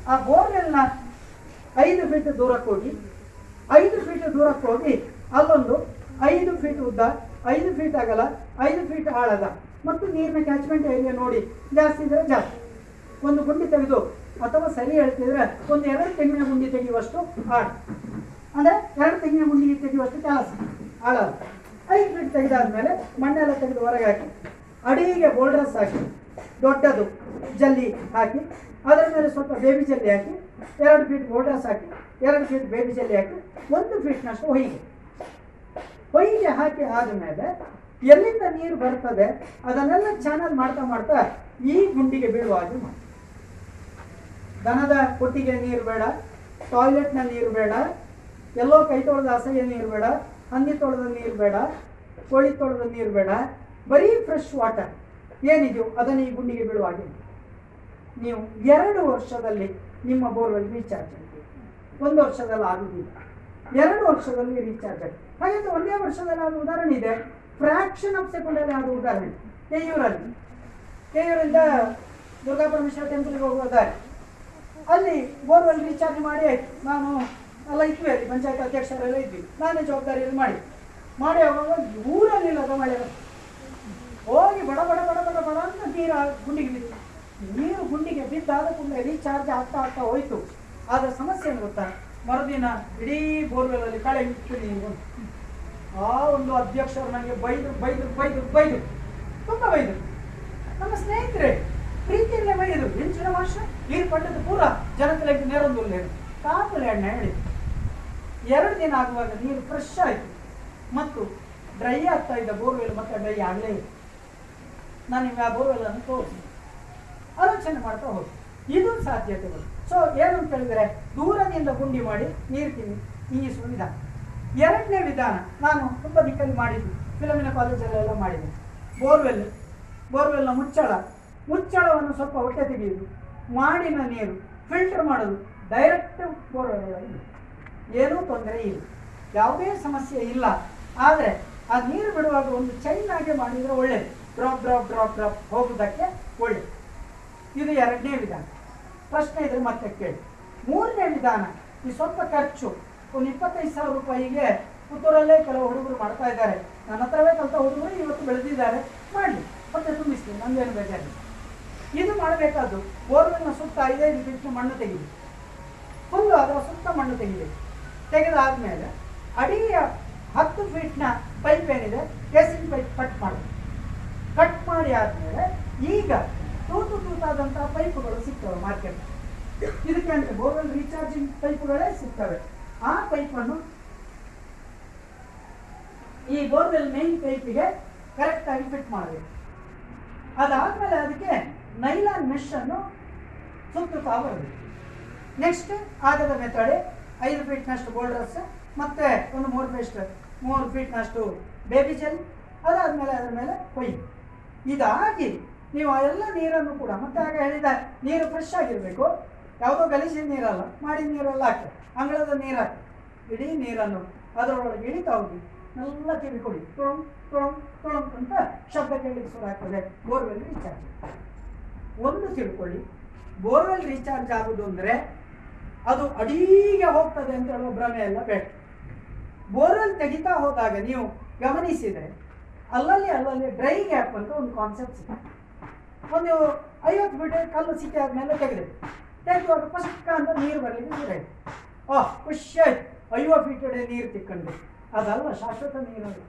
ಆ 0.08 0.18
ಬೋರ್ವೆಲ್ನ 0.18 0.76
ಐದು 1.76 2.08
ಫೀಟ್ 2.08 2.38
ದೂರಕ್ಕೆ 2.38 2.70
ಹೋಗಿ, 2.70 2.92
ಐದು 3.72 4.00
ಫೀಟ್ 4.00 4.34
ದೂರಕ್ಕೆ 4.34 4.66
ಹೋಗಿ 4.66 5.04
ಅಲ್ಲೊಂದು 5.34 5.86
ಐದು 6.22 6.56
ಫೀಟ್ 6.56 6.80
ಉದ್ದ, 6.80 7.00
ಐದು 7.46 7.74
ಫೀಟ್ 7.74 7.96
ಆಗಲ್ಲ 7.96 8.20
ಐದು 8.60 8.88
ಫೀಟ್ 8.88 9.08
ಆಳದ 9.08 9.56
ಮತ್ತು 9.86 10.06
ನೀರಿನ 10.06 10.42
ಕ್ಯಾಚ್ಮೆಂಟ್ 10.44 10.86
ಏರಿಯಾ 10.86 11.12
ನೋಡಿ. 11.12 11.40
ಜಾಸ್ತಿ 11.74 12.02
ಇದ್ರೆ 12.02 12.28
ಜಾಸ್ತಿ. 12.28 12.56
ಒಂದು 13.26 13.42
ಗುಂಡಿ 13.42 13.66
ತೆಗೆದು 13.66 13.98
ಅಥವಾ 14.44 14.68
ಸರಿ 14.68 14.92
ಹೇಳ್ತಿದ್ರೆ 14.92 15.72
ಒಂದು 15.72 15.84
ಎರಡು 15.84 16.16
ತೆಂಗಿನ 16.16 16.44
ಗುಂಡಿ 16.44 16.70
ತೆಗೆಯುವಷ್ಟು 16.70 17.18
ಆಳ. 17.52 17.64
ಅಂದ್ರೆ 18.54 18.74
ಎರಡು 18.96 19.20
ತೆಂಗಿನ 19.20 19.44
ಗುಂಡಿ 19.48 19.74
ತೆಗೆಯುವಷ್ಟು 19.74 20.22
ಕೆಲಸ. 20.22 20.48
ಆಳ 21.04 21.16
ಐದು 21.90 22.08
ಫೀಟ್ 22.14 22.32
ತೆಗೆದಾದ್ಮೇಲೆ 22.32 23.20
ಮಣ್ಣೆಲ್ಲ 23.20 23.52
ತೆಗೆದು 23.52 23.80
ಹೊರಗೆ 23.80 24.04
ಹಾಕಿ. 24.04 24.26
ಅಡಿಗೆ 24.84 25.28
ಬೋಲ್ಡ್ರಸ್ 25.28 25.76
ಹಾಕಿ. 25.76 26.00
ದೊಡ್ಡದು 26.62 27.04
ಜಲ್ಲಿ 27.58 27.92
ಹಾಕಿ. 27.92 28.38
ಅದರ 28.84 29.04
ಮೇಲೆ 29.14 29.28
ಸ್ವಲ್ಪ 29.30 29.52
ಬೇಬಿ 29.52 29.84
ಜಲ್ಲಿ 29.84 30.10
ಹಾಕಿ. 30.10 30.32
ಎರಡು 30.82 31.04
ಫೀಟ್ 31.04 31.28
ಬೋಲ್ಡ್ರಸ್ 31.28 31.66
ಹಾಕಿ. 31.66 31.86
ಎರಡು 32.24 32.44
ಫೀಟ್ 32.44 32.64
ಬೇಬಿ 32.64 32.92
ಜಲ್ಲಿ 32.92 33.16
ಹಾಕಿ. 33.16 33.36
ಒಂದು 33.74 34.02
ಫೀಟ್ನಷ್ಟು 34.02 34.46
ಹೊಯ್ಗೆ. 34.46 34.80
ಹೊಯ್ಗೆ 36.12 36.46
ಹಾಕಿ 36.46 36.82
ಆದಮೇಲೆ 36.82 37.46
ಎಲ್ಲಿಂದ 38.12 38.44
ನೀರು 38.58 38.76
ಬರ್ತದೆ, 38.82 39.26
ಅದನ್ನೆಲ್ಲ 39.68 40.08
ಚಾನಲ್ 40.24 40.54
ಮಾಡ್ತಾ 40.60 40.82
ಮಾಡ್ತಾ 40.92 41.18
ಈ 41.72 41.76
ಗುಂಡಿಗೆ 41.96 42.28
ಬೀಳುವ 42.34 42.54
ಹಾಗೆ 42.60 42.78
ಮಾಡಿ 42.84 43.00
ದನದ 44.64 44.94
ಕೊಟ್ಟಿಗೆ 45.20 45.54
ನೀರು 45.64 45.82
ಬೇಡ 45.90 46.02
ಟಾಯ್ಲೆಟ್ನ 46.70 47.22
ನೀರು 47.32 47.50
ಬೇಡ, 47.58 47.72
ಎಲ್ಲೋ 48.62 48.76
ಕೈ 48.90 48.98
ತೊಳೆದ 49.08 49.28
ಅಸಹ್ಯ 49.36 49.62
ನೀರು 49.72 49.88
ಬೇಡ, 49.94 50.04
ಹಂದಿ 50.52 50.74
ತೊಳೆದ 50.82 51.04
ನೀರು 51.16 51.34
ಬೇಡ, 51.42 51.56
ಕೋಳಿ 52.30 52.50
ತೊಳೆದ 52.60 52.84
ನೀರು 52.94 53.10
ಬೇಡ, 53.16 53.30
ಬರೀ 53.90 54.08
ಫ್ರೆಶ್ 54.26 54.52
ವಾಟರ್ 54.60 54.92
ಏನಿದೆಯೋ 55.52 55.86
ಅದನ್ನು 56.00 56.22
ಈ 56.26 56.30
ಗುಂಡಿಗೆ 56.36 56.64
ಬೀಳುವ 56.68 56.86
ಹಾಗೆ. 56.88 57.06
ನೀವು 58.22 58.40
ಎರಡು 58.76 59.00
ವರ್ಷದಲ್ಲಿ 59.12 59.68
ನಿಮ್ಮ 60.10 60.24
ಬೋರ್ವೆಲ್ 60.36 60.68
ರೀಚಾರ್ಜ್ 60.76 61.12
ಆಗಿದೆ. 61.16 61.40
ಒಂದು 62.06 62.18
ವರ್ಷದಲ್ಲಿ 62.26 62.66
ಆಗುವುದಿಲ್ಲ 62.72 63.10
ಎರಡು 63.82 64.02
ವರ್ಷದಲ್ಲಿ 64.10 64.56
ರೀಚಾರ್ಜ್ 64.70 65.02
ಆಗಿ 65.06 65.16
ಹಾಗೆ 65.40 65.68
ಒಂದೇ 65.76 65.94
ವರ್ಷದಲ್ಲಿ 66.06 66.42
ಆದ 66.46 66.54
ಉದಾಹರಣೆ 66.64 66.94
ಇದೆ. 67.00 67.14
ಫ್ರಾಕ್ಷನ್ 67.60 68.16
ಆಫ್ 68.20 68.30
ಸೆಕೆಂಡಲ್ಲಿ 68.34 68.72
ಆದ 68.78 68.88
ಉದಾಹರಣೆ 69.00 69.30
ಕೆಯೂರಲ್ಲಿ 69.70 70.28
ಕೆಯೂರಿಂದ 71.14 71.58
ದುರ್ಗಾ 72.46 72.66
ಪರಮೇಶ್ವರ 72.72 73.06
ಟೆಂಪಲ್ಗೆ 73.12 73.42
ಹೋಗುವ 73.46 73.66
ದಾರಿ. 73.74 73.92
ಅಲ್ಲಿ 74.94 75.16
ಬೋರ್ವೆಲ್ 75.48 75.82
ರೀಚಾರ್ಜ್ 75.88 76.18
ಮಾಡಿ 76.28 76.44
ಆಯ್ತು. 76.50 76.70
ನಾನು 76.88 77.10
ಎಲ್ಲ 77.72 77.82
ಇದ್ವಿ 77.90 78.08
ಅಲ್ಲಿ, 78.14 78.26
ಪಂಚಾಯತ್ 78.30 78.62
ಅಧ್ಯಕ್ಷರೆಲ್ಲ 78.66 79.18
ಇದ್ವಿ. 79.24 79.42
ನಾನೇ 79.60 79.82
ಜವಾಬ್ದಾರಿಯಲ್ಲಿ 79.90 80.36
ಮಾಡಿ 80.42 80.58
ಮಾಡಿ 81.22 81.40
ಹೋಗುವಾಗ 81.46 81.80
ಊರಲ್ಲಿಲ್ಲದ 82.14 82.74
ಮಳೆ 82.82 82.96
ಹೋಗಿ 84.28 84.62
ಬಡ 84.70 84.80
ಬಡ 84.90 85.00
ಬಡ 85.08 85.18
ಬಡ 85.28 85.38
ಬಡ 85.48 85.56
ಅಂತ 85.66 85.88
ನೀರು 85.96 86.18
ಗುಂಡಿಗೆ 86.44 86.70
ಬಿದ್ದು 86.74 86.92
ನೀರು 87.56 87.82
ಗುಂಡಿಗೆ 87.92 88.24
ಬಿದ್ದಾದ 88.32 88.66
ಕೂಡಲೇ 88.78 89.02
ರೀಚಾರ್ಜ್ 89.10 89.48
ಆಗ್ತಾ 89.58 89.78
ಆಗ್ತಾ 89.84 90.02
ಹೋಯ್ತು. 90.10 90.38
ಆದ್ರೆ 90.92 91.10
ಸಮಸ್ಯೆ 91.20 91.50
ಏನು 91.50 91.60
ಗೊತ್ತಾ? 91.66 91.84
ಮರುದಿನ 92.28 92.66
ಇಡೀ 93.02 93.18
ಬೋರ್ವೆಲ್ 93.52 93.84
ಅಲ್ಲಿ 93.88 94.00
ಕಳೆ 94.06 94.20
ಬಂತು. 94.84 95.22
ಆ 96.02 96.28
ಒಂದು 96.28 96.54
ಅಧ್ಯಕ್ಷರು 96.54 97.12
ನನಗೆ 97.12 97.34
ಬೈದು 97.42 97.80
ಬೈದು 97.80 98.04
ಬೈದು 98.18 98.40
ಬೈದು 98.52 98.78
ತುಂಬಾ 99.46 99.70
ಬೈದು 99.70 99.94
ನಮ್ಮ 100.80 100.94
ಸ್ನೇಹಿತರೆ 100.94 101.50
ಪ್ರೀತಿಯಲ್ಲೇ 102.06 102.54
ಬೈದು 102.54 102.86
ಹೆಂಚಿನ 102.98 103.26
ವರ್ಷ 103.38 103.56
ನೀರು 103.90 104.10
ಪಟ್ಟದ್ದು 104.10 104.40
ಪೂರ 104.48 104.62
ಜನಕಲೆಗೆ 104.98 105.44
ನೇರೊಂದು 105.44 105.82
ಕಾಪುಲೆ 106.42 106.86
ಎಣ್ಣೆ 106.86 107.10
ಎರಡು 108.48 108.80
ದಿನ 108.80 108.94
ಆಗುವಾಗ 108.96 109.30
ನೀರು 109.44 109.60
ಫ್ರೆಶ್ 109.60 109.98
ಆಯಿತು. 109.98 110.26
ಮತ್ತು 110.96 111.20
ಡ್ರೈ 111.78 112.06
ಆಗ್ತಾ 112.06 112.34
ಇದ್ದ 112.34 112.50
ಬೋರ್ವೆಲ್ 112.50 112.96
ಮತ್ತೆ 112.96 113.18
ಡ್ರೈ 113.18 113.40
ಆಗಲೇ 113.40 113.66
ಇಲ್ಲ. 113.66 113.84
ನಾನು 115.10 115.24
ನಿಮ್ಗೆ 115.26 115.42
ಆ 115.42 115.48
ಬೋರ್ವೆಲ್ 115.48 115.86
ಅನ್ನು 115.86 116.00
ತೋರಿಸಿ 116.00 116.40
ಆಲೋಚನೆ 117.40 117.80
ಮಾಡ್ತಾ 117.80 118.06
ಹೋಗಿ 118.06 118.32
ಇದು 118.78 119.02
ಸಾಧ್ಯತೆಗಳು. 119.04 119.88
ಸೊ 119.88 119.96
ಏನು 120.16 120.38
ಅಂತ 120.38 120.54
ಹೇಳಿದ್ರೆ, 120.54 120.84
ದೂರದಿಂದ 121.16 121.68
ಗುಂಡಿ 121.68 122.00
ಮಾಡಿ 122.00 122.24
ನೀರು 122.24 122.70
ತಿನ್ನಿ. 122.76 122.96
ಇಂಗಿಸುವ 123.34 123.66
ವಿಧಾನ 123.66 123.92
ಎರಡನೇ 124.66 125.00
ವಿಧಾನ 125.10 125.36
ನಾನು 125.64 125.82
ತುಂಬ 126.02 126.16
ದಿಕ್ಕಲ್ಲಿ 126.26 126.56
ಮಾಡಿದ್ದು. 126.62 126.90
ಫಿಲಮಿನ 127.18 127.50
ಕಾಲೇಜಲ್ಲೆಲ್ಲ 127.58 128.12
ಮಾಡಿದೆ. 128.22 128.48
ಬೋರ್ವೆಲ್ 129.00 129.44
ಬೋರ್ವೆಲ್ನ 130.12 130.52
ಮುಚ್ಚಳ. 130.58 130.90
ಮುಚ್ಚಳವನ್ನು 131.48 132.12
ಸ್ವಲ್ಪ 132.18 132.36
ಹೊಟ್ಟೆ 132.44 132.64
ತೆಗೆಯುವುದು, 132.72 133.06
ಮಾಡಿನ 133.54 134.00
ನೀರು 134.12 134.34
ಫಿಲ್ಟರ್ 134.68 135.04
ಮಾಡೋದು 135.10 135.36
ಡೈರೆಕ್ಟ್ 135.72 136.22
ಬೋರ್ವೆಲ್ 136.52 137.16
ಏನೂ 138.02 138.18
ತೊಂದರೆ 138.30 138.60
ಇಲ್ಲ. 138.68 138.80
ಯಾವುದೇ 139.34 139.68
ಸಮಸ್ಯೆ 139.86 140.20
ಇಲ್ಲ. 140.32 140.44
ಆದರೆ 141.06 141.30
ಆ 141.72 141.76
ನೀರು 141.88 142.10
ಬಿಡುವಾಗ 142.16 142.46
ಒಂದು 142.60 142.72
ಚೈನ್ 142.84 143.10
ಆಗಿ 143.16 143.32
ಮಾಡಿದರೆ 143.42 143.74
ಒಳ್ಳೆಯದು 143.80 144.10
ಡ್ರಾಪ್ 144.36 144.62
ಡ್ರಾಪ್ 144.64 144.88
ಡ್ರಾಪ್ 144.92 145.14
ಡ್ರಾಪ್ 145.18 145.38
ಹೋಗುವುದಕ್ಕೆ 145.50 146.06
ಒಳ್ಳೆಯದು 146.44 146.70
ಇದು 147.60 147.72
ಎರಡನೇ 147.84 148.14
ವಿಧಾನ. 148.22 148.44
ಪ್ರಶ್ನೆ 149.10 149.40
ಇದ್ರೆ 149.46 149.60
ಮತ್ತೆ 149.68 149.88
ಕೇಳಿ. 150.00 150.18
ಮೂರನೇ 150.68 151.06
ವಿಧಾನ, 151.14 151.42
ಈ 151.86 151.90
ಸ್ವಲ್ಪ 151.98 152.20
ಖರ್ಚು. 152.34 152.68
ಒಂದು 153.16 153.28
ಇಪ್ಪತ್ತೈದು 153.32 153.72
ಸಾವಿರ 153.76 153.92
ರೂಪಾಯಿಗೆ 153.98 154.46
ಪುತ್ತೂರಲ್ಲೇ 154.88 155.36
ಕೆಲವು 155.48 155.66
ಹುಡುಗರು 155.70 155.96
ಮಾಡ್ತಾ 156.04 156.26
ಇದ್ದಾರೆ. 156.32 156.56
ನನ್ನ 156.88 157.00
ಹತ್ರವೇ 157.04 157.32
ಕಲಿತ 157.38 157.56
ಹುಡುಗರು 157.64 157.94
ಇವತ್ತು 158.04 158.22
ಬೆಳೆದಿದ್ದಾರೆ. 158.28 158.78
ಮಾಡಲಿ. 159.14 159.42
ಮತ್ತೆ 159.74 159.90
ತುಂಬಿಸ್ತೀನಿ 159.98 160.38
ನಂದೇನು 160.44 160.72
ಬೇಜಾರಿ. 160.78 161.08
ಇದು 162.00 162.12
ಮಾಡಬೇಕಾದ್ದು 162.22 162.78
ಬೋರ್ವೆಲ್ನ 163.08 163.50
ಸುತ್ತ 163.58 163.78
ಐದೈದು 163.92 164.20
ಫೀಟ್ನ 164.26 164.50
ಮಣ್ಣು 164.58 164.74
ತೆಗಿಬೇಕು 164.80 165.12
ಫುಲ್ಲು 166.10 166.34
ಅದರ 166.42 166.58
ಸುತ್ತ 166.68 166.86
ಮಣ್ಣು 166.98 167.14
ತೆಗಿಬೇಕು 167.20 167.56
ತೆಗೆದಾದ್ಮೇಲೆ 168.12 168.88
ಅಡಿಯ 169.42 169.76
ಹತ್ತು 170.36 170.62
ಫೀಟ್ನ 170.72 171.04
ಪೈಪ್ 171.44 171.68
ಏನಿದೆ 171.74 172.00
ಕೆಸಿನ 172.32 172.64
ಪೈಪ್ 172.72 172.90
ಕಟ್ 172.98 173.16
ಮಾಡಬೇಕು 173.22 173.52
ಕಟ್ 174.38 174.60
ಮಾಡಿ 174.68 174.92
ಆದಮೇಲೆ 175.00 175.44
ಈಗ 175.96 176.10
ತೂತು 176.68 176.96
ತೂತಾದಂತಹ 177.04 177.66
ಪೈಪುಗಳು 177.76 178.18
ಸಿಗ್ತವೆ 178.26 178.58
ಮಾರ್ಕೆಟ್ 178.66 179.00
ಇದಕ್ಕೆ 179.90 180.34
ಬೋರ್ವೆಲ್ 180.40 180.70
ರೀಚಾರ್ಜಿಂಗ್ 180.80 181.30
ಪೈಪುಗಳೇ 181.42 181.88
ಸಿಗ್ತವೆ. 182.00 182.38
ಆ 182.90 182.94
ಪೈಪನ್ನು 183.12 183.56
ಈ 186.34 186.38
ಬೋರ್ವೆಲ್ 186.52 186.90
ಮೇನ್ 186.96 187.14
ಪೈಪಿಗೆ 187.22 187.66
ಕರೆಕ್ಟ್ 188.18 188.48
ಆಗಿ 188.52 188.66
ಫಿಟ್ 188.72 188.90
ಮಾಡಬೇಕು. 188.96 189.28
ಅದಾದ್ಮೇಲೆ 190.42 190.96
ಅದಕ್ಕೆ 191.04 191.32
ನೈಲಾನ್ 191.84 192.26
ಮೆಶ್ 192.32 192.52
ಅನ್ನು 192.60 192.78
ಸುತ್ತುತ್ತಾ 193.72 194.14
ಬರಬೇಕು. 194.24 194.58
ನೆಕ್ಸ್ಟ್ 195.44 195.72
ಆಗದ 196.10 196.32
ಮೆಥಡ್, 196.42 196.74
ಐದು 197.28 197.42
ಫೀಟ್ನಷ್ಟು 197.48 197.90
ಬೋಲ್ಡರ್ಸ್ 197.96 198.38
ಮತ್ತೆ 198.80 199.08
ಒಂದು 199.36 199.48
ಮೂರು 199.54 199.68
ಫೀಟ್ 199.74 200.12
ಮೂರು 200.48 200.66
ಫೀಟ್ನಷ್ಟು 200.74 201.22
ಬೇಬಿ 201.72 201.94
ಜೆಲ್ 202.00 202.18
ಅದಾದ್ಮೇಲೆ 202.68 203.12
ಅದರ 203.18 203.30
ಮೇಲೆ 203.40 203.54
ಕೊಯ್ಯಿ 203.74 203.94
ಇದಾಗಿ 204.72 205.28
ನೀವು 205.76 205.88
ಆ 205.94 205.96
ಎಲ್ಲ 206.08 206.24
ನೀರನ್ನು 206.38 206.74
ಕೂಡ, 206.82 206.90
ಮತ್ತೆ 207.02 207.18
ಆಗ 207.26 207.34
ಹೇಳಿದ 207.44 207.68
ನೀರು 208.06 208.26
ಫ್ರೆಶ್ 208.32 208.52
ಆಗಿರಬೇಕು. 208.60 209.06
ಯಾವುದೋ 209.62 209.84
ಗಲೀಜಿನ 209.94 210.24
ನೀರಲ್ಲ 210.32 210.62
ಮಾಡಿ 210.84 211.02
ನೀರೆಲ್ಲ 211.10 211.42
ಹಾಕಿ, 211.48 211.68
ಅಂಗಳದ 212.00 212.32
ನೀರು 212.42 212.58
ಹಾಕಿ, 212.60 212.80
ಇಡೀ 213.32 213.48
ನೀರನ್ನು 213.62 214.00
ಅದರೊಳಗೆ 214.40 214.86
ಇಳಿತಾ 214.90 215.12
ಹೋಗಿ, 215.18 215.38
ಎಲ್ಲ 215.82 216.10
ಕಿವಿಕೊಡಿ 216.22 216.60
ತೊಳಂ 216.76 216.98
ತೊಳಂ 217.30 217.54
ತೊಳಂ 217.82 218.04
ಅಂತ 218.18 218.32
ಶಬ್ದ 218.74 218.92
ಕೇಳಲಿಕ್ಕೆ 219.04 219.30
ಶುರು 219.34 219.46
ಆಗ್ತದೆ. 219.52 219.80
ಬೋರ್ವೆಲ್ 220.08 220.42
ರೀಚಾರ್ಜ್ 220.50 220.82
ಒಂದು 222.06 222.26
ತಿಳ್ಕೊಳ್ಳಿ, 222.36 222.80
ಬೋರ್ವೆಲ್ 223.44 223.84
ರೀಚಾರ್ಜ್ 223.92 224.32
ಆಗುದು 224.38 224.64
ಅಂದ್ರೆ 224.70 224.94
ಅದು 225.92 226.04
ಅಡೀಗೆ 226.22 226.88
ಹೋಗ್ತದೆ 226.96 227.32
ಅಂತ 227.38 227.48
ಹೇಳುವ 227.54 227.70
ಭ್ರಮೆ 227.78 228.00
ಎಲ್ಲ 228.08 228.20
ಬೇಡ. 228.28 228.42
ಬೋರ್ವೆಲ್ 229.54 229.94
ತೆಗಿತಾ 230.02 230.34
ಹೋದಾಗ 230.42 230.74
ನೀವು 230.88 231.04
ಗಮನಿಸಿದರೆ 231.44 232.10
ಅಲ್ಲಲ್ಲಿ 232.76 233.10
ಅಲ್ಲಲ್ಲಿ 233.16 233.48
ಡ್ರೈ 233.58 233.76
ಗ್ಯಾಪ್ 233.90 234.14
ಅಂತ 234.18 234.30
ಒಂದು 234.40 234.52
ಕಾನ್ಸೆಪ್ಟ್ 234.60 234.96
ಸಿಗುತ್ತೆ 234.98 235.30
ಒಂದು 236.16 236.34
ಐವತ್ತು 236.92 237.16
ಮೀಟರ್ 237.20 237.46
ಕಲ್ಲು 237.54 237.74
ಸಿಕ್ಕಿ 237.82 237.98
ಆದಮೇಲೆ 238.04 238.36
ತೆಗೆದೆ 238.42 238.64
ತೆಗೆದುವಾಗ 239.24 239.64
ಪುಷ್ಕ 239.74 240.08
ಅಂತ 240.08 240.28
ನೀರು 240.28 240.60
ಬರಲಿಕ್ಕೆ 240.60 240.96
ಶುರು 241.00 241.16
ಓಹ್ 241.92 242.24
ಖುಷಿ 242.24 242.60
ಆಯ್ತು 242.60 243.14
ಅಯ್ಯೋ 243.14 243.36
ಫೀಟ್ 243.44 243.90
ನೀರು 243.90 244.08
ತಿಕ್ಕಂಡು. 244.12 244.52
ಅದಲ್ಲ, 244.96 245.32
ಶಾಶ್ವತ 245.32 245.76
ನೀರು 245.76 246.06
ಅದು. 246.06 246.22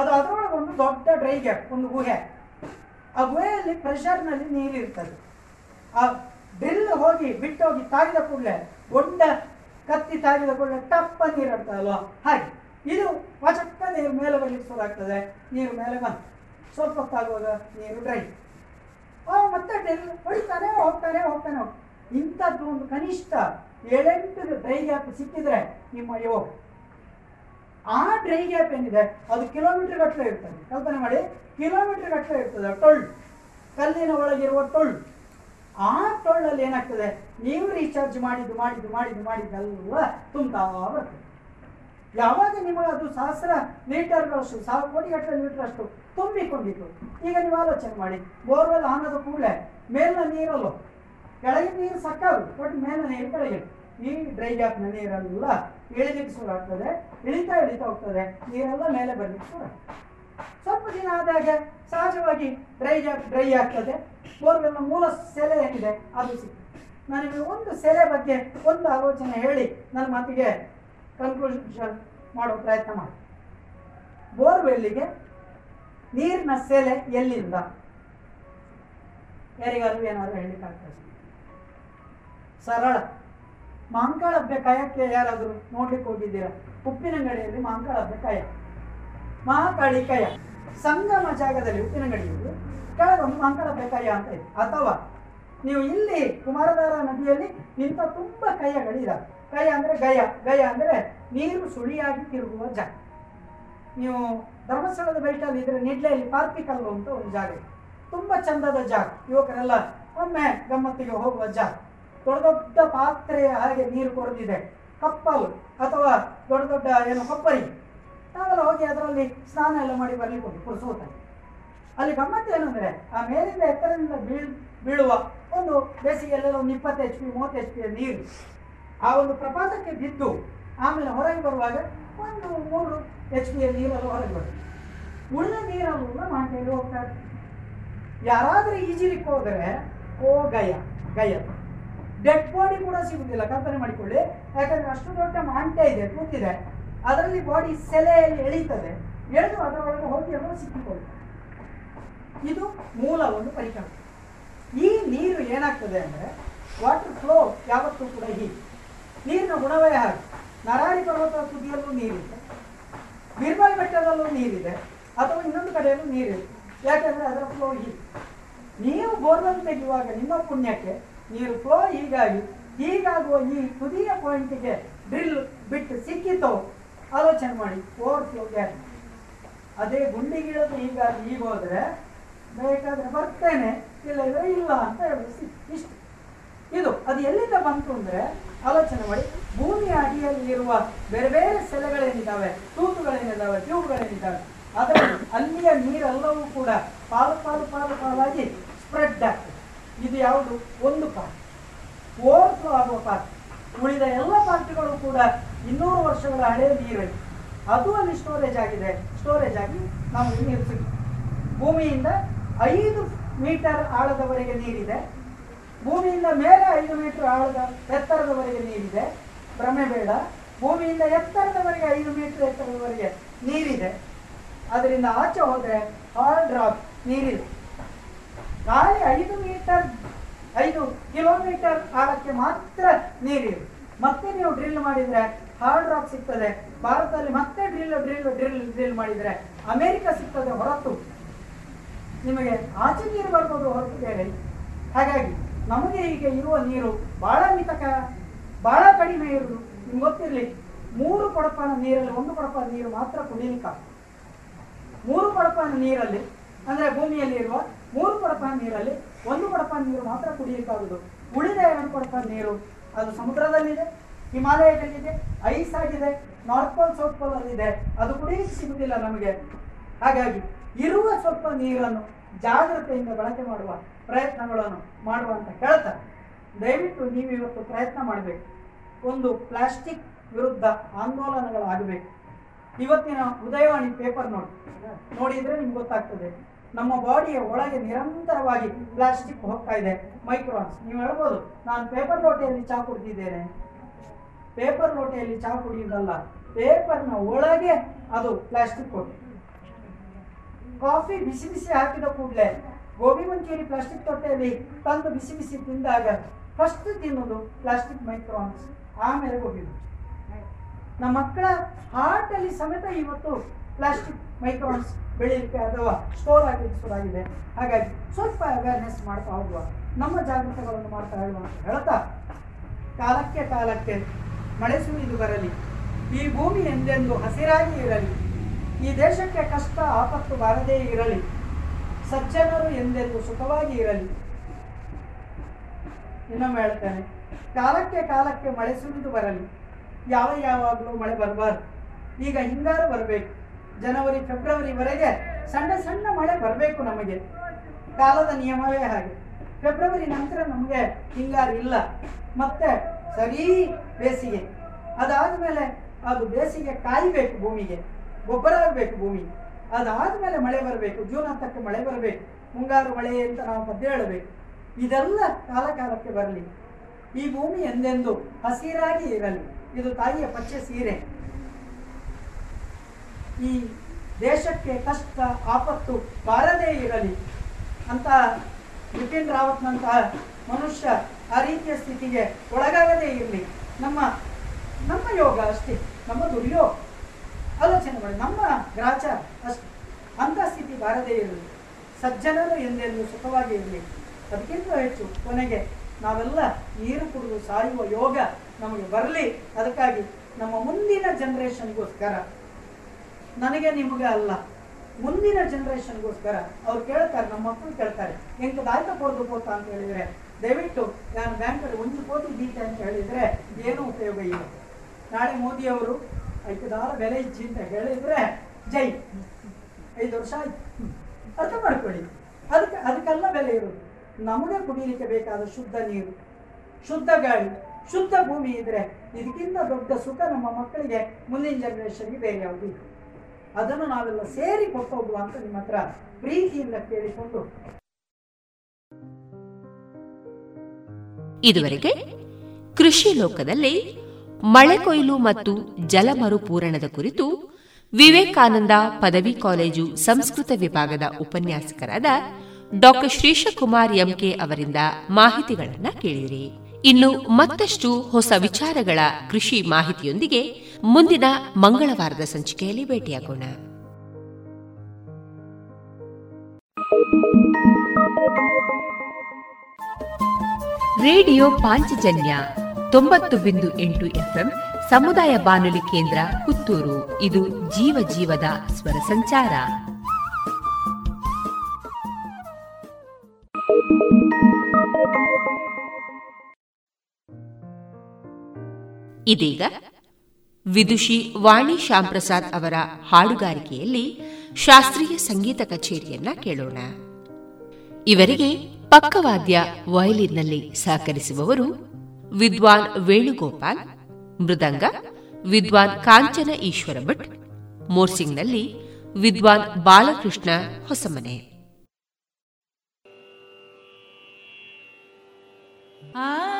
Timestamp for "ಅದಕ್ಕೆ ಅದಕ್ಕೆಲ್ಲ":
422.50-423.32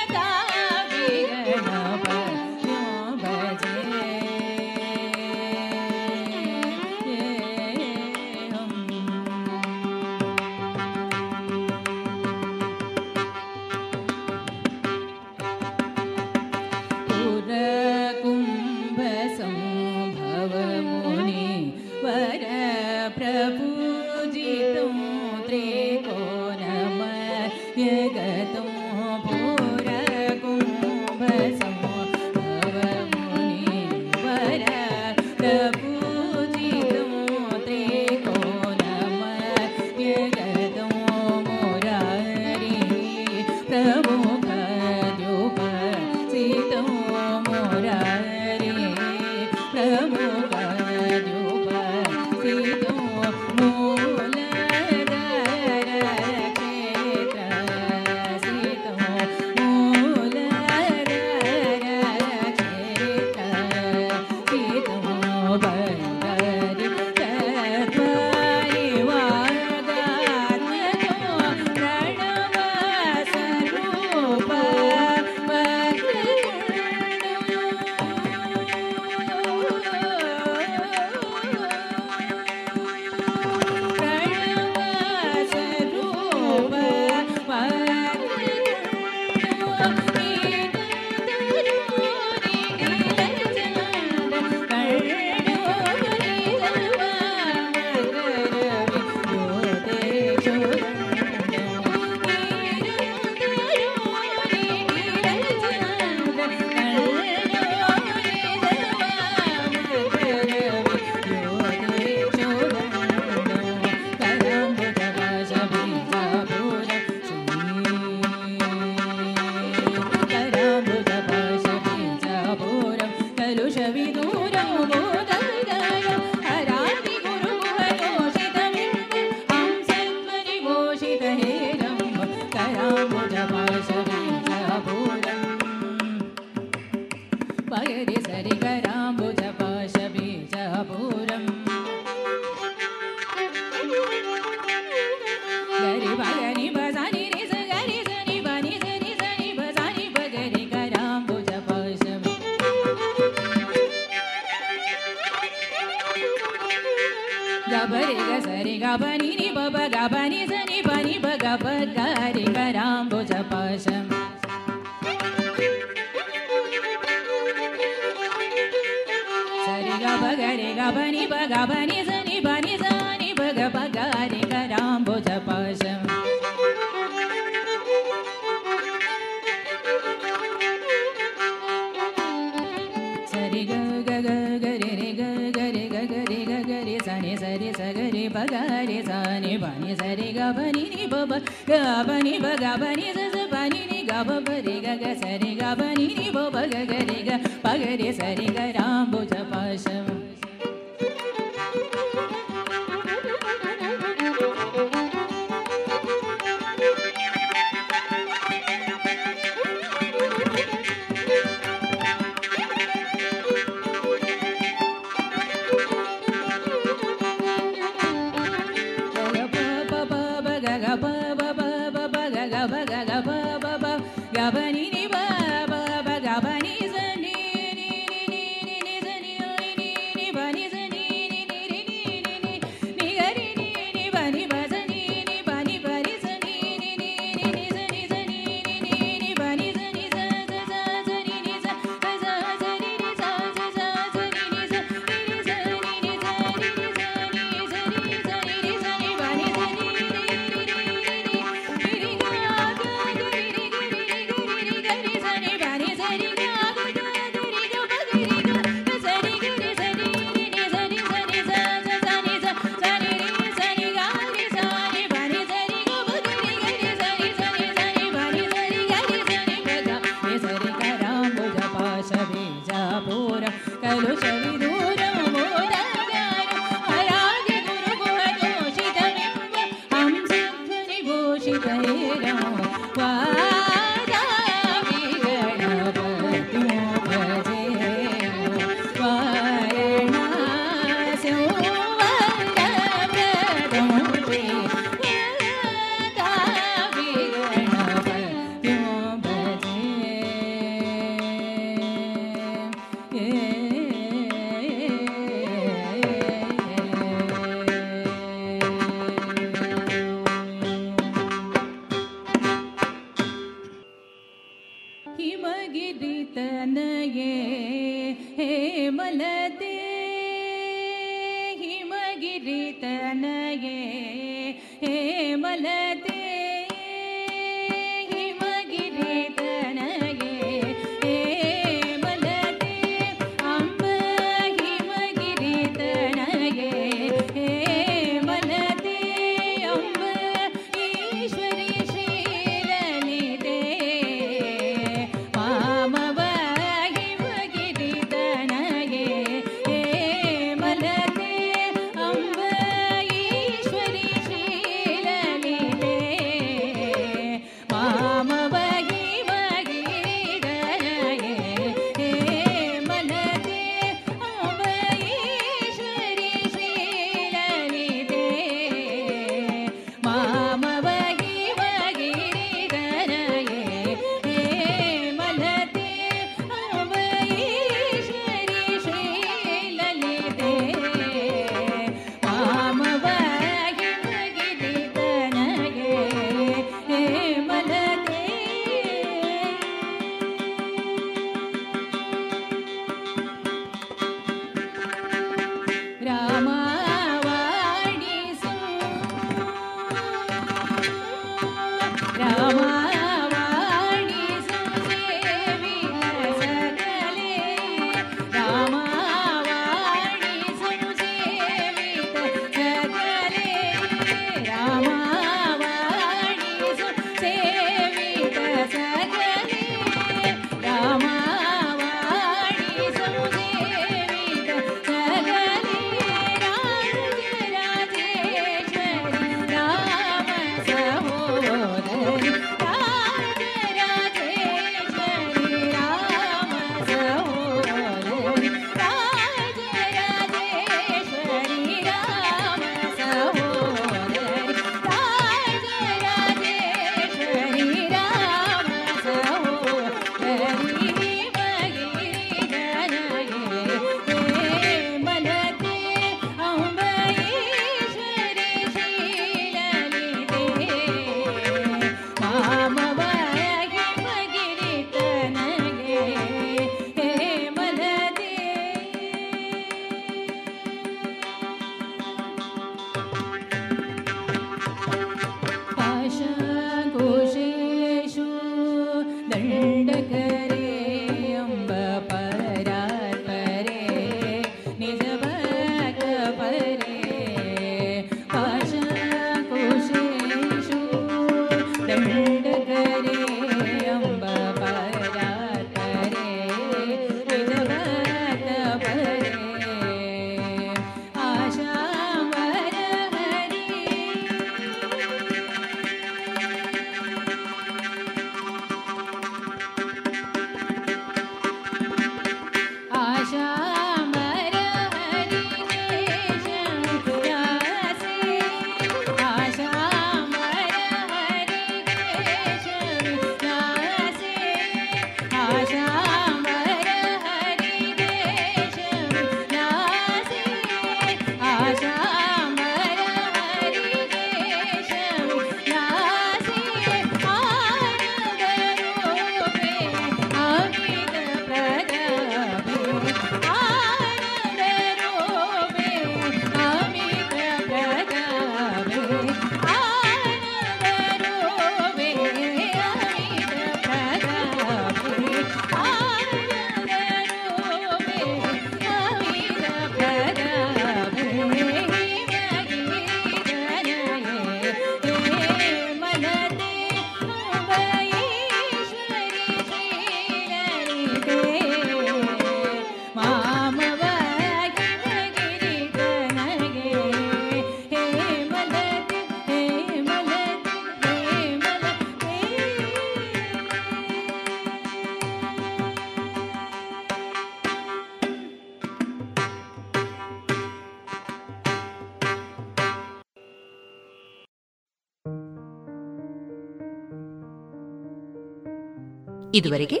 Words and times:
ಇದುವರೆಗೆ 599.54 600.00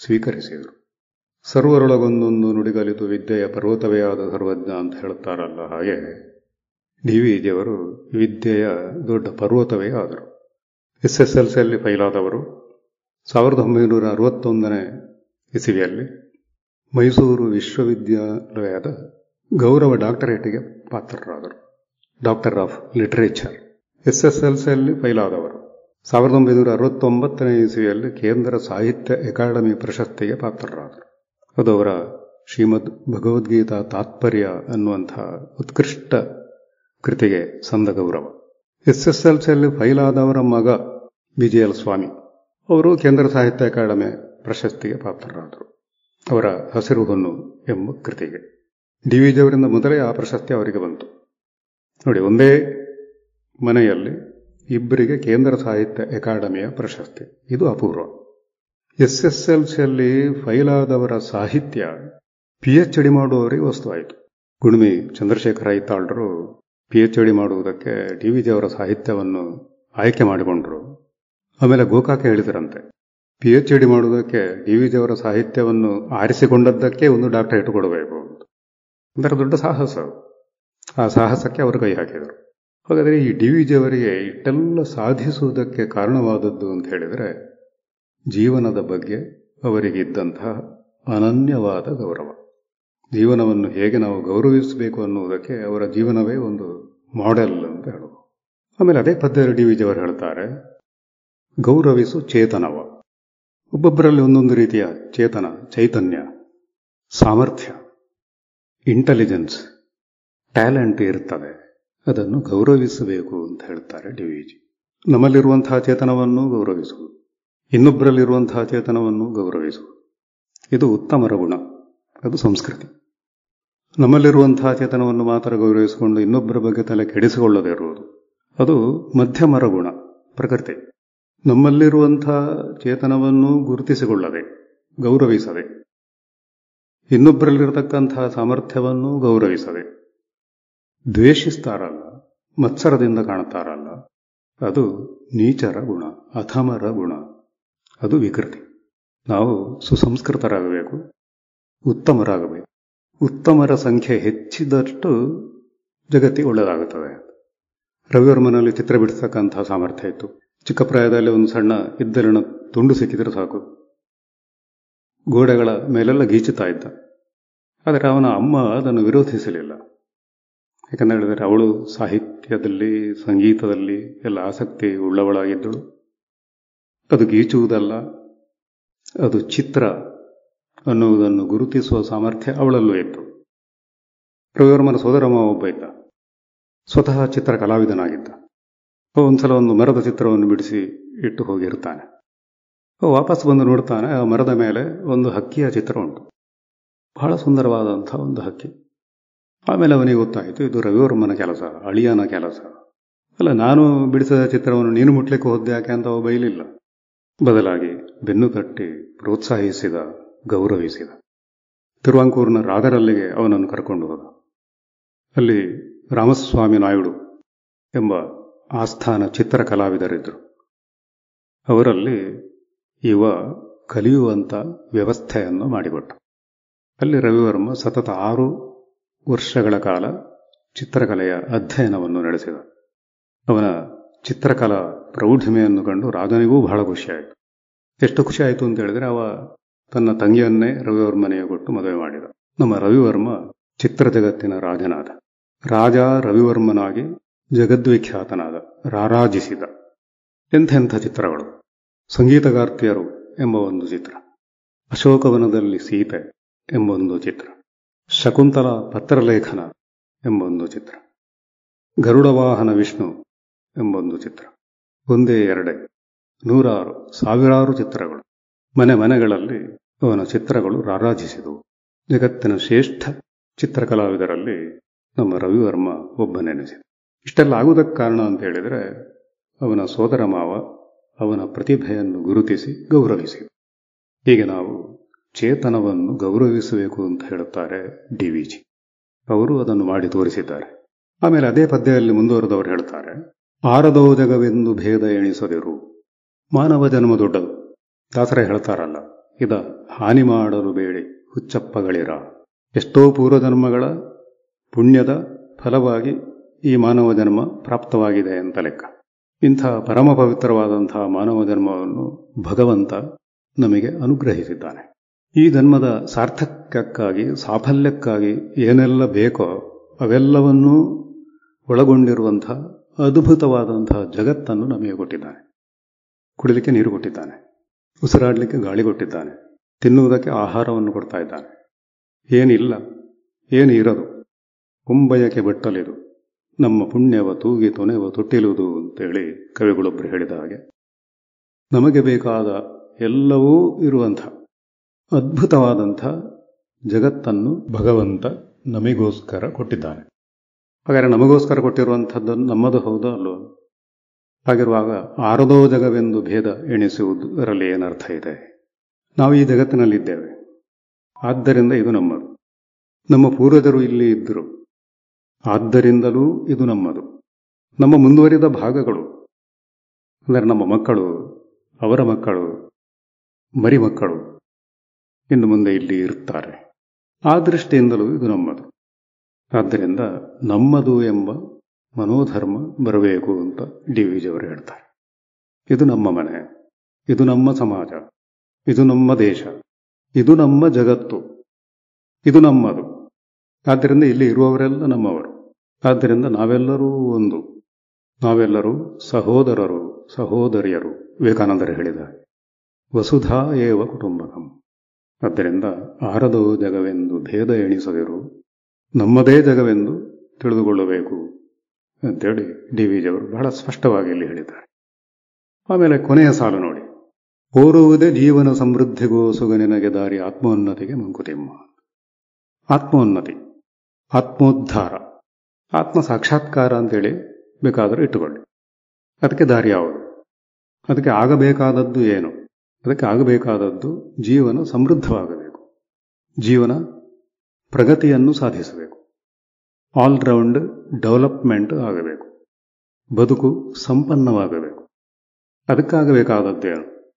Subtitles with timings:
[0.06, 0.74] ಸ್ವೀಕರಿಸಿದರು.
[1.44, 5.96] ಸರ್ವರೊಳಗೊಂದೊಂದು ನುಡಿಗಲಿತು ವಿದ್ಯೆಯ ಪರ್ವತವೇ ಆದ ಸರ್ವಜ್ಞ ಅಂತ ಹೇಳುತ್ತಾರಲ್ಲ ಹಾಗೆ,
[7.04, 7.34] ಡಿ ವಿ
[8.18, 8.68] ವಿದ್ಯೆಯ
[9.08, 10.31] ದೊಡ್ಡ ಪರ್ವತವೇ ಆದರು.
[11.04, 12.40] ಎಸ್ ಎಸ್ ಎಲ್ ಸಿಯಲ್ಲಿ ಫೈಲಾದವರು
[13.32, 14.82] ಸಾವಿರದ ಒಂಬೈನೂರ ಅರವತ್ತೊಂದನೇ
[15.54, 16.06] ಇಸವಿಯಲ್ಲಿ
[16.96, 18.86] ಮೈಸೂರು ವಿಶ್ವವಿದ್ಯಾಲಯದ
[19.54, 21.82] ಗೌರವ ಡಾಕ್ಟರೇಟ್ಗೆ ಪಾತ್ರರಾದರು.
[22.24, 23.56] Doctor of literature.
[24.08, 25.60] S S L ಸಿಯಲ್ಲಿ ಫೈಲಾದವರು
[26.04, 31.06] ಸಾವಿರದ ಒಂಬೈನೂರ ಅರವತ್ತೊಂಬತ್ತನೇ ಇಸವಿಯಲ್ಲಿ ಕೇಂದ್ರ ಸಾಹಿತ್ಯ ಅಕಾಡೆಮಿ ಪ್ರಶಸ್ತಿಗೆ ಪಾತ್ರರಾದರು.
[31.58, 31.88] ಅದು ಅವರ
[32.46, 35.14] ಶ್ರೀಮದ್ ಭಗವದ್ಗೀತಾ ತಾತ್ಪರ್ಯ ಅನ್ನುವಂಥ
[35.60, 36.16] ಉತ್ಕೃಷ್ಟ
[37.02, 38.26] ಕೃತಿಗೆ ಸಂದ ಗೌರವ.
[38.88, 40.70] ಎಸ್ ಎಸ್ ಎಲ್ ಸಿಯಲ್ಲಿ ಫೈಲಾದವರ ಮಗ
[41.40, 42.06] ಬಿಜಿಎಲ್ ಸ್ವಾಮಿ
[42.70, 45.90] ಅವರು ಕೇಂದ್ರ ಸಾಹಿತ್ಯ ಅಕಾಡೆಮಿ ಪ್ರಶಸ್ತಿಗೆ ಪಾತ್ರರಾದರು.
[46.32, 48.52] ಅವರ ಹಸಿರು ಹೊನ್ನು ಎಂಬ ಕೃತಿಗೆ
[49.10, 51.06] ಡಿ ವಿ ಜಿಯವರಿಂದ ಮೊದಲೇ ಆ ಪ್ರಶಸ್ತಿ ಅವರಿಗೆ ಬಂತು.
[52.08, 52.52] ನೋಡಿ, ಒಂದೇ
[53.68, 54.32] ಮನೆಯಲ್ಲಿ
[54.70, 57.46] ಇಬ್ಬರಿಗೆ ಕೇಂದ್ರ ಸಾಹಿತ್ಯ ಅಕಾಡೆಮಿಯ ಪ್ರಶಸ್ತಿ.
[57.52, 58.22] ಇದು ಅಪೂರ್ವ.
[59.04, 61.88] ಎಸ್ ಎಸ್ ಎಲ್ ಸಿಯಲ್ಲಿ ಫೈಲಾದವರ ಸಾಹಿತ್ಯ
[62.62, 64.30] ಪಿ ಎಚ್ ಡಿ ಮಾಡುವವರಿಗೆ ವಸ್ತುವಾಯಿತು.
[64.62, 70.91] ಗುಣಮಿ ಚಂದ್ರಶೇಖರ ಐತಾಳ್ರು ಪಿ ಎಚ್ ಡಿ ಮಾಡುವುದಕ್ಕೆ ಡಿ ವಿ ಜಿಯವರ ಸಾಹಿತ್ಯವನ್ನು ಆಯ್ಕೆ ಮಾಡಿಕೊಂಡ್ರು.
[71.62, 72.80] ಆಮೇಲೆ ಗೋಕಾಕ ಹೇಳಿದರಂತೆ.
[73.42, 78.18] ಪಿ ಎಚ್ ಡಿ ಮಾಡುವುದಕ್ಕೆ ಡಿ ವಿ ಜಿಯವರ ಸಾಹಿತ್ಯವನ್ನು ಆರಿಸಿಕೊಂಡದ್ದಕ್ಕೆ ಒಂದು ಡಾಕ್ಟರೇಟ್ ಕೊಡಬೇಕು
[79.16, 79.96] ಅಂದರೆ ದೊಡ್ಡ ಸಾಹಸ
[80.98, 82.36] ಆ ಸಾಹಸಕ್ಕೆ ಅವರು ಕೈ ಹಾಕಿದರು.
[82.90, 87.28] ಹಾಗಾದರೆ ಈ ಡಿ ವಿ ಜಿಯವರಿಗೆ ಇಷ್ಟೆಲ್ಲ ಸಾಧಿಸುವುದಕ್ಕೆ ಕಾರಣವಾದದ್ದು ಅಂತ ಹೇಳಿದರೆ
[88.26, 89.20] ಜೀವನದ ಬಗ್ಗೆ
[89.64, 90.54] ಅವರಿಗಿದ್ದಂತಹ
[91.08, 92.30] ಅನನ್ಯವಾದ ಗೌರವ.
[93.12, 96.68] ಜೀವನವನ್ನು ಹೇಗೆ ನಾವು ಗೌರವಿಸಬೇಕು ಅನ್ನುವುದಕ್ಕೆ ಅವರ ಜೀವನವೇ ಒಂದು
[97.18, 98.14] ಮಾಡೆಲ್ ಅಂತ ಹೇಳುವ
[98.80, 100.46] ಆಮೇಲೆ ಅದೇ ಪದ್ಯ ಡಿ ವಿ ಜಿ ಅವರು ಹೇಳ್ತಾರೆ
[101.60, 103.02] ಗೌರವಿಸು ಚೇತನವ.
[103.74, 106.18] ಒಬ್ಬೊಬ್ಬರಲ್ಲಿ ಒಂದೊಂದು ರೀತಿಯ ಚೇತನ, ಚೈತನ್ಯ,
[107.10, 107.74] ಸಾಮರ್ಥ್ಯ
[108.92, 109.60] ಇಂಟೆಲಿಜೆನ್ಸ್
[110.54, 111.62] ಟ್ಯಾಲೆಂಟ್ ಇರ್ತದೆ.
[112.08, 114.68] ಅದನ್ನು ಗೌರವಿಸಬೇಕು ಅಂತ ಹೇಳ್ತಾರೆ ಡಿ ವಿ
[115.08, 117.36] ನಮ್ಮಲ್ಲಿರುವಂತಹ ಚೇತನವನ್ನು ಗೌರವಿಸುವುದು
[117.74, 120.22] ಇನ್ನೊಬ್ಬರಲ್ಲಿರುವಂತಹ ಚೇತನವನ್ನು ಗೌರವಿಸುವುದು
[120.72, 121.54] ಇದು ಉತ್ತಮರ ಗುಣ.
[122.24, 123.18] ಅದು ಸಂಸ್ಕೃತಿ.
[124.00, 128.36] ನಮ್ಮಲ್ಲಿರುವಂತಹ ಚೇತನವನ್ನು ಮಾತ್ರ ಗೌರವಿಸಿಕೊಂಡು ಇನ್ನೊಬ್ಬರ ಬಗ್ಗೆ ತಲೆ ಕೆಡಿಸಿಕೊಳ್ಳದೇ ಇರುವುದು.
[128.60, 129.88] ಅದು ಮಧ್ಯಮರ ಗುಣ,
[130.36, 130.91] ಪ್ರಕೃತಿ.
[131.46, 134.62] ನಮ್ಮಲ್ಲಿರುವಂತಹ ಚೇತನವನ್ನು ಗುರುತಿಸಿಕೊಳ್ಳದೆ,
[135.02, 135.84] ಗೌರವಿಸದೆ
[137.12, 140.02] ಇನ್ನೊಬ್ಬರಲ್ಲಿರತಕ್ಕಂತಹ ಸಾಮರ್ಥ್ಯವನ್ನು ಗೌರವಿಸದೆ,
[141.14, 142.04] ದ್ವೇಷಿಸ್ತಾರಲ್ಲ,
[142.64, 143.88] ಮತ್ಸರದಿಂದ ಕಾಣುತ್ತಾರಲ್ಲ,
[144.66, 144.84] ಅದು
[145.36, 146.06] ನೀಚರ ಗುಣ
[146.36, 147.14] ಅಥಮರ ಗುಣ,
[148.02, 148.60] ಅದು ವಿಕೃತಿ.
[149.28, 151.12] ನಾವು ಸುಸಂಸ್ಕೃತರಾಗಬೇಕು,
[151.86, 152.66] ಉತ್ತಮರಾಗಬೇಕು.
[153.22, 155.10] ಉತ್ತಮರ ಸಂಖ್ಯೆ ಹೆಚ್ಚಿದಷ್ಟು
[156.10, 157.32] ಜಗತ್ತಿಗೆ ಒಳ್ಳೆಯದಾಗುತ್ತದೆ.
[158.12, 160.41] ರವಿವರ್ಮನಲ್ಲಿ ಚಿತ್ರ ಬಿಡಿಸತಕ್ಕಂಥ ಸಾಮರ್ಥ್ಯ ಇತ್ತು.
[160.66, 161.72] ಚಿಕ್ಕ ಪ್ರಾಯದಲ್ಲಿ ಒಂದು ಸಣ್ಣ
[162.02, 162.38] ಇದ್ದಲಿನ
[162.74, 163.82] ತುಂಡು ಸಿಕ್ಕಿದ್ರೆ ಸಾಕು.
[165.30, 166.86] ಗೋಡೆಗಳ ಮೇಲೆಲ್ಲ ಗೀಚುತ್ತಾ ಇದ್ದ.
[167.86, 169.72] ಆದರೆ ಅವನ ಅಮ್ಮ ಅದನ್ನು ವಿರೋಧಿಸಲಿಲ್ಲ.
[170.94, 176.02] ಯಾಕಂತ ಹೇಳಿದರೆ ಅವಳು ಸಾಹಿತ್ಯದಲ್ಲಿ, ಸಂಗೀತದಲ್ಲಿ ಎಲ್ಲ ಆಸಕ್ತಿ ಉಳ್ಳವಳಾಗಿದ್ದಳು.
[177.12, 177.94] ಅದು ಗೀಚುವುದಲ್ಲ,
[179.24, 179.88] ಅದು ಚಿತ್ರ
[180.88, 183.46] ಅನ್ನುವುದನ್ನು ಗುರುತಿಸುವ ಸಾಮರ್ಥ್ಯ ಅವಳಲ್ಲೂ ಇತ್ತು.
[184.56, 185.84] ರವಿವರ್ಮನ ಸೋದರಮ್ಮ ಒಬ್ಬ ಇದ್ದ.
[186.92, 188.28] ಸ್ವತಃ ಚಿತ್ರ ಕಲಾವಿದನಾಗಿದ್ದ.
[189.18, 190.84] ಒಂದ್ಸಲ ಒಂದು ಮರದ ಚಿತ್ರವನ್ನು ಬಿಡಿಸಿ
[191.26, 192.12] ಇಟ್ಟು ಹೋಗಿರ್ತಾನೆ
[193.04, 196.30] ವಾಪಸ್ ಬಂದು ನೋಡ್ತಾನೆ ಆ ಮರದ ಮೇಲೆ ಒಂದು ಹಕ್ಕಿಯ ಚಿತ್ರ ಉಂಟು.
[197.18, 198.94] ಬಹಳ ಸುಂದರವಾದಂಥ ಒಂದು ಹಕ್ಕಿ.
[199.68, 202.60] ಆಮೇಲೆ ಅವನಿಗೆ ಗೊತ್ತಾಯಿತು, ಇದು ರವಿವರ್ಮನ ಕೆಲಸ, ಅಳಿಯನ ಕೆಲಸ.
[203.40, 206.62] ಅಲ್ಲ, ನಾನು ಬಿಡಿಸಿದ ಚಿತ್ರವನ್ನು ನೀನು ಮುಟ್ಲಿಕ್ಕೆ ಹೋದ್ದೆ ಯಾಕೆ ಅಂತ ಅವ ಬೈಲಿಲ್ಲ.
[207.46, 209.96] ಬದಲಾಗಿ ಬೆನ್ನು ತಟ್ಟಿ ಪ್ರೋತ್ಸಾಹಿಸಿದ,
[210.48, 211.10] ಗೌರವಿಸಿದ.
[212.04, 214.20] ತಿರುವಾಂಕೂರಿನ ರಾಗರಲ್ಲಿಗೆ ಅವನನ್ನು ಕರ್ಕೊಂಡು ಹೋದ.
[215.38, 217.12] ಅಲ್ಲಿ ರಾಮಸ್ವಾಮಿ ನಾಯ್ಡು
[217.96, 218.41] ಎಂಬ
[218.74, 220.66] ಆಸ್ಥಾನ ಚಿತ್ರ ಕಲಾವಿದರಿದ್ದರು
[221.70, 222.52] ಅವರಲ್ಲಿ
[223.04, 223.24] ಇವ
[223.88, 224.54] ಕಲಿಯುವಂಥ
[224.94, 226.14] ವ್ಯವಸ್ಥೆಯನ್ನು ಮಾಡಿಕೊಟ್ಟ
[227.02, 228.72] ಅಲ್ಲಿ ರವಿವರ್ಮ ಸತತ ಆರು
[229.30, 230.06] ವರ್ಷಗಳ ಕಾಲ
[230.76, 232.54] ಚಿತ್ರಕಲೆಯ ಅಧ್ಯಯನವನ್ನು ನಡೆಸಿದ.
[233.48, 233.64] ಅವನ
[234.24, 237.34] ಚಿತ್ರಕಲಾ ಪ್ರೌಢಿಮೆಯನ್ನು ಕಂಡು ರಾಜನಿಗೂ ಬಹಳ ಖುಷಿಯಾಯಿತು.
[238.02, 239.20] ಎಷ್ಟು ಖುಷಿಯಾಯಿತು ಅಂತ ಹೇಳಿದ್ರೆ ಅವ
[239.92, 242.24] ತನ್ನ ತಂಗಿಯನ್ನೇ ರವಿವರ್ಮನೆಯ ಕೊಟ್ಟು ಮದುವೆ ಮಾಡಿದ.
[242.60, 245.08] ನಮ್ಮ ರವಿವರ್ಮ ಚಿತ್ರ ಜಗತ್ತಿನ ರಾಜನಾದ.
[245.66, 248.54] ರಾಜ ರವಿವರ್ಮನಾಗಿ ಜಗದ್ವಿಖ್ಯಾತನಾದ
[248.90, 249.64] ರಾರಾಜಿಸಿದ
[250.54, 251.62] ಎಂಥೆಂಥ ಚಿತ್ರಗಳು.
[252.08, 254.14] ಸಂಗೀತಗಾರ್ತಿಯರು ಎಂಬ ಒಂದು ಚಿತ್ರ.
[254.92, 256.32] ಅಶೋಕವನದಲ್ಲಿ ಸೀತೆ
[256.74, 257.48] ಎಂಬ ಒಂದು ಚಿತ್ರ.
[258.10, 259.60] ಶಕುಂತಲ ಪತ್ರಲೇಖನ
[260.26, 260.96] ಎಂಬ ಒಂದು ಚಿತ್ರ.
[262.00, 263.22] ಗರುಡವಾಹನ ವಿಷ್ಣು
[263.78, 264.46] ಎಂಬೊಂದು ಚಿತ್ರ.
[265.10, 265.88] ಒಂದೇ ಎರಡೇ,
[266.48, 268.24] ನೂರಾರು, ಸಾವಿರಾರು ಚಿತ್ರಗಳು.
[268.80, 271.64] ಮನೆ ಮನೆಗಳಲ್ಲಿ ಅವನ ಚಿತ್ರಗಳು ರಾರಾಜಿಸಿದವು.
[272.10, 273.10] ಜಗತ್ತಿನ ಶ್ರೇಷ್ಠ
[273.58, 274.80] ಚಿತ್ರಕಲಾವಿದರಲ್ಲಿ
[275.18, 275.88] ನಮ್ಮ ರವಿವರ್ಮ
[276.20, 276.82] ಒಬ್ಬನೆನಿಸಿದ.
[277.26, 278.82] ಇಷ್ಟೆಲ್ಲ ಆಗುವುದಕ್ಕೆ ಕಾರಣ ಅಂತ ಹೇಳಿದರೆ
[279.62, 280.52] ಅವನ ಸೋದರ ಮಾವ
[281.20, 283.40] ಅವನ ಪ್ರತಿಭೆಯನ್ನು ಗುರುತಿಸಿ ಗೌರವಿಸಿ.
[284.26, 284.74] ಹೀಗೆ ನಾವು
[285.36, 287.80] ಚೇತನವನ್ನು ಗೌರವಿಸಬೇಕು ಅಂತ ಹೇಳುತ್ತಾರೆ
[288.18, 288.58] ಡಿ ವಿ ಜಿ.
[289.30, 290.68] ಅವರು ಅದನ್ನು ಮಾಡಿ ತೋರಿಸಿದ್ದಾರೆ.
[291.22, 293.14] ಆಮೇಲೆ ಅದೇ ಪದ್ಯದಲ್ಲಿ ಮುಂದುವರೆದವರು ಹೇಳ್ತಾರೆ
[293.64, 295.74] ಆರದೋ ಜಗವೆಂದು ಭೇದ ಎಣಿಸದಿರು,
[296.52, 297.52] ಮಾನವ ಜನ್ಮ ದೊಡ್ಡದು.
[298.16, 298.98] ದಾಸರ ಹೇಳ್ತಾರಲ್ಲ,
[299.42, 299.52] ಇದ
[299.92, 301.04] ಹಾನಿ ಮಾಡಲು ಬೇಡಿ,
[301.34, 302.10] ಹುಚ್ಚಪ್ಪಗಳಿರ.
[302.76, 303.84] ಎಷ್ಟೋ ಪೂರ್ವಜನ್ಮಗಳ
[304.74, 305.14] ಪುಣ್ಯದ
[305.64, 306.14] ಫಲವಾಗಿ
[306.64, 308.84] ಈ ಮಾನವ ಜನ್ಮ ಪ್ರಾಪ್ತವಾಗಿದೆ ಅಂತ ಲೆಕ್ಕ.
[309.44, 312.94] ಇಂಥ ಪರಮ ಪವಿತ್ರವಾದಂತಹ ಮಾನವ ಜನ್ಮವನ್ನು ಭಗವಂತ
[313.60, 314.94] ನಮಗೆ ಅನುಗ್ರಹಿಸಿದ್ದಾನೆ.
[315.36, 319.44] ಈ ಜನ್ಮದ ಸಾರ್ಥಕ್ಯಕ್ಕಾಗಿ, ಸಾಫಲ್ಯಕ್ಕಾಗಿ ಏನೆಲ್ಲ ಬೇಕೋ
[320.02, 321.02] ಅವೆಲ್ಲವನ್ನೂ
[321.70, 322.54] ಒಳಗೊಂಡಿರುವಂತಹ
[323.00, 325.52] ಅದ್ಭುತವಾದಂತಹ ಜಗತ್ತನ್ನು ನಮಗೆ ಕೊಟ್ಟಿದ್ದಾನೆ.
[326.38, 327.66] ಕುಡಿಲಿಕ್ಕೆ ನೀರು ಕೊಟ್ಟಿದ್ದಾನೆ.
[328.04, 329.58] ಉಸಿರಾಡಲಿಕ್ಕೆ ಗಾಳಿ ಕೊಟ್ಟಿದ್ದಾನೆ.
[329.82, 331.62] ತಿನ್ನುವುದಕ್ಕೆ ಆಹಾರವನ್ನು ಕೊಡ್ತಾ ಇದ್ದಾನೆ.
[332.38, 332.74] ಏನಿಲ್ಲ
[333.52, 334.24] ಏನು ಇರದು
[334.86, 336.11] ಕುಂಬಯಕ್ಕೆ ಬಟ್ಟಲಿದು.
[336.60, 340.70] ನಮ್ಮ ಪುಣ್ಯವ ತೂಗಿ ತೊನೆವ ತೊಟ್ಟಿಲುವುದು ಅಂತೇಳಿ ಕವಿಗಳೊಬ್ಬರು ಹೇಳಿದ ಹಾಗೆ.
[341.74, 342.48] ನಮಗೆ ಬೇಕಾದ
[343.00, 344.20] ಎಲ್ಲವೂ ಇರುವಂಥ
[345.12, 346.06] ಅದ್ಭುತವಾದಂಥ
[346.88, 348.26] ಜಗತ್ತನ್ನು ಭಗವಂತ
[348.68, 350.10] ನಮಗೋಸ್ಕರ ಕೊಟ್ಟಿದ್ದಾನೆ.
[350.88, 353.58] ಹಾಗಾದರೆ ನಮಗೋಸ್ಕರ ಕೊಟ್ಟಿರುವಂಥದ್ದನ್ನು ನಮ್ಮದು ಹೌದೋ ಅಲ್ಲೋ
[354.48, 354.92] ಹಾಗಿರುವಾಗ
[355.22, 358.52] ಆರದೋ ಜಗವೆಂದು ಭೇದ ಎಣಿಸುವುದರಲ್ಲಿ ಏನರ್ಥ ಇದೆ?
[359.18, 360.62] ನಾವು ಈ ಜಗತ್ತಿನಲ್ಲಿದ್ದೇವೆ.
[361.24, 362.38] ಆದ್ದರಿಂದ ಇದು ನಮ್ಮದು.
[363.10, 364.61] ನಮ್ಮ ಪೂರ್ವಜರು ಇಲ್ಲಿ ಇದ್ದರು.
[365.46, 367.22] ಆದ್ದರಿಂದಲೂ ಇದು ನಮ್ಮದು.
[367.80, 369.26] ನಮ್ಮ ಮುಂದುವರಿದ ಭಾಗಗಳು.
[370.28, 371.06] ಅಂದರೆ ನಮ್ಮ ಮಕ್ಕಳು,
[371.82, 372.72] ಅವರ ಮಕ್ಕಳು
[373.64, 374.40] ಮರಿ ಮಕ್ಕಳು
[375.32, 376.72] ಇನ್ನು ಮುಂದೆ ಇಲ್ಲಿ ಇರುತ್ತಾರೆ.
[377.26, 378.72] ಆ ದೃಷ್ಟಿಯಿಂದಲೂ ಇದು ನಮ್ಮದು.
[379.58, 380.00] ಆದ್ದರಿಂದ
[380.44, 381.32] ನಮ್ಮದು ಎಂಬ
[382.02, 383.62] ಮನೋಧರ್ಮ ಬರಬೇಕು ಅಂತ
[383.94, 384.92] ಡಿ ವಿ ಜಿಯವರು ಹೇಳ್ತಾರೆ.
[385.70, 386.62] ಇದು ನಮ್ಮ ಮನೆ,
[387.10, 387.92] ಇದು ನಮ್ಮ ಸಮಾಜ,
[388.68, 389.44] ಇದು ನಮ್ಮ ದೇಶ,
[390.16, 391.46] ಇದು ನಮ್ಮ ಜಗತ್ತು,
[392.26, 392.91] ಇದು ನಮ್ಮದು.
[393.68, 395.54] ಆದ್ದರಿಂದ ಇಲ್ಲಿ ಇರುವವರೆಲ್ಲ ನಮ್ಮವರು.
[395.86, 397.62] ಆದ್ದರಿಂದ ನಾವೆಲ್ಲರೂ ಒಂದು.
[398.24, 400.90] ನಾವೆಲ್ಲರೂ ಸಹೋದರರು, ಸಹೋದರಿಯರು.
[400.90, 402.26] ವಿವೇಕಾನಂದರು ಹೇಳಿದ
[402.96, 404.62] ವಸುಧಾ ಏವ ಕುಟುಂಬಕಂ.
[405.24, 405.64] ಆದ್ದರಿಂದ
[406.02, 408.44] ಆರದು ಜಗವೆಂದು ಭೇದ ಎಣಿಸದಿರು,
[408.96, 410.12] ನಮ್ಮದೇ ಜಗವೆಂದು
[410.42, 411.16] ತಿಳಿದುಕೊಳ್ಳಬೇಕು
[412.04, 414.66] ಅಂತೇಳಿ ಡಿ ವಿ ಜಿಯವರು ಬಹಳ ಸ್ಪಷ್ಟವಾಗಿ ಇಲ್ಲಿ ಹೇಳಿದ್ದಾರೆ.
[415.70, 416.82] ಆಮೇಲೆ ಕೊನೆಯ ಸಾಲು ನೋಡಿ.
[417.60, 421.50] ಓರುವುದೇ ಜೀವನ ಸಮೃದ್ಧಿಗೋ ಸುಗ ನಿನಗೆ ದಾರಿ ಆತ್ಮೋನ್ನತಿಗೆ ಮಂಕುತಿಮ್ಮ.
[422.70, 423.51] ಆತ್ಮೋನ್ನತಿ.
[424.14, 424.94] ಆತ್ಮೋದ್ಧಾರ.
[425.74, 427.12] ಆತ್ಮ ಸಾಕ್ಷಾತ್ಕಾರ ಅಂತೇಳಿ
[427.64, 428.42] ಬೇಕಾದರೂ ಇಟ್ಟುಕೊಳ್ಳಿ.
[429.24, 430.22] ಅದಕ್ಕೆ ದಾರಿ ಯಾವುದು?
[430.90, 432.30] ಅದಕ್ಕೆ ಆಗಬೇಕಾದದ್ದು ಏನು?
[432.86, 435.84] ಅದಕ್ಕೆ ಆಗಬೇಕಾದದ್ದು ಜೀವನ ಸಮೃದ್ಧವಾಗಬೇಕು.
[436.40, 436.72] ಜೀವನ
[437.72, 439.12] ಪ್ರಗತಿಯನ್ನು ಸಾಧಿಸಬೇಕು.
[440.04, 442.46] ಆಲ್ರೌಂಡ್ ಡೆವಲಪ್ಮೆಂಟ್ ಆಗಬೇಕು.
[443.16, 444.88] ಬದುಕು ಸಂಪನ್ನವಾಗಬೇಕು.
[445.70, 447.16] ಅದಕ್ಕಾಗಬೇಕಾದದ್ದೇನು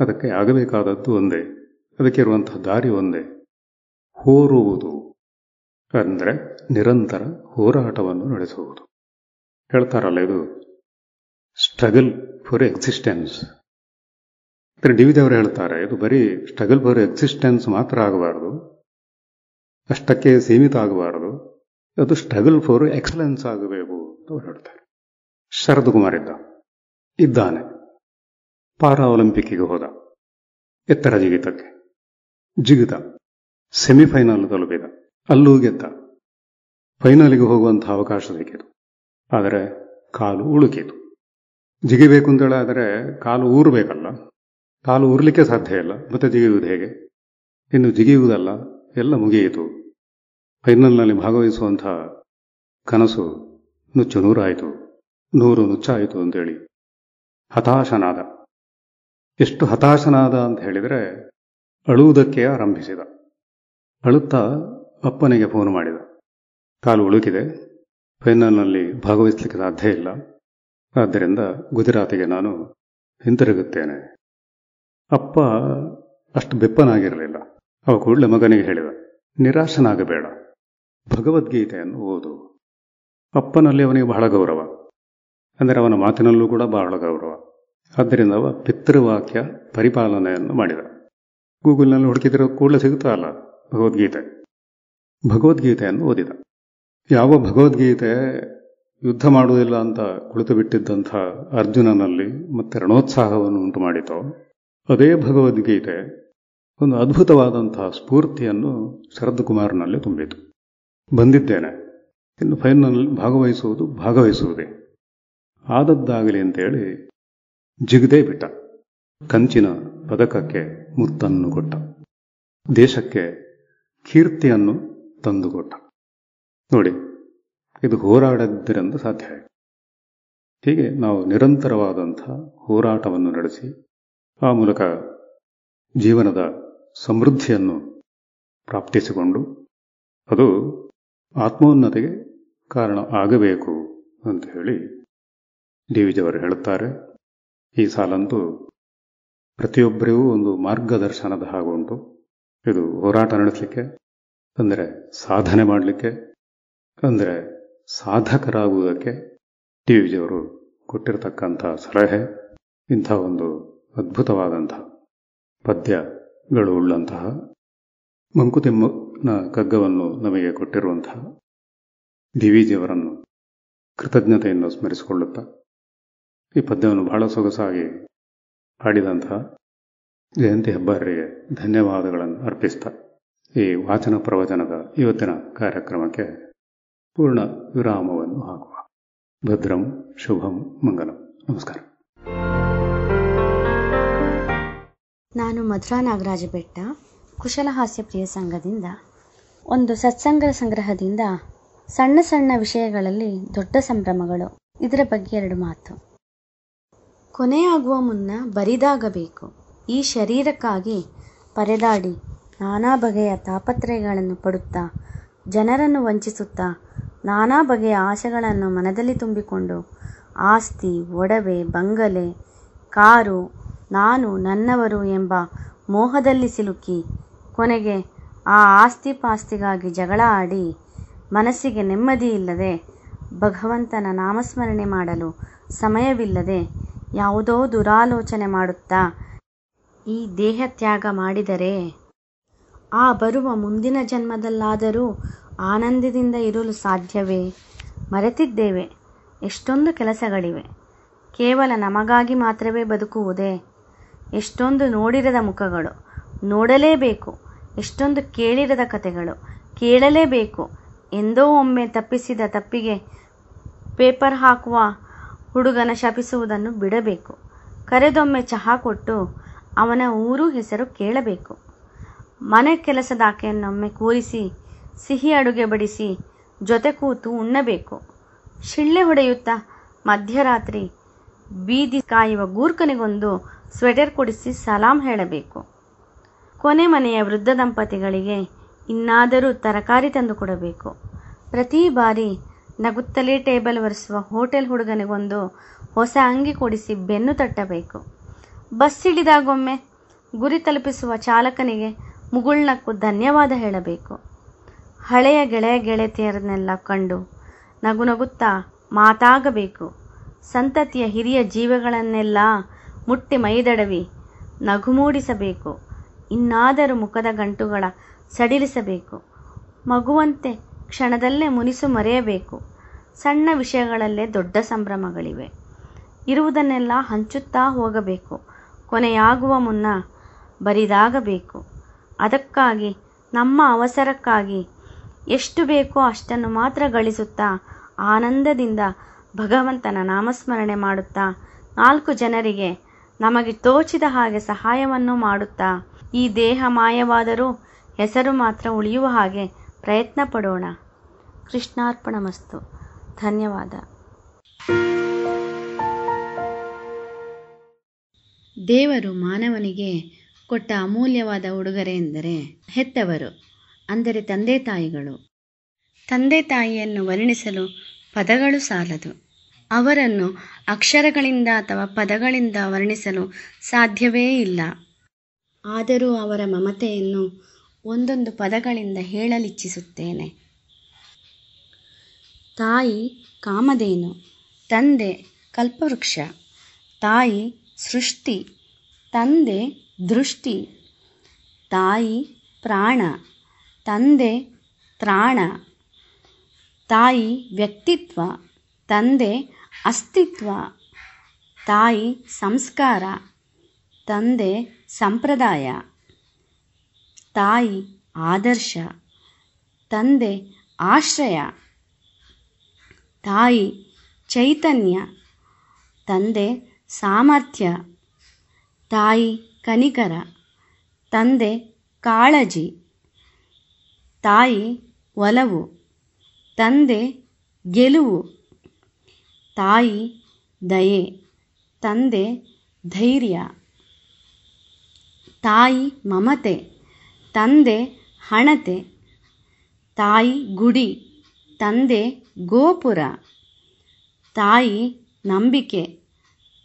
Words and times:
ಅದಕ್ಕೆ 0.00 0.28
ಆಗಬೇಕಾದದ್ದು 0.28 1.14
ಒಂದೇ. 1.14 1.42
ಅದಕ್ಕೆ 2.00 2.20
ಇರುವಂತಹ 2.20 2.56
ದಾರಿ 2.56 2.88
ಒಂದೇ. 2.88 3.44
ಹೋರುವುದು. 4.12 5.11
ಅಂದರೆ 6.00 6.32
ನಿರಂತರ 6.74 7.22
ಹೋರಾಟವನ್ನು 7.54 8.26
ನಡೆಸುವುದು. 8.34 8.82
ಹೇಳ್ತಾರಲ್ಲ 9.70 10.20
ಇದು 10.26 10.38
struggle 11.58 12.10
for 12.46 12.62
existence 12.62 13.34
D 14.82 15.04
V 15.08 15.12
ಅವರು 15.22 15.34
ಹೇಳ್ತಾರೆ, 15.38 15.76
ಇದು 15.86 15.94
ಬರೀ 16.04 16.20
ಸ್ಟ್ರಗಲ್ 16.50 16.80
ಫಾರ್ 16.84 16.98
ಎಕ್ಸಿಸ್ಟೆನ್ಸ್ 16.98 17.64
ಮಾತ್ರ 17.74 17.96
ಆಗಬಾರದು. 18.06 18.50
ಅಷ್ಟಕ್ಕೆ 19.90 20.30
ಸೀಮಿತ 20.46 20.74
ಆಗಬಾರದು. 20.84 21.30
ಅದು 21.98 22.14
ಸ್ಟ್ರಗಲ್ 22.22 22.58
ಫಾರ್ 22.66 22.84
ಎಕ್ಸಲೆನ್ಸ್ 23.00 23.44
ಆಗಬೇಕು 23.52 23.98
ಅಂತ 24.14 24.28
ಅವ್ರು 24.34 24.44
ಹೇಳ್ತಾರೆ. 24.46 24.80
ಶರದ್ 25.52 25.90
ಕುಮಾರ್ 25.96 26.16
ಇದ್ದ, 26.20 26.30
ಇದ್ದಾನೆ. 27.18 27.62
ಪಾರಾ 28.80 29.06
ಒಲಿಂಪಿಕ್ಕಿಗೆ 29.14 29.66
ಹೋದ, 29.72 29.84
ಎತ್ತರ 30.88 31.14
ಜಿಗಿತಕ್ಕೆ. 31.24 31.68
ಜಿಗಿತ 32.56 32.92
ಸೆಮಿಫೈನಲ್ 33.74 34.44
ತಲುಪಿದ. 34.50 34.84
ಅಲ್ಲೂ 35.28 35.58
ಗೆದ್ದ. 35.58 35.82
ಫೈನಲಿಗೆ 37.02 37.42
ಹೋಗುವಂತಹ 37.42 37.92
ಅವಕಾಶ 37.92 38.26
ಸಿಕ್ಕಿತು. 38.26 38.72
ಆದರೆ 39.32 39.82
ಕಾಲು 40.12 40.44
ಉಳುಕಿತು. 40.44 41.14
ಜಿಗಿಬೇಕು 41.84 42.30
ಅಂತೇಳಾದರೆ 42.30 43.16
ಕಾಲು 43.20 43.46
ಊರಬೇಕಲ್ಲ. 43.46 44.30
ಕಾಲು 44.84 45.08
ಊರ್ಲಿಕ್ಕೆ 45.08 45.44
ಸಾಧ್ಯ 45.44 45.76
ಇಲ್ಲ. 45.76 45.92
ಮತ್ತೆ 45.92 46.30
ಜಿಗಿಯುವುದು 46.30 46.66
ಹೇಗೆ? 46.66 47.08
ಇನ್ನು 47.72 47.90
ಜಿಗಿಯುವುದಲ್ಲ. 47.90 48.48
ಎಲ್ಲ 48.96 49.14
ಮುಗಿಯಿತು. 49.14 49.94
ಫೈನಲ್ನಲ್ಲಿ 50.64 51.14
ಭಾಗವಹಿಸುವಂಥ 51.14 51.86
ಕನಸು 52.86 53.24
ನುಚ್ಚು 53.96 54.20
ನೂರಾಯಿತು. 54.20 54.82
ನೂರು 55.34 55.66
ನುಚ್ಚಾಯಿತು 55.66 56.20
ಅಂತೇಳಿ 56.20 56.66
ಹತಾಶನಾದ. 57.50 58.18
ಎಷ್ಟು 59.40 59.66
ಹತಾಶನಾದ 59.66 60.34
ಅಂತ 60.34 60.60
ಹೇಳಿದರೆ 60.60 61.30
ಅಳುವುದಕ್ಕೆ 61.88 62.44
ಆರಂಭಿಸಿದ. 62.44 62.98
ಅಳುತ್ತಾ 64.04 64.54
ಅಪ್ಪನಿಗೆ 65.04 65.46
ಫೋನ್ 65.46 65.70
ಮಾಡಿದ. 65.70 65.94
ಕಾಲು 66.84 67.04
ಉಳುಕಿದೆ. 67.04 67.72
ಫೈನಲ್ನಲ್ಲಿ 68.24 69.00
ಭಾಗವಹಿಸಲಿಕ್ಕೆ 69.00 69.58
ಸಾಧ್ಯ 69.58 69.90
ಇಲ್ಲ. 69.90 70.08
ಆದ್ದರಿಂದ 70.96 71.38
ಗುಜರಾತಿಗೆ 71.74 72.26
ನಾನು 72.26 72.64
ಹಿಂತಿರುಗುತ್ತೇನೆ. 73.24 74.14
ಅಪ್ಪ 75.12 75.40
ಅಷ್ಟು 76.36 76.56
ಬೆಪ್ಪನಾಗಿರಲಿಲ್ಲ. 76.56 77.36
ಅವ 77.86 77.98
ಕೂಡಲೇ 77.98 78.26
ಮಗನಿಗೆ 78.26 78.62
ಹೇಳಿದ, 78.62 78.84
ನಿರಾಶನಾಗಬೇಡ. 79.38 80.26
ಭಗವದ್ಗೀತೆಯನ್ನು 81.18 81.98
ಓದು. 81.98 82.58
ಅಪ್ಪನಲ್ಲಿ 83.34 83.82
ಅವನಿಗೆ 83.82 84.06
ಬಹಳ 84.06 84.26
ಗೌರವ. 84.26 84.88
ಅಂದರೆ 85.60 85.80
ಅವನ 85.80 85.94
ಮಾತಿನಲ್ಲೂ 85.94 86.48
ಕೂಡ 86.48 86.62
ಬಹಳ 86.62 86.96
ಗೌರವ. 86.96 87.52
ಆದ್ದರಿಂದ 87.98 88.32
ಅವ 88.32 88.52
ಪಿತೃವಾಕ್ಯ 88.52 89.42
ಪರಿಪಾಲನೆಯನ್ನು 89.74 90.54
ಮಾಡಿದ. 90.54 90.78
ಗೂಗಲ್ನಲ್ಲಿ 91.64 92.06
ಹುಡುಕಿದ್ರೆ 92.06 92.56
ಕೂಡಲೇ 92.56 92.78
ಸಿಗುತ್ತಾ 92.78 93.12
ಅಲ್ಲ 93.12 93.40
ಭಗವದ್ಗೀತೆ? 93.74 94.41
ಭಗವದ್ಗೀತೆಯನ್ನು 95.28 96.04
ಓದಿದ. 96.04 96.28
ಯಾವ 97.10 97.38
ಭಗವದ್ಗೀತೆ 97.38 98.42
ಯುದ್ಧ 99.04 99.26
ಮಾಡುವುದಿಲ್ಲ 99.26 99.76
ಅಂತ 99.76 100.00
ಕುಳಿತು 100.00 100.54
ಬಿಟ್ಟಿದ್ದಂಥ 100.54 101.14
ಅರ್ಜುನನಲ್ಲಿ 101.52 102.56
ಮತ್ತೆ 102.56 102.78
ರಣೋತ್ಸಾಹವನ್ನು 102.78 103.60
ಉಂಟು 103.60 103.80
ಮಾಡಿತೋ, 103.80 104.46
ಅದೇ 104.88 105.14
ಭಗವದ್ಗೀತೆ 105.14 106.22
ಒಂದು 106.80 106.96
ಅದ್ಭುತವಾದಂತಹ 106.96 107.90
ಸ್ಫೂರ್ತಿಯನ್ನು 107.90 109.02
ಶರದ್ 109.18 109.42
ಕುಮಾರ್ನಲ್ಲಿ 109.42 110.00
ತುಂಬಿತು. 110.00 110.52
ಬಂದಿದ್ದೇನೆ. 111.16 111.82
ಇನ್ನು 112.40 112.56
ಫೈನಲ್ 112.56 113.08
ಭಾಗವಹಿಸುವುದು 113.16 113.86
ಭಾಗವಹಿಸುವುದೇ. 113.86 114.96
ಆದದ್ದಾಗಲಿ 115.68 116.40
ಅಂತೇಳಿ 116.40 117.08
ಜಿಗದೇ 117.84 118.22
ಬಿಟ್ಟ. 118.22 118.44
ಕಂಚಿನ 119.30 119.66
ಪದಕಕ್ಕೆ 120.08 120.96
ಮುತ್ತನ್ನು 120.96 121.50
ಕೊಟ್ಟ. 121.50 121.74
ದೇಶಕ್ಕೆ 122.76 123.42
ಕೀರ್ತಿಯನ್ನು 124.12 124.91
ತಂದುಕೊಟ್ಟ. 125.24 125.74
ನೋಡಿ, 126.70 126.92
ಇದು 127.82 127.96
ಹೋರಾಡದ್ದರಿಂದ 127.96 128.94
ಸಾಧ್ಯ 128.94 129.26
ಆಯಿತು. 129.26 129.48
ಹೀಗೆ 130.64 130.86
ನಾವು 131.00 131.18
ನಿರಂತರವಾದಂಥ 131.24 132.20
ಹೋರಾಟವನ್ನು 132.66 133.30
ನಡೆಸಿ, 133.30 133.66
ಆ 134.42 134.52
ಮೂಲಕ 134.52 134.80
ಜೀವನದ 135.94 136.42
ಸಮೃದ್ಧಿಯನ್ನು 136.96 137.76
ಪ್ರಾಪ್ತಿಸಿಕೊಂಡು, 138.68 139.40
ಅದು 140.28 140.46
ಆತ್ಮೋನ್ನತಿಗೆ 141.36 142.12
ಕಾರಣ 142.70 142.98
ಆಗಬೇಕು 143.22 143.72
ಅಂತ 144.24 144.44
ಹೇಳಿ 144.46 144.76
ಡಿ 145.90 146.02
ವಿಜಯವರು 146.04 146.38
ಹೇಳುತ್ತಾರೆ. 146.38 146.88
ಈ 147.76 147.86
ಸಾಲಂತೂ 147.86 148.38
ಪ್ರತಿಯೊಬ್ಬರಿಗೂ 149.58 150.22
ಒಂದು 150.32 150.56
ಮಾರ್ಗದರ್ಶನದ 150.56 151.42
ಹಾಗುಂಟು 151.52 151.96
ಇದು 152.66 152.82
ಹೋರಾಟ 153.00 153.34
ನಡೆಸಲಿಕ್ಕೆ 153.34 153.82
ಅಂದರೆ 154.58 154.84
ಸಾಧನೆ 155.24 155.62
ಮಾಡಲಿಕ್ಕೆ, 155.62 156.10
ಅಂದರೆ 157.02 157.34
ಸಾಧಕರಾಗುವುದಕ್ಕೆ 158.00 159.12
ಟಿ 159.88 159.94
ವಿಜಿಯವರು 160.00 160.40
ಕೊಟ್ಟಿರತಕ್ಕಂಥ 160.88 161.62
ಸಲಹೆ, 161.84 162.20
ಇಂಥ 162.90 163.10
ಒಂದು 163.26 163.46
ಅದ್ಭುತವಾದಂಥ 163.96 164.74
ಪದ್ಯಗಳು 165.64 166.72
ಉಳ್ಳಂತಹ 166.80 167.24
ಮಂಕುತಿಮ್ಮನ 168.34 169.30
ಕಗ್ಗವನ್ನು 169.54 170.06
ನಮಗೆ 170.24 170.50
ಕೊಟ್ಟಿರುವಂತಹ 170.52 171.18
ಡಿ 172.34 172.48
ಜಿಯವರನ್ನು 172.68 173.12
ಕೃತಜ್ಞತೆಯನ್ನು 173.98 174.68
ಸ್ಮರಿಸಿಕೊಳ್ಳುತ್ತಾ, 174.70 175.42
ಈ 176.54 176.60
ಪದ್ಯವನ್ನು 176.70 177.04
ಬಹಳ 177.10 177.26
ಸೊಗಸಾಗಿ 177.26 177.86
ಹಾಡಿದಂತಹ 178.80 179.38
ಜಯಂತಿ 180.34 180.70
ಹೆಬ್ಬಾರರಿಗೆ 180.76 181.26
ಧನ್ಯವಾದಗಳನ್ನು 181.54 182.38
ಅರ್ಪಿಸ್ತಾ 182.46 182.90
ಈ 183.56 183.74
ವಾಚನ 183.74 184.14
ಪ್ರವಚನದ 184.16 184.94
ಇವತ್ತಿನ 184.98 185.30
ಕಾರ್ಯಕ್ರಮಕ್ಕೆ 185.56 186.52
ಪೂರ್ಣ 187.14 187.38
ವಿರಾಮವನ್ನು 187.74 188.40
ಹಾಕುವ. 188.40 188.86
ಭದ್ರಂ 189.46 190.14
ಶುಭಂ 190.18 190.80
ಮಂಗಲಂ. 190.84 191.38
ನಮಸ್ಕಾರ. 191.48 191.76
ನಾನು 195.36 195.64
ಮಧುರಾ 195.64 196.00
ನಾಗರಾಜ 196.00 196.44
ಬೆಟ್ಟ 196.52 196.78
ಕುಶಲಹಾಸ್ಯ 197.40 198.02
ಪ್ರಿಯ 198.02 198.26
ಸಂಘದಿಂದ, 198.26 198.84
ಒಂದು 199.66 199.94
ಸತ್ಸಂಗ 199.94 200.44
ಸಂಗ್ರಹದಿಂದ 200.50 201.20
ಸಣ್ಣ 201.88 202.18
ಸಣ್ಣ 202.22 202.52
ವಿಷಯಗಳಲ್ಲಿ 202.58 203.54
ದೊಡ್ಡ 203.54 203.76
ಸಂಭ್ರಮಗಳು, 203.76 204.56
ಇದರ 204.80 205.00
ಬಗ್ಗೆ 205.04 205.36
ಎರಡು 205.36 205.60
ಮಾತು. 205.60 206.18
ಕೊನೆಯಾಗುವ 207.32 208.00
ಮುನ್ನ 208.00 208.30
ಬರಿದಾಗಬೇಕು. 208.44 209.52
ಈ 209.88 210.02
ಶರೀರಕ್ಕಾಗಿ 210.02 211.04
ಪರೆದಾಡಿ 211.54 212.31
ನಾನಾ 212.60 212.96
ಬಗೆಯ 212.96 213.36
ತಾಪತ್ರಯಗಳನ್ನು 213.36 214.36
ಪಡುತ್ತಾ, 214.36 214.82
ಜನರನ್ನು 215.48 216.04
ವಂಚಿಸುತ್ತಾ, 216.04 216.66
ನಾನಾ 217.24 217.62
ಬಗೆಯ 217.62 217.96
ಆಶೆಗಳನ್ನು 218.02 218.68
ಮನದಲ್ಲಿ 218.70 219.14
ತುಂಬಿಕೊಂಡು, 219.14 219.76
ಆಸ್ತಿ, 220.36 220.92
ಒಡವೆ, 221.12 221.64
ಬಂಗಲೆ, 221.64 222.26
ಕಾರು, 222.92 223.40
ನಾನು 223.92 224.36
ನನ್ನವರು 224.38 225.04
ಎಂಬ 225.04 225.34
ಮೋಹದಲ್ಲಿ 225.88 226.48
ಸಿಲುಕಿ, 226.48 226.98
ಕೊನೆಗೆ 227.52 227.96
ಆ 228.46 228.58
ಆಸ್ತಿ 228.84 229.12
ಪಾಸ್ತಿಗಾಗಿ 229.12 229.90
ಜಗಳ 229.90 230.20
ಆಡಿ, 230.30 230.64
ಮನಸ್ಸಿಗೆ 231.32 231.82
ನೆಮ್ಮದಿ 231.82 232.28
ಇಲ್ಲದೆ 232.28 232.72
ಭಗವಂತನ 233.38 234.06
ನಾಮಸ್ಮರಣೆ 234.12 234.84
ಮಾಡಲು 234.84 235.28
ಸಮಯವಿಲ್ಲದೆ 235.70 236.60
ಯಾವುದೋ 237.14 237.72
ದುರಾಲೋಚನೆ 237.72 238.46
ಮಾಡುತ್ತಾ, 238.46 239.02
ಈ 240.06 240.18
ದೇಹ 240.38 240.62
ತ್ಯಾಗ 240.78 241.06
ಮಾಡಿದರೆ 241.10 242.01
ಆ 242.92 243.12
ಬರುವ 243.12 243.54
ಮುಂದಿನ 243.56 243.96
ಜನ್ಮದಲ್ಲಾದರೂ 244.02 245.18
ಆನಂದದಿಂದ 245.60 246.34
ಇರಲು 246.34 246.72
ಸಾಧ್ಯವೇ? 246.72 247.54
ಮರೆತಿದ್ದೇವೆ. 248.12 248.90
ಎಷ್ಟೊಂದು 249.42 249.92
ಕೆಲಸಗಳಿವೆ. 249.92 250.62
ಕೇವಲ 251.36 251.72
ನಮಗಾಗಿ 251.76 252.34
ಮಾತ್ರವೇ 252.34 252.84
ಬದುಕುವುದೇ? 252.84 253.64
ಎಷ್ಟೊಂದು 254.34 254.88
ನೋಡಿರದ 254.88 255.34
ಮುಖಗಳು, 255.40 256.06
ನೋಡಲೇಬೇಕು. 256.46 257.38
ಎಷ್ಟೊಂದು 257.78 258.32
ಕೇಳಿರದ 258.32 258.80
ಕಥೆಗಳು, 258.84 259.34
ಕೇಳಲೇಬೇಕು. 259.80 260.70
ಎಂದೋ 261.12 261.46
ಒಮ್ಮೆ 261.46 261.86
ತಪ್ಪಿಸಿದ 261.86 262.40
ತಪ್ಪಿಗೆ 262.46 262.98
ಪೇಪರ್ 263.96 264.34
ಹಾಕುವ 264.34 264.78
ಹುಡುಗನ 265.52 265.90
ಶಪಿಸುವುದನ್ನು 265.92 266.70
ಬಿಡಬೇಕು. 266.70 267.38
ಕರೆದೊಮ್ಮೆ 267.84 268.42
ಚಹಾ 268.42 268.76
ಕೊಟ್ಟು 268.76 269.44
ಅವನ 269.78 270.02
ಊರು 270.12 270.50
ಹೆಸರು 270.50 270.86
ಕೇಳಬೇಕು. 270.86 271.71
ಮನೆ 272.50 272.76
ಕೆಲಸದಾಕೆಯನ್ನೊಮ್ಮೆ 272.76 273.88
ಕೂರಿಸಿ, 273.88 274.42
ಸಿಹಿ 275.06 275.32
ಅಡುಗೆ 275.32 275.64
ಬಡಿಸಿ, 275.64 276.08
ಜೊತೆ 276.62 276.92
ಕೂತು 276.92 277.30
ಉಣ್ಣಬೇಕು. 277.30 278.02
ಶಿಳ್ಳೆ 278.64 279.02
ಹೊಡೆಯುತ್ತಾ 279.02 279.68
ಮಧ್ಯರಾತ್ರಿ 280.06 280.90
ಬೀದಿ 281.52 282.00
ಕಾಯುವ 282.00 282.46
ಗೂರ್ಖನಿಗೊಂದು 282.46 283.30
ಸ್ವೆಟರ್ 283.78 284.10
ಕೊಡಿಸಿ 284.10 284.52
ಸಲಾಂ 284.52 285.00
ಹೇಳಬೇಕು. 285.00 285.66
ಕೊನೆ 286.60 286.86
ಮನೆಯ 286.86 287.22
ವೃದ್ಧ 287.22 287.48
ದಂಪತಿಗಳಿಗೆ 287.54 288.38
ಇನ್ನಾದರೂ 288.88 289.52
ತರಕಾರಿ 289.52 290.10
ತಂದು 290.10 290.34
ಕೊಡಬೇಕು. 290.34 290.90
ಪ್ರತಿ 291.50 291.88
ಬಾರಿ 291.88 292.38
ನಗುತ್ತಲೇ 292.80 293.38
ಟೇಬಲ್ 293.38 293.78
ಒರೆಸುವ 293.78 294.18
ಹೋಟೆಲ್ 294.18 294.66
ಹುಡುಗನಿಗೊಂದು 294.66 295.40
ಹೊಸ 295.94 296.16
ಅಂಗಿ 296.22 296.52
ಕೊಡಿಸಿ 296.52 296.94
ಬೆನ್ನು 296.94 297.34
ತಟ್ಟಬೇಕು. 297.34 297.98
ಬಸ್ 298.74 299.06
ಹಿಡಿದಾಗೊಮ್ಮೆ 299.06 299.74
ಗುರಿ 300.36 300.58
ತಲುಪಿಸುವ 300.58 301.16
ಚಾಲಕನಿಗೆ 301.16 302.11
ಮುಗುಳ್ನಕ್ಕು 302.32 302.92
ಧನ್ಯವಾದ 302.92 303.52
ಹೇಳಬೇಕು. 303.54 304.20
ಹಳೆಯ 305.00 305.46
ಗೆಳೆಯ 305.46 305.78
ಗೆಳತಿಯರನ್ನೆಲ್ಲ 305.78 306.70
ಕಂಡು 306.74 307.30
ನಗು 307.84 308.04
ನಗುತ್ತಾ 308.04 308.72
ಮಾತಾಗಬೇಕು. 308.92 309.96
ಸಂತತಿಯ 310.42 311.06
ಹಿರಿಯ 311.06 311.44
ಜೀವಗಳನ್ನೆಲ್ಲ 311.44 312.38
ಮುಟ್ಟಿ 313.08 313.36
ಮೈದಡವಿ 313.36 314.08
ನಗು 314.62 314.92
ಮೂಡಿಸಬೇಕು. 314.92 315.80
ಇನ್ನಾದರೂ 316.30 316.94
ಮುಖದ 316.94 317.26
ಗಂಟುಗಳ 317.30 317.84
ಸಡಿಲಿಸಬೇಕು. 318.30 319.22
ಮಗುವಂತೆ 319.88 320.52
ಕ್ಷಣದಲ್ಲೇ 320.88 321.48
ಮುನಿಸು 321.48 321.88
ಮರೆಯಬೇಕು. 321.88 322.62
ಸಣ್ಣ 323.16 323.50
ವಿಷಯಗಳಲ್ಲೇ 323.54 324.26
ದೊಡ್ಡ 324.26 324.56
ಸಂಭ್ರಮಗಳಿವೆ. 324.56 325.52
ಇರುವುದನ್ನೆಲ್ಲ 326.28 326.92
ಹಂಚುತ್ತಾ 326.98 327.70
ಹೋಗಬೇಕು. 327.70 328.40
ಕೊನೆಯಾಗುವ 328.86 329.58
ಮುನ್ನ 329.58 329.86
ಬರಿದಾಗಬೇಕು. 330.62 331.71
ಅದಕ್ಕಾಗಿ, 332.22 332.96
ನಮ್ಮ 333.34 333.62
ಅವಸರಕ್ಕಾಗಿ 333.66 334.68
ಎಷ್ಟು 335.28 335.64
ಬೇಕೋ 335.64 336.00
ಅಷ್ಟನ್ನು 336.00 336.48
ಮಾತ್ರ 336.48 336.82
ಗಳಿಸುತ್ತಾ, 336.88 337.64
ಆನಂದದಿಂದ 337.98 338.80
ಭಗವಂತನ 339.36 339.96
ನಾಮಸ್ಮರಣೆ 340.02 340.74
ಮಾಡುತ್ತಾ, 340.74 341.30
ನಾಲ್ಕು 341.76 342.12
ಜನರಿಗೆ 342.12 342.74
ನಮಗೆ 343.20 343.52
ತೋಚಿದ 343.52 344.02
ಹಾಗೆ 344.06 344.40
ಸಹಾಯವನ್ನು 344.40 345.16
ಮಾಡುತ್ತಾ, 345.16 345.86
ಈ 346.14 346.34
ದೇಹ 346.36 346.64
ಮಾಯವಾದರೂ 346.66 347.52
ಹೆಸರು 347.96 348.32
ಮಾತ್ರ 348.32 348.68
ಉಳಿಯುವ 348.68 349.06
ಹಾಗೆ 349.06 349.46
ಪ್ರಯತ್ನ 349.80 350.20
ಪಡೋಣ 350.24 350.64
ಕೃಷ್ಣಾರ್ಪಣಮಸ್ತು. 351.52 352.58
ಧನ್ಯವಾದ. 353.20 353.74
ದೇವರು 358.68 359.12
ಮಾನವನಿಗೆ 359.12 360.21
ಕೊಟ್ಟ 360.52 360.72
ಅಮೂಲ್ಯವಾದ 360.80 361.44
ಉಡುಗೊರೆ 361.50 361.92
ಎಂದರೆ 361.96 362.36
ಹೆತ್ತವರು, 362.70 363.28
ಅಂದರೆ 363.88 364.20
ತಂದೆ 364.22 364.58
ತಾಯಿಗಳು. 364.58 365.14
ತಂದೆ 366.08 366.42
ತಾಯಿಯನ್ನು 366.42 367.00
ವರ್ಣಿಸಲು 367.06 367.64
ಪದಗಳು 368.14 368.58
ಸಾಲದು. 368.60 369.10
ಅವರನ್ನು 369.70 370.26
ಅಕ್ಷರಗಳಿಂದ 370.68 371.48
ಅಥವಾ 371.56 371.84
ಪದಗಳಿಂದ 371.84 372.56
ವರ್ಣಿಸಲು 372.66 373.22
ಸಾಧ್ಯವೇ 373.62 374.26
ಇಲ್ಲ. 374.40 374.60
ಆದರೂ 375.64 376.10
ಅವರ 376.16 376.40
ಮಮತೆಯನ್ನು 376.46 377.22
ಒಂದೊಂದು 377.84 378.32
ಪದಗಳಿಂದ 378.32 378.98
ಹೇಳಲಿಚ್ಛಿಸುತ್ತೇನೆ. 379.02 380.28
ತಾಯಿ 382.56 383.00
ಕಾಮಧೇನು, 383.40 384.10
ತಂದೆ 384.70 385.12
ಕಲ್ಪವೃಕ್ಷ, 385.52 386.18
ತಾಯಿ 387.02 387.40
ಸೃಷ್ಟಿ, 387.78 388.36
ತಂದೆ 389.12 389.60
ದೃಷ್ಟಿ, 390.08 390.56
ತಾಯಿ 391.70 392.16
ಪ್ರಾಣ, 392.62 393.00
ತಂದೆ 393.86 394.32
ತ್ರಾಣ, 395.00 395.38
ತಾಯಿ 396.86 397.54
ವ್ಯಕ್ತಿತ್ವ, 397.54 398.20
ತಂದೆ 398.88 399.32
ಅಸ್ತಿತ್ವ, 399.84 400.48
ತಾಯಿ 401.66 402.24
ಸಂಸ್ಕಾರ, 402.26 403.02
ತಂದೆ 404.08 404.52
ಸಂಪ್ರದಾಯ, 404.88 405.72
ತಾಯಿ 407.32 407.78
ಆದರ್ಶ, 408.16 408.78
ತಂದೆ 409.90 410.32
ಆಶ್ರಯ, 410.80 411.38
ತಾಯಿ 413.24 413.64
ಚೈತನ್ಯ, 414.28 414.98
ತಂದೆ 416.08 416.48
ಸಾಮರ್ಥ್ಯ, 416.88 417.74
ತಾಯಿ 418.88 419.51
ಕನಿಕರ, 419.64 420.12
ತಂದೆ 421.10 421.58
ಕಾಳಜಿ, 422.00 422.66
ತಾಯಿ 424.22 424.62
ಒಲವು, 425.16 425.60
ತಂದೆ 426.56 427.00
ಗೆಲುವು, 427.70 428.18
ತಾಯಿ 429.56 429.98
ದಯೆ, 430.70 431.02
ತಂದೆ 431.80 432.24
ಧೈರ್ಯ, 432.86 433.40
ತಾಯಿ 435.42 435.84
ಮಮತೆ, 436.06 436.56
ತಂದೆ 437.34 437.78
ಹಣತೆ, 438.28 438.78
ತಾಯಿ 439.96 440.54
ಗುಡಿ, 440.54 440.88
ತಂದೆ 441.56 442.02
ಗೋಪುರ, 442.46 442.98
ತಾಯಿ 444.34 444.78
ನಂಬಿಕೆ, 445.26 445.82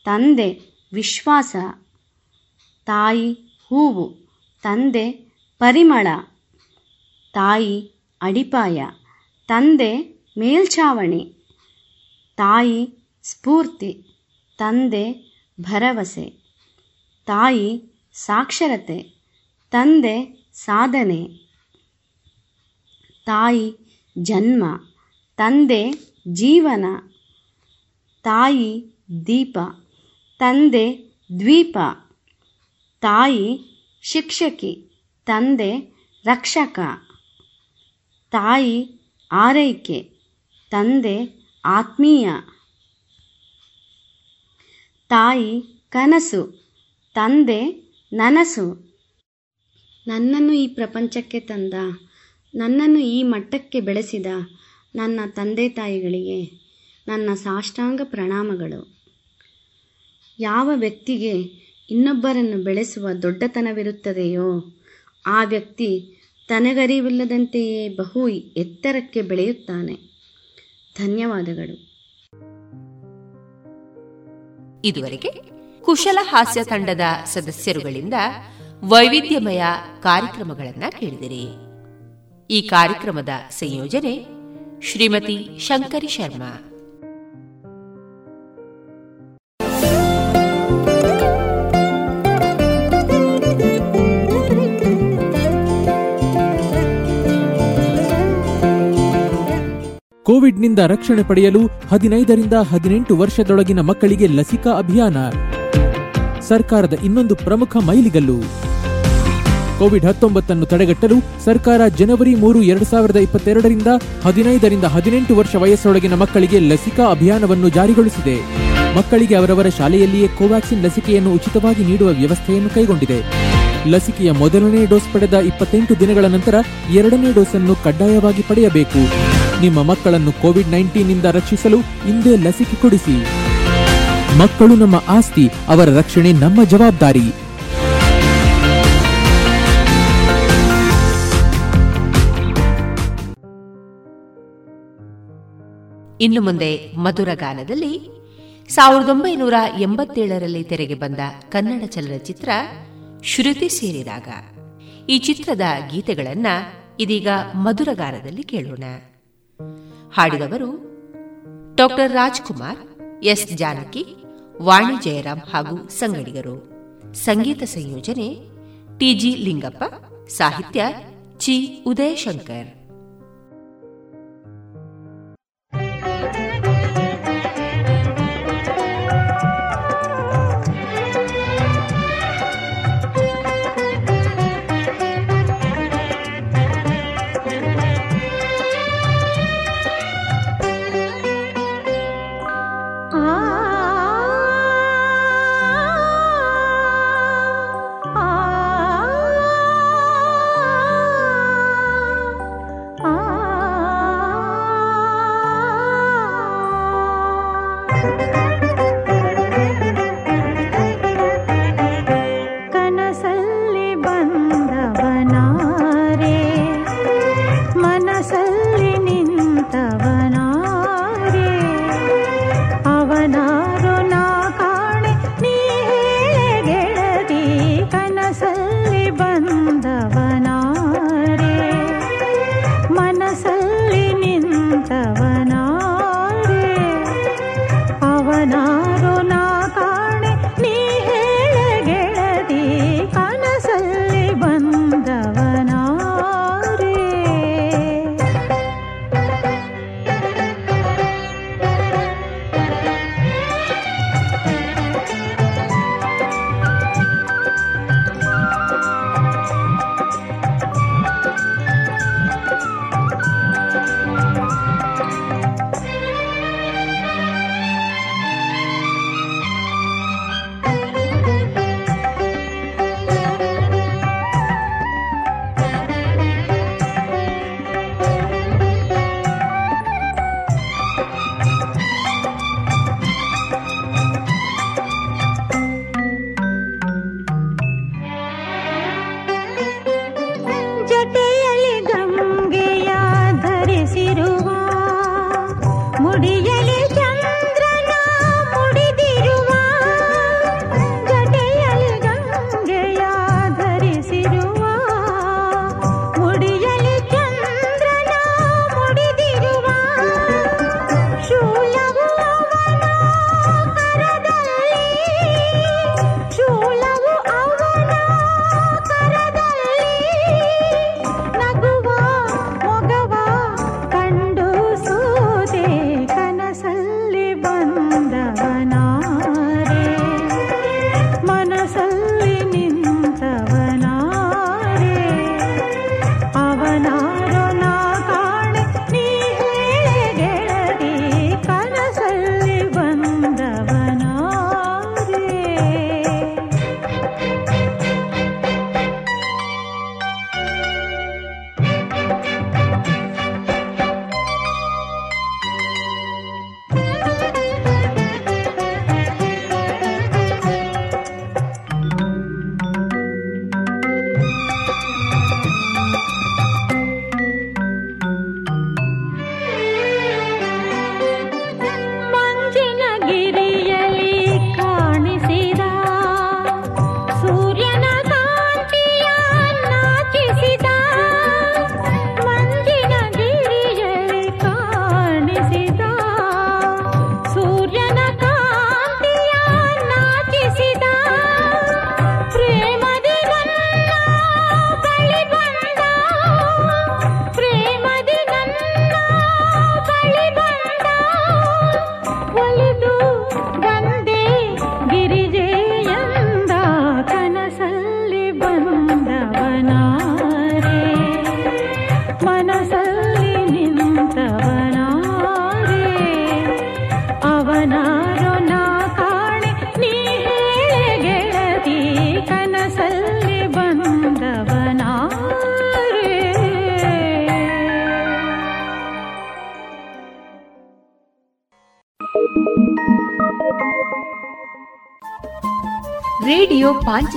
ತಂದೆ 0.06 0.49
ವಿಶ್ವಾಸ. 0.94 1.56
ತಾಯಿ 2.88 3.34
ಹೂವು, 3.65 4.05
ತಂದೆ 4.64 5.11
ಪರಿಮಳ, 5.57 6.07
ತಾಯಿ 7.34 7.73
ಅಡಿಪಾಯ, 8.22 8.85
ತಂದೆ 9.47 9.91
ಮೇಲ್ಛಾವಣಿ, 10.38 11.22
ತಾಯಿ 12.35 12.80
ಸ್ಫೂರ್ತಿ, 13.23 13.91
ತಂದೆ 14.57 15.05
ಭರವಸೆ, 15.61 16.26
ತಾಯಿ 17.26 17.68
ಸಾಕ್ಷರತೆ, 18.14 18.99
ತಂದೆ 19.72 20.15
ಸಾಧನೆ, 20.53 21.22
ತಾಯಿ 23.26 23.65
ಜನ್ಮ, 24.22 24.64
ತಂದೆ 25.38 25.91
ಜೀವನ, 26.34 26.85
ತಾಯಿ 28.23 28.69
ದೀಪ, 29.27 29.57
ತಂದೆ 30.39 30.85
ದ್ವೀಪ. 31.39 31.77
ತಾಯಿ 33.08 33.60
ಶಿಕ್ಷಕಿ, 34.02 35.02
ತಂದೆ 35.26 36.00
ರಕ್ಷಕ. 36.26 36.80
ತಾಯಿ 38.32 38.90
ಆರೈಕೆ, 39.32 40.10
ತಂದೆ 40.72 41.46
ಆತ್ಮೀಯ. 41.66 42.30
ತಾಯಿ 45.10 45.62
ಕನಸು, 45.90 46.72
ತಂದೆ 47.14 47.92
ನನಸು. 48.14 48.98
ನನ್ನನ್ನು 50.08 50.54
ಈ 50.54 50.68
ಪ್ರಪಂಚಕ್ಕೆ 50.68 51.40
ತಂದ, 51.40 51.74
ನನ್ನನ್ನು 52.56 53.00
ಈ 53.00 53.24
ಮಟ್ಟಕ್ಕೆ 53.24 53.80
ಬೆಳೆಸಿದ 53.80 54.26
ನನ್ನ 54.96 55.20
ತಂದೆ 55.30 55.70
ತಾಯಿಗಳಿಗೆ 55.70 56.46
ನನ್ನ 57.08 57.34
ಸಾಷ್ಟಾಂಗ 57.34 58.02
ಪ್ರಣಾಮಗಳು. 58.04 58.98
ಯಾವ 60.40 60.70
ವ್ಯಕ್ತಿಗೆ 60.74 61.66
ಇನ್ನೊಬ್ಬರನ್ನು 61.89 62.64
ಬೆಳೆಸುವ 62.64 63.11
ದೊಡ್ಡತನವಿರುತ್ತದೆಯೋ? 63.11 64.64
ಆ 65.26 65.43
ವ್ಯಕ್ತಿ 65.43 66.14
ತನಗರಿವಿಲ್ಲದಂತೆಯೇ 66.47 67.89
ಬಹು 67.89 68.27
ಎತ್ತರಕ್ಕೆ 68.27 69.22
ಬೆಳೆಯುತ್ತಾನೆ. 69.22 69.93
ಧನ್ಯವಾದಗಳು. 70.97 71.88
ಇದುವರೆಗೆ 74.81 75.30
ಕುಶಲ 75.81 76.18
ಹಾಸ್ಯ 76.22 76.64
ತಂಡದ 76.64 77.01
ಸದಸ್ಯರುಗಳಿಂದ 77.26 78.14
ವೈವಿಧ್ಯಮಯ 78.84 79.64
ಕಾರ್ಯಕ್ರಮಗಳನ್ನು 80.01 80.99
ಕೇಳಿದಿರಿ. 80.99 81.68
ಈ 82.53 82.68
ಕಾರ್ಯಕ್ರಮದ 82.68 83.30
ಸಂಯೋಜನೆ 83.49 84.26
ಶ್ರೀಮತಿ 84.81 85.59
ಶಂಕರಿ 85.59 86.07
ಶರ್ಮಾ. 86.07 86.66
ಕೋವಿಡ್ನಿಂದ 100.38 100.80
ರಕ್ಷಣೆ 100.80 101.23
ಪಡೆಯಲು 101.23 101.59
ಹದಿನೈದರಿಂದ 101.91 102.53
ಹದಿನೆಂಟು 102.53 103.18
ವರ್ಷದೊಳಗಿನ 103.18 103.80
ಮಕ್ಕಳಿಗೆ 103.80 104.27
ಲಸಿಕಾ 104.27 104.72
ಅಭಿಯಾನ. 104.77 105.18
ಸರ್ಕಾರದ 106.47 106.93
ಇನ್ನೊಂದು 107.03 107.35
ಪ್ರಮುಖ 107.35 107.77
ಮೈಲಿಗಲ್ಲು. 107.77 108.35
ಕೋವಿಡ್ 109.80 110.05
ಹತ್ತೊಂಬತ್ತನ್ನು 110.05 110.65
ತಡೆಗಟ್ಟಲು 110.65 111.18
ಸರ್ಕಾರ 111.45 111.88
ಜನವರಿ 111.88 112.35
ಮೂರು 112.35 112.64
ಎರಡು 112.64 112.85
ಸಾವಿರದ 112.85 113.15
ಇಪ್ಪತ್ತೆರಡರಿಂದ 113.15 113.88
ಹದಿನೈದರಿಂದ 114.23 114.84
ಹದಿನೆಂಟು 114.84 115.35
ವರ್ಷ 115.35 115.55
ವಯಸ್ಸೊಳಗಿನ 115.55 116.14
ಮಕ್ಕಳಿಗೆ 116.14 116.59
ಲಸಿಕಾ 116.59 117.11
ಅಭಿಯಾನವನ್ನು 117.11 117.69
ಜಾರಿಗೊಳಿಸಿದೆ. 117.69 118.38
ಮಕ್ಕಳಿಗೆ 118.97 119.35
ಅವರವರ 119.35 119.69
ಶಾಲೆಯಲ್ಲಿಯೇ 119.69 120.27
ಕೋವ್ಯಾಕ್ಸಿನ್ 120.27 120.84
ಲಸಿಕೆಯನ್ನು 120.84 121.34
ಉಚಿತವಾಗಿ 121.34 121.85
ನೀಡುವ 121.85 122.09
ವ್ಯವಸ್ಥೆಯನ್ನು 122.09 122.69
ಕೈಗೊಂಡಿದೆ. 122.69 123.19
ಲಸಿಕೆಯ 123.93 124.31
ಮೊದಲನೇ 124.31 124.85
ಡೋಸ್ 124.85 125.09
ಪಡೆದ 125.14 125.34
ಇಪ್ಪತ್ತೆಂಟು 125.34 125.99
ದಿನಗಳ 125.99 126.26
ನಂತರ 126.26 126.55
ಎರಡನೇ 126.93 127.31
ಡೋಸ್ 127.34 127.55
ಅನ್ನು 127.55 127.76
ಕಡ್ಡಾಯವಾಗಿ 127.76 128.41
ಪಡೆಯಬೇಕು. 128.41 129.01
ನಿಮ್ಮ 129.61 129.84
ಮಕ್ಕಳನ್ನು 129.84 130.31
ಕೋವಿಡ್ 130.31 130.73
ನೈನ್ಟೀನ್ನಿಂದ 130.76 131.26
ರಕ್ಷಿಸಲು 131.39 131.80
ಇಂದೇ 132.09 132.35
ಲಸಿಕೆ 132.35 132.81
ಕೊಡಿಸಿ. 132.81 133.18
ಮಕ್ಕಳು 134.39 134.76
ನಮ್ಮ 134.76 135.03
ಆಸ್ತಿ, 135.09 135.47
ಅವರ 135.68 135.97
ರಕ್ಷಣೆ 135.99 136.31
ನಮ್ಮ 136.31 136.64
ಜವಾಬ್ದಾರಿ. 136.64 137.27
ಇನ್ನು 146.26 146.41
ಮುಂದೆ 146.41 146.69
ಮಧುರ 146.97 147.30
ಗಾನದಲ್ಲಿ 147.34 147.93
ಸಾವಿರದ 148.69 149.09
ಒಂಬೈನೂರ 149.09 149.53
ಎಂಬತ್ತೇಳರಲ್ಲಿ 149.80 150.64
ತೆರೆಗೆ 150.64 150.93
ಬಂದ 150.93 151.19
ಕನ್ನಡ 151.49 151.84
ಚಲನಚಿತ್ರ 151.85 152.49
ಶ್ರುತಿ 153.23 153.69
ಸೇರಿದಾಗ 153.69 154.27
ಈ 155.10 155.18
ಚಿತ್ರದ 155.18 155.61
ಗೀತೆಗಳನ್ನ 155.91 156.48
ಇದೀಗ 156.99 157.27
ಮಧುರಗಾರದಲ್ಲಿ 157.56 158.44
ಕೇಳೋಣ. 158.44 158.84
ಹಾಡಿದವರು 160.14 160.88
ಡಾಕ್ಟರ್ 161.76 162.11
ರಾಜ್ಕುಮಾರ್, 162.11 162.77
ಎಸ್ 163.23 163.57
ಜಾನಕಿ, 163.57 164.06
ವಾಣಿ 164.61 165.03
ಜಯರಾಮ್ 165.03 165.41
ಹಾಗೂ 165.41 165.88
ಸಂಗಡಿಗರು. 165.88 166.72
ಸಂಗೀತ 167.14 167.64
ಸಂಯೋಜನೆ 167.64 168.39
ಟಿಜಿ 168.98 169.35
ಲಿಂಗಪ್ಪ, 169.35 169.84
ಸಾಹಿತ್ಯ 170.27 170.85
ಚಿ 171.38 171.84
ಉದಯಶಂಕರ್. 171.88 172.77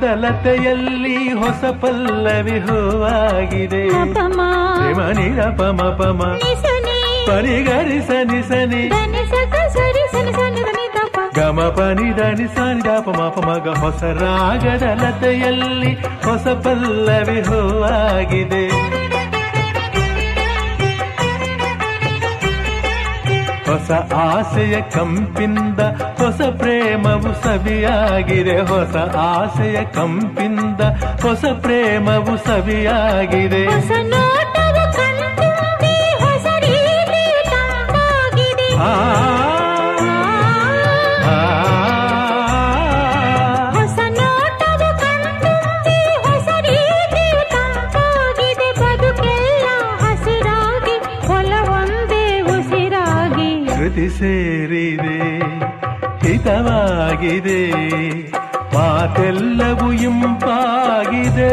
ರಾಗದಲತೆಯಲ್ಲಿ 0.00 1.32
ಹೊಸ 1.32 1.64
ಪಲ್ಲವಿ 1.64 2.58
ಹೂವಾಗಿದೆ. 2.58 3.88
ನೀರ 5.12 5.42
ಪಮ 5.42 5.82
ಪಮ. 5.98 6.22
ಪರಿಗರಿಸ 7.26 8.10
ನಿಸನಿ. 8.24 8.88
ಗಮ 11.34 11.60
ಪನಿ 11.60 12.16
ದನಿ 12.16 12.46
ಸನಿ 12.54 12.84
ದ 12.84 12.86
ಪಮ 12.86 13.48
ಮಗ 13.48 13.68
ಹೊಸ 13.68 14.04
ರಾಗದಲತೆಯಲ್ಲಿ 14.04 15.94
ಹೊಸ 16.24 16.48
ಪಲ್ಲವಿ 16.48 17.40
ಹೂವಾಗಿದೆ. 17.40 18.97
ಆಸೆಯ 23.90 24.80
ಕಂಪಿಂದ 24.80 25.80
ಹೊಸ 26.22 26.40
ಪ್ರೇಮವು 26.58 27.44
ಸವಿಯಾಗಿದೆ. 27.44 28.60
ಹೊಸ 28.60 28.96
ಆಸೆಯ 29.16 29.84
ಕಂಪಿಂದ 29.94 30.80
ಹೊಸ 31.22 31.44
ಪ್ರೇಮವು 31.60 32.36
ಸವಿಯಾಗಿದೆ. 32.46 33.64
ಸೇರಿದೆ 54.18 55.18
ಹಿತವಾಗಿದೆ 56.22 57.62
ಮಾತೆಲ್ಲವೂ 58.74 59.88
ಇಂಪಾಗಿದೆ. 60.08 61.52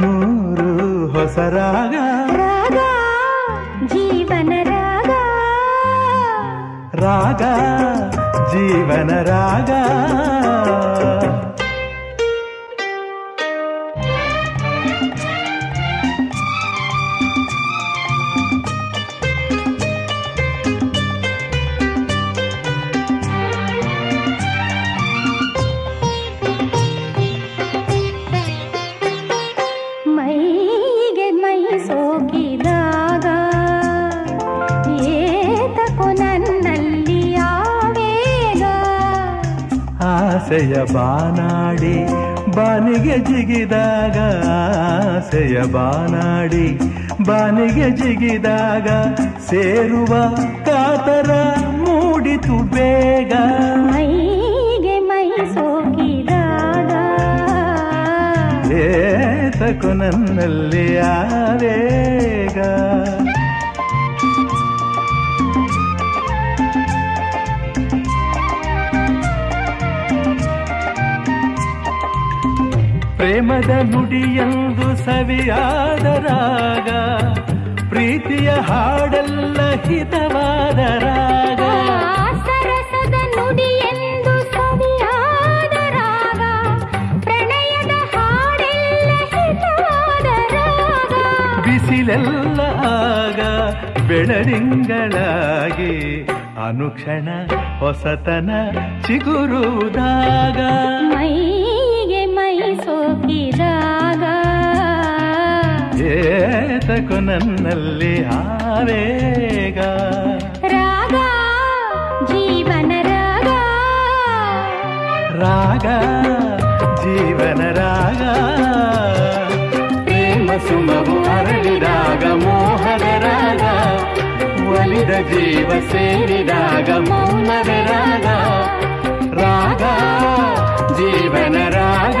ನೂರು 0.00 0.70
ಹೊಸ 1.14 1.38
ರಾಗ 1.54 1.94
ರಾಗ 2.38 2.78
ಜೀವನ 3.92 4.52
ರಾಗ 4.70 5.12
ರಾಗ 7.04 7.42
ಜೀವನ 8.52 9.10
ರಾಗ 9.30 9.70
ಆಸೆಯ 40.78 40.94
ಬಾನಾಡಿ 40.94 41.94
ಬಾನಿಗೆ 42.56 43.16
ಜಿಗಿದಾಗ 43.18 44.18
ಆಸೆಯ 44.48 45.56
ಬಾನಾಡಿ 45.72 46.66
ಬಾನಿಗೆ 47.26 47.88
ಜಿಗಿದಾಗ 47.90 48.88
ಸೇರುವ 49.48 50.12
ಕಾತರ 50.68 51.30
ಮೂಡಿತು 51.80 52.58
ಬೇಗ. 52.74 53.32
ಮೈಗೆ 53.88 54.96
ಮೈ 55.00 55.26
ಸೋಕಿದಾಗ. 55.54 56.92
ಏತಕು 58.84 59.92
ನನ್ನಲ್ಲಿ 59.92 60.86
ಆವೇಗ 61.08 62.58
ಪ್ರೇಮದ 73.28 73.72
ನುಡಿಯಂದು 73.88 74.86
ಸವಿಯಾದ 75.00 76.06
ರಾಗ 76.26 76.90
ಪ್ರೀತಿಯ 77.90 78.50
ಹಾಡೆಲ್ಲ 78.68 79.58
ಹಿತವಾದ 79.84 80.78
ರಾಗ. 81.04 81.60
ಸರಸದ 82.46 83.16
ನುಡಿ 83.34 83.68
ಎಂದು 83.88 84.34
ಸವಿಯಾದ 84.54 85.76
ರಾಗ 85.96 86.40
ಪ್ರಣಯದ 87.26 87.92
ಹಾಡೆಲ್ಲ 88.14 89.10
ಹಿತವಾದ 89.34 90.28
ರಾಗ. 90.56 91.12
ಬಿಸಿಲೆಲ್ಲ 91.66 92.60
ಆಗ 92.94 93.40
ಬೆಳರಿಂಗಳಾಗಿ 94.08 95.94
ಅನುಕ್ಷಣ 96.68 97.28
ಹೊಸತನ 97.80 98.50
ಚಿಗುರುದಾಗ 99.06 100.60
ಮೈ 101.12 101.32
ಸೋಕಿದಾಗ 103.30 104.24
ಏತಕು 106.10 107.16
ನನ್ನಲ್ಲಿ 107.26 108.12
ಆವೇಗ 108.36 109.78
ರಾಗ 110.74 111.16
ಜೀವನ 112.30 112.92
ರಾಗ 113.08 113.50
ರಾಗ 115.42 115.86
ಜೀವನ 117.02 117.60
ರಾಗ 117.80 118.22
ಪ್ರೇಮ 120.06 120.48
ಸುಮವು 120.68 121.16
ಅರಳಿದಾಗ 121.36 122.24
ಮೋಹದ 122.44 123.08
ರಾಗ 123.26 123.64
ಒಲಿದ 124.74 125.12
ಜೀವ 125.32 125.70
ಸೇರಿದಾಗ 125.92 126.90
ಮೌನದ 127.10 127.70
ರಾಗ 127.90 128.26
ರಾಗ 129.42 129.84
ಜೀವನ 130.98 131.56
ರಾಗ 131.74 132.20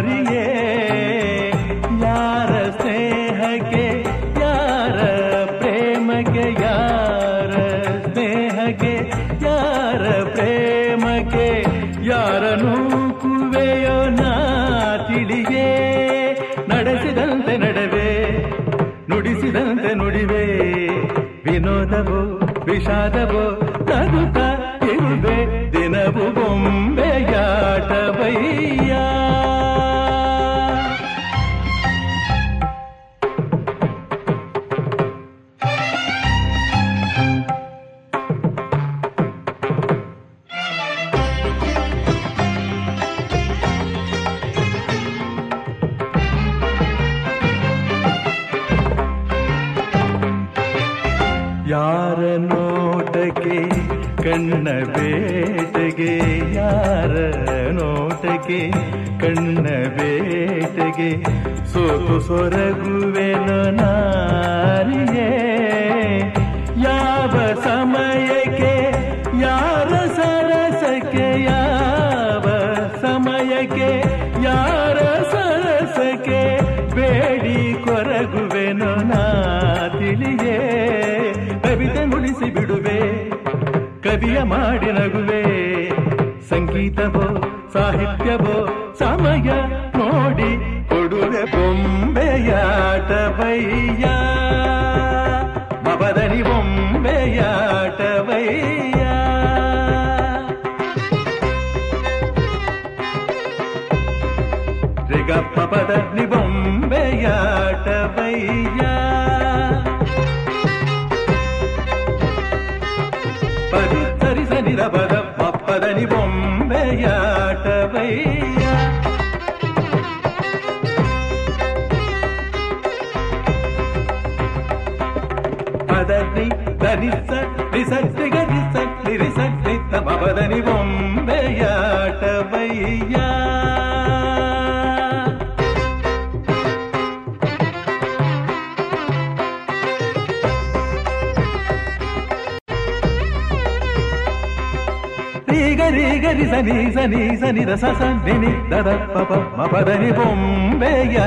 ಹರಿಯೇ 0.00 1.52
ಯಾರ 2.02 2.70
ಸ್ನೇಹಕ್ಕೆ, 2.70 4.06
ಯಾರ 4.40 4.98
ಪ್ರೇಮಕ್ಕೆ, 5.58 6.62
ಯಾರ 6.62 7.50
ಸ್ನೇಹಕ್ಕೆ, 8.12 9.12
ಯಾರ 9.42 10.34
ಪ್ರೇಮಕ್ಕೆ 10.34 11.64
ಯಾರ 12.08 12.54
ನೂಕುವೆಯೋ 12.54 14.08
ನಾ 14.08 14.32
ತಿಳಿಯೇ? 15.08 15.68
ನಡೆಸಿದಂತೆ 16.68 17.56
ನಡೆವೆ, 17.56 18.42
ನುಡಿಸಿದಂತೆ 19.10 19.94
ನುಡಿವೆ. 19.94 20.46
ವಿನೋದವೋ, 21.44 22.40
ವಿಷಾದವೋ 22.64 23.60
ತಗುತ 23.84 24.36
ಇರುವೆ. 24.90 25.72
ದಿನವು 25.72 26.34
ಬೊಂಬೆಯಾಟವಯ್ಯ. 26.34 28.92
ಸಮಯವೋ 88.30 88.56
ಸಮಯ 88.98 89.48
ನೋಡಿ 89.98 90.50
ಕೊಡುವೆ 90.90 91.42
ಬೊಂಬೆಯಾಟವಯ್ಯ 91.52 92.44
ಮಬದನಿ 95.86 96.40
ಬೊಂಬೆಯಾಟವಯ್ಯ 96.48 97.46
రిగప్పపదని 105.10 106.24
బొంబెయాటవయ్యా 106.32 107.32
పరిసరి 113.72 114.44
సనిరబద 114.46 115.14
పప్పదని 115.40 116.06
బొంబెయా 116.06 117.16
పదని 125.90 126.46
ధనిస 126.82 127.30
నిసక్తిగ 127.74 128.36
నిసక్తి 128.50 129.12
నిరిసక్తి 129.12 129.74
తమ 129.92 130.08
పదని 130.22 130.60
బొంబెయాటవయ్యా 130.60 131.66
సని 146.50 146.76
సని 146.92 147.22
సని 147.36 147.64
రస 147.64 147.84
సని 147.98 148.50
దర 148.70 148.88
పప 149.14 149.30
మపదని 149.58 150.10
బొంబెయాటవయ్యా 150.12 151.26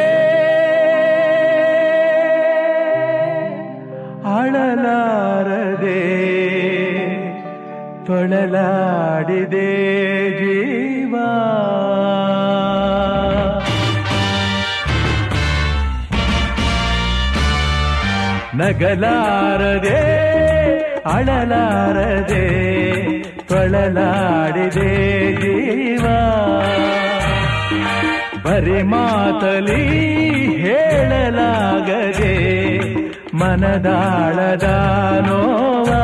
ನಗಲಾರದೆ 18.81 19.99
ಅಳಲಾರದೆ 21.05 22.45
ಕೊಳಲಾಡಿದೆ 23.49 24.91
ಜೀವ. 25.41 26.05
ಬರಿ 28.43 28.81
ಮಾತಲಿ 28.83 29.83
ಹೇಳಲಾಗದೆ 30.65 32.33
ಮನದಾಳದ 33.33 34.67
ನೋವಾ. 35.27 36.01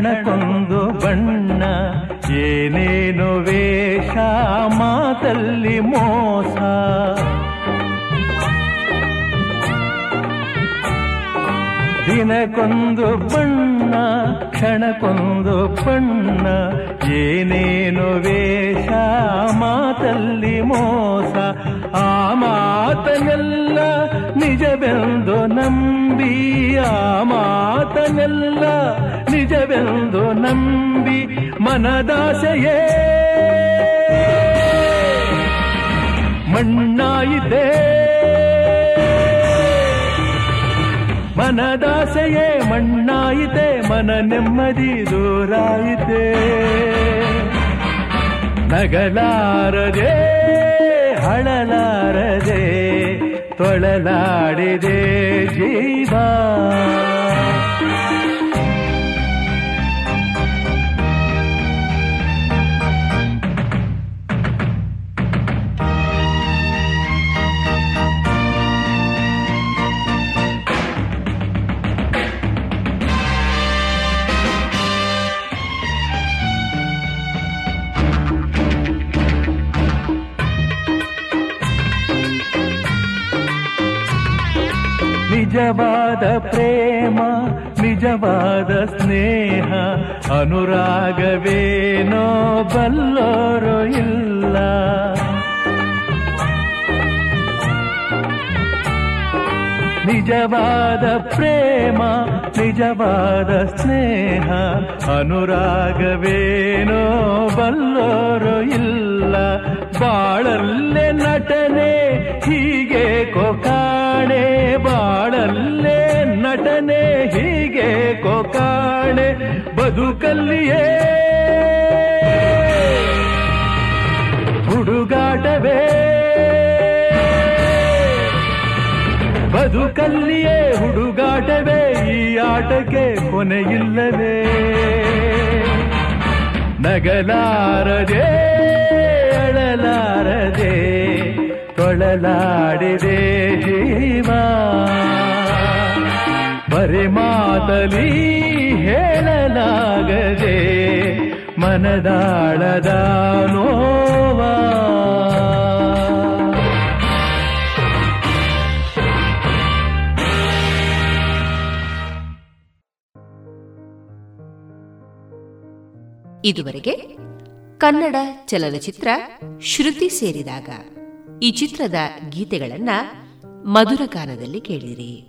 ಕ್ಷಣಕ್ಕೊಂದು 0.00 0.78
ಬಣ್ಣ, 0.92 1.62
ಏನೇನು 2.34 3.26
ವೇಷ, 3.38 4.14
ಮಾತಲ್ಲಿ 4.78 5.80
ಮೋಸ. 5.80 6.56
ದಿನಕೊಂದು 12.06 13.08
ಬಣ್ಣ, 13.34 13.94
ಕ್ಷಣಕ್ಕೊಂದು 14.50 15.56
ಬಣ್ಣ, 15.84 16.46
ಏನೇನು 17.12 18.08
ವೇಷ, 18.16 18.88
ಮಾತಲ್ಲಿ 19.52 20.60
ಮೋಸ. 20.60 21.36
ಆ 21.94 22.34
ಮಾತನೆಲ್ಲ 22.34 23.78
ನಿಜವೆಂದು 24.36 25.46
ನಂಬಿ, 25.46 26.34
ಆ 26.76 27.22
ಮಾತನೆಲ್ಲ 27.22 28.64
ನಿಜವೆಂದು 29.50 30.32
ನಂಬಿ 30.32 31.26
ಮನದಾಸೆಯೇ. 31.60 32.78
ಮಣ್ಣಾಯಿತೆ. 36.52 37.66
ಮನದಾಸೆಯೇ 41.38 42.70
ಮಣ್ಣಾಯಿತೆ 42.70 43.88
ಮನ 43.88 44.10
ನೆಮ್ಮದಿ 44.20 45.06
ದೂರಾಯಿತೆ. 45.10 46.24
ನಗಲಾರದೆ 48.68 50.12
ಹಳಲಾರದೆ 51.26 52.64
ತೊಳಲಾಡಿದೆ 53.50 54.98
ಜೀವ. 55.46 56.16
ನಿಜವಾದ 85.50 86.24
ಪ್ರೇಮ 86.38 87.20
ನಿಜವಾದ 87.82 88.72
ಸ್ನೇಹ 88.84 89.70
ಅನುರಾಗವೇನೋ 90.40 92.26
ಬಲ್ಲೋರು 92.74 93.78
ಇಲ್ಲ. 94.02 94.56
ನಿಜವಾದ 100.30 101.34
ಪ್ರೇಮ, 101.34 102.02
ನಿಜವಾದ 102.62 103.66
ಸ್ನೇಹ, 103.76 104.52
ಅನುರಾಗವೇನೋ 105.18 107.02
ಬಲ್ಲೋರು 107.48 108.62
ಇಲ್ಲ. 108.62 109.56
ಬಾಳಲ್ಲೇ 110.00 111.12
ನಟನೆ, 111.12 112.18
ಹೀಗೆ 112.38 113.32
ಕೊಕಾಣೆ 113.32 114.76
ಬಾಳಲ್ಲೇ 114.76 116.24
ನಟನೆ, 116.24 117.26
ಹೀಗೆ 117.26 118.22
ಕೊಕಾಣೆ 118.22 119.28
ಬದುಕಲ್ಲಿಯೇ. 119.76 120.86
ಹುಡುಗಾಟವೇ. 124.70 125.99
ಬದುಕಲ್ಲಿಯೇ 129.72 130.54
ಹುಡುಗಾಟವೇ 130.78 131.80
ಈ 132.12 132.36
ಆಟಕ್ಕೆ 132.36 133.30
ಕೊನೆಯಿಲ್ಲವೇ 133.30 134.32
ನಗಲಾರದೆ 136.80 138.24
ಅಳಲಾರದೆ 139.36 140.72
ತೊಳಲಾಡಿದೆ 141.76 143.18
ಜೀವ. 143.60 144.30
ಬರೆ 146.72 147.06
ಮಾತಲಿ 147.08 148.08
ಹೇಳಲಾಗದೆ 148.88 150.56
ಮನದಾಳದ 151.58 152.90
ನೋವಾ. 153.54 154.52
ಇದುವರೆಗೆ 166.50 166.96
ಕನ್ನಡ 167.78 168.16
ಚಲನಚಿತ್ರ 168.46 169.08
ಶ್ರುತಿ 169.62 170.08
ಸೇರಿದಾಗ 170.08 170.68
ಈ 171.42 171.50
ಚಿತ್ರದ 171.50 171.94
ಗೀತೆಗಳನ್ನ 172.28 172.88
ಮಧುರಗಾನದಲ್ಲಿ 173.64 174.60
ಕೇಳಿರಿ. 174.60 175.28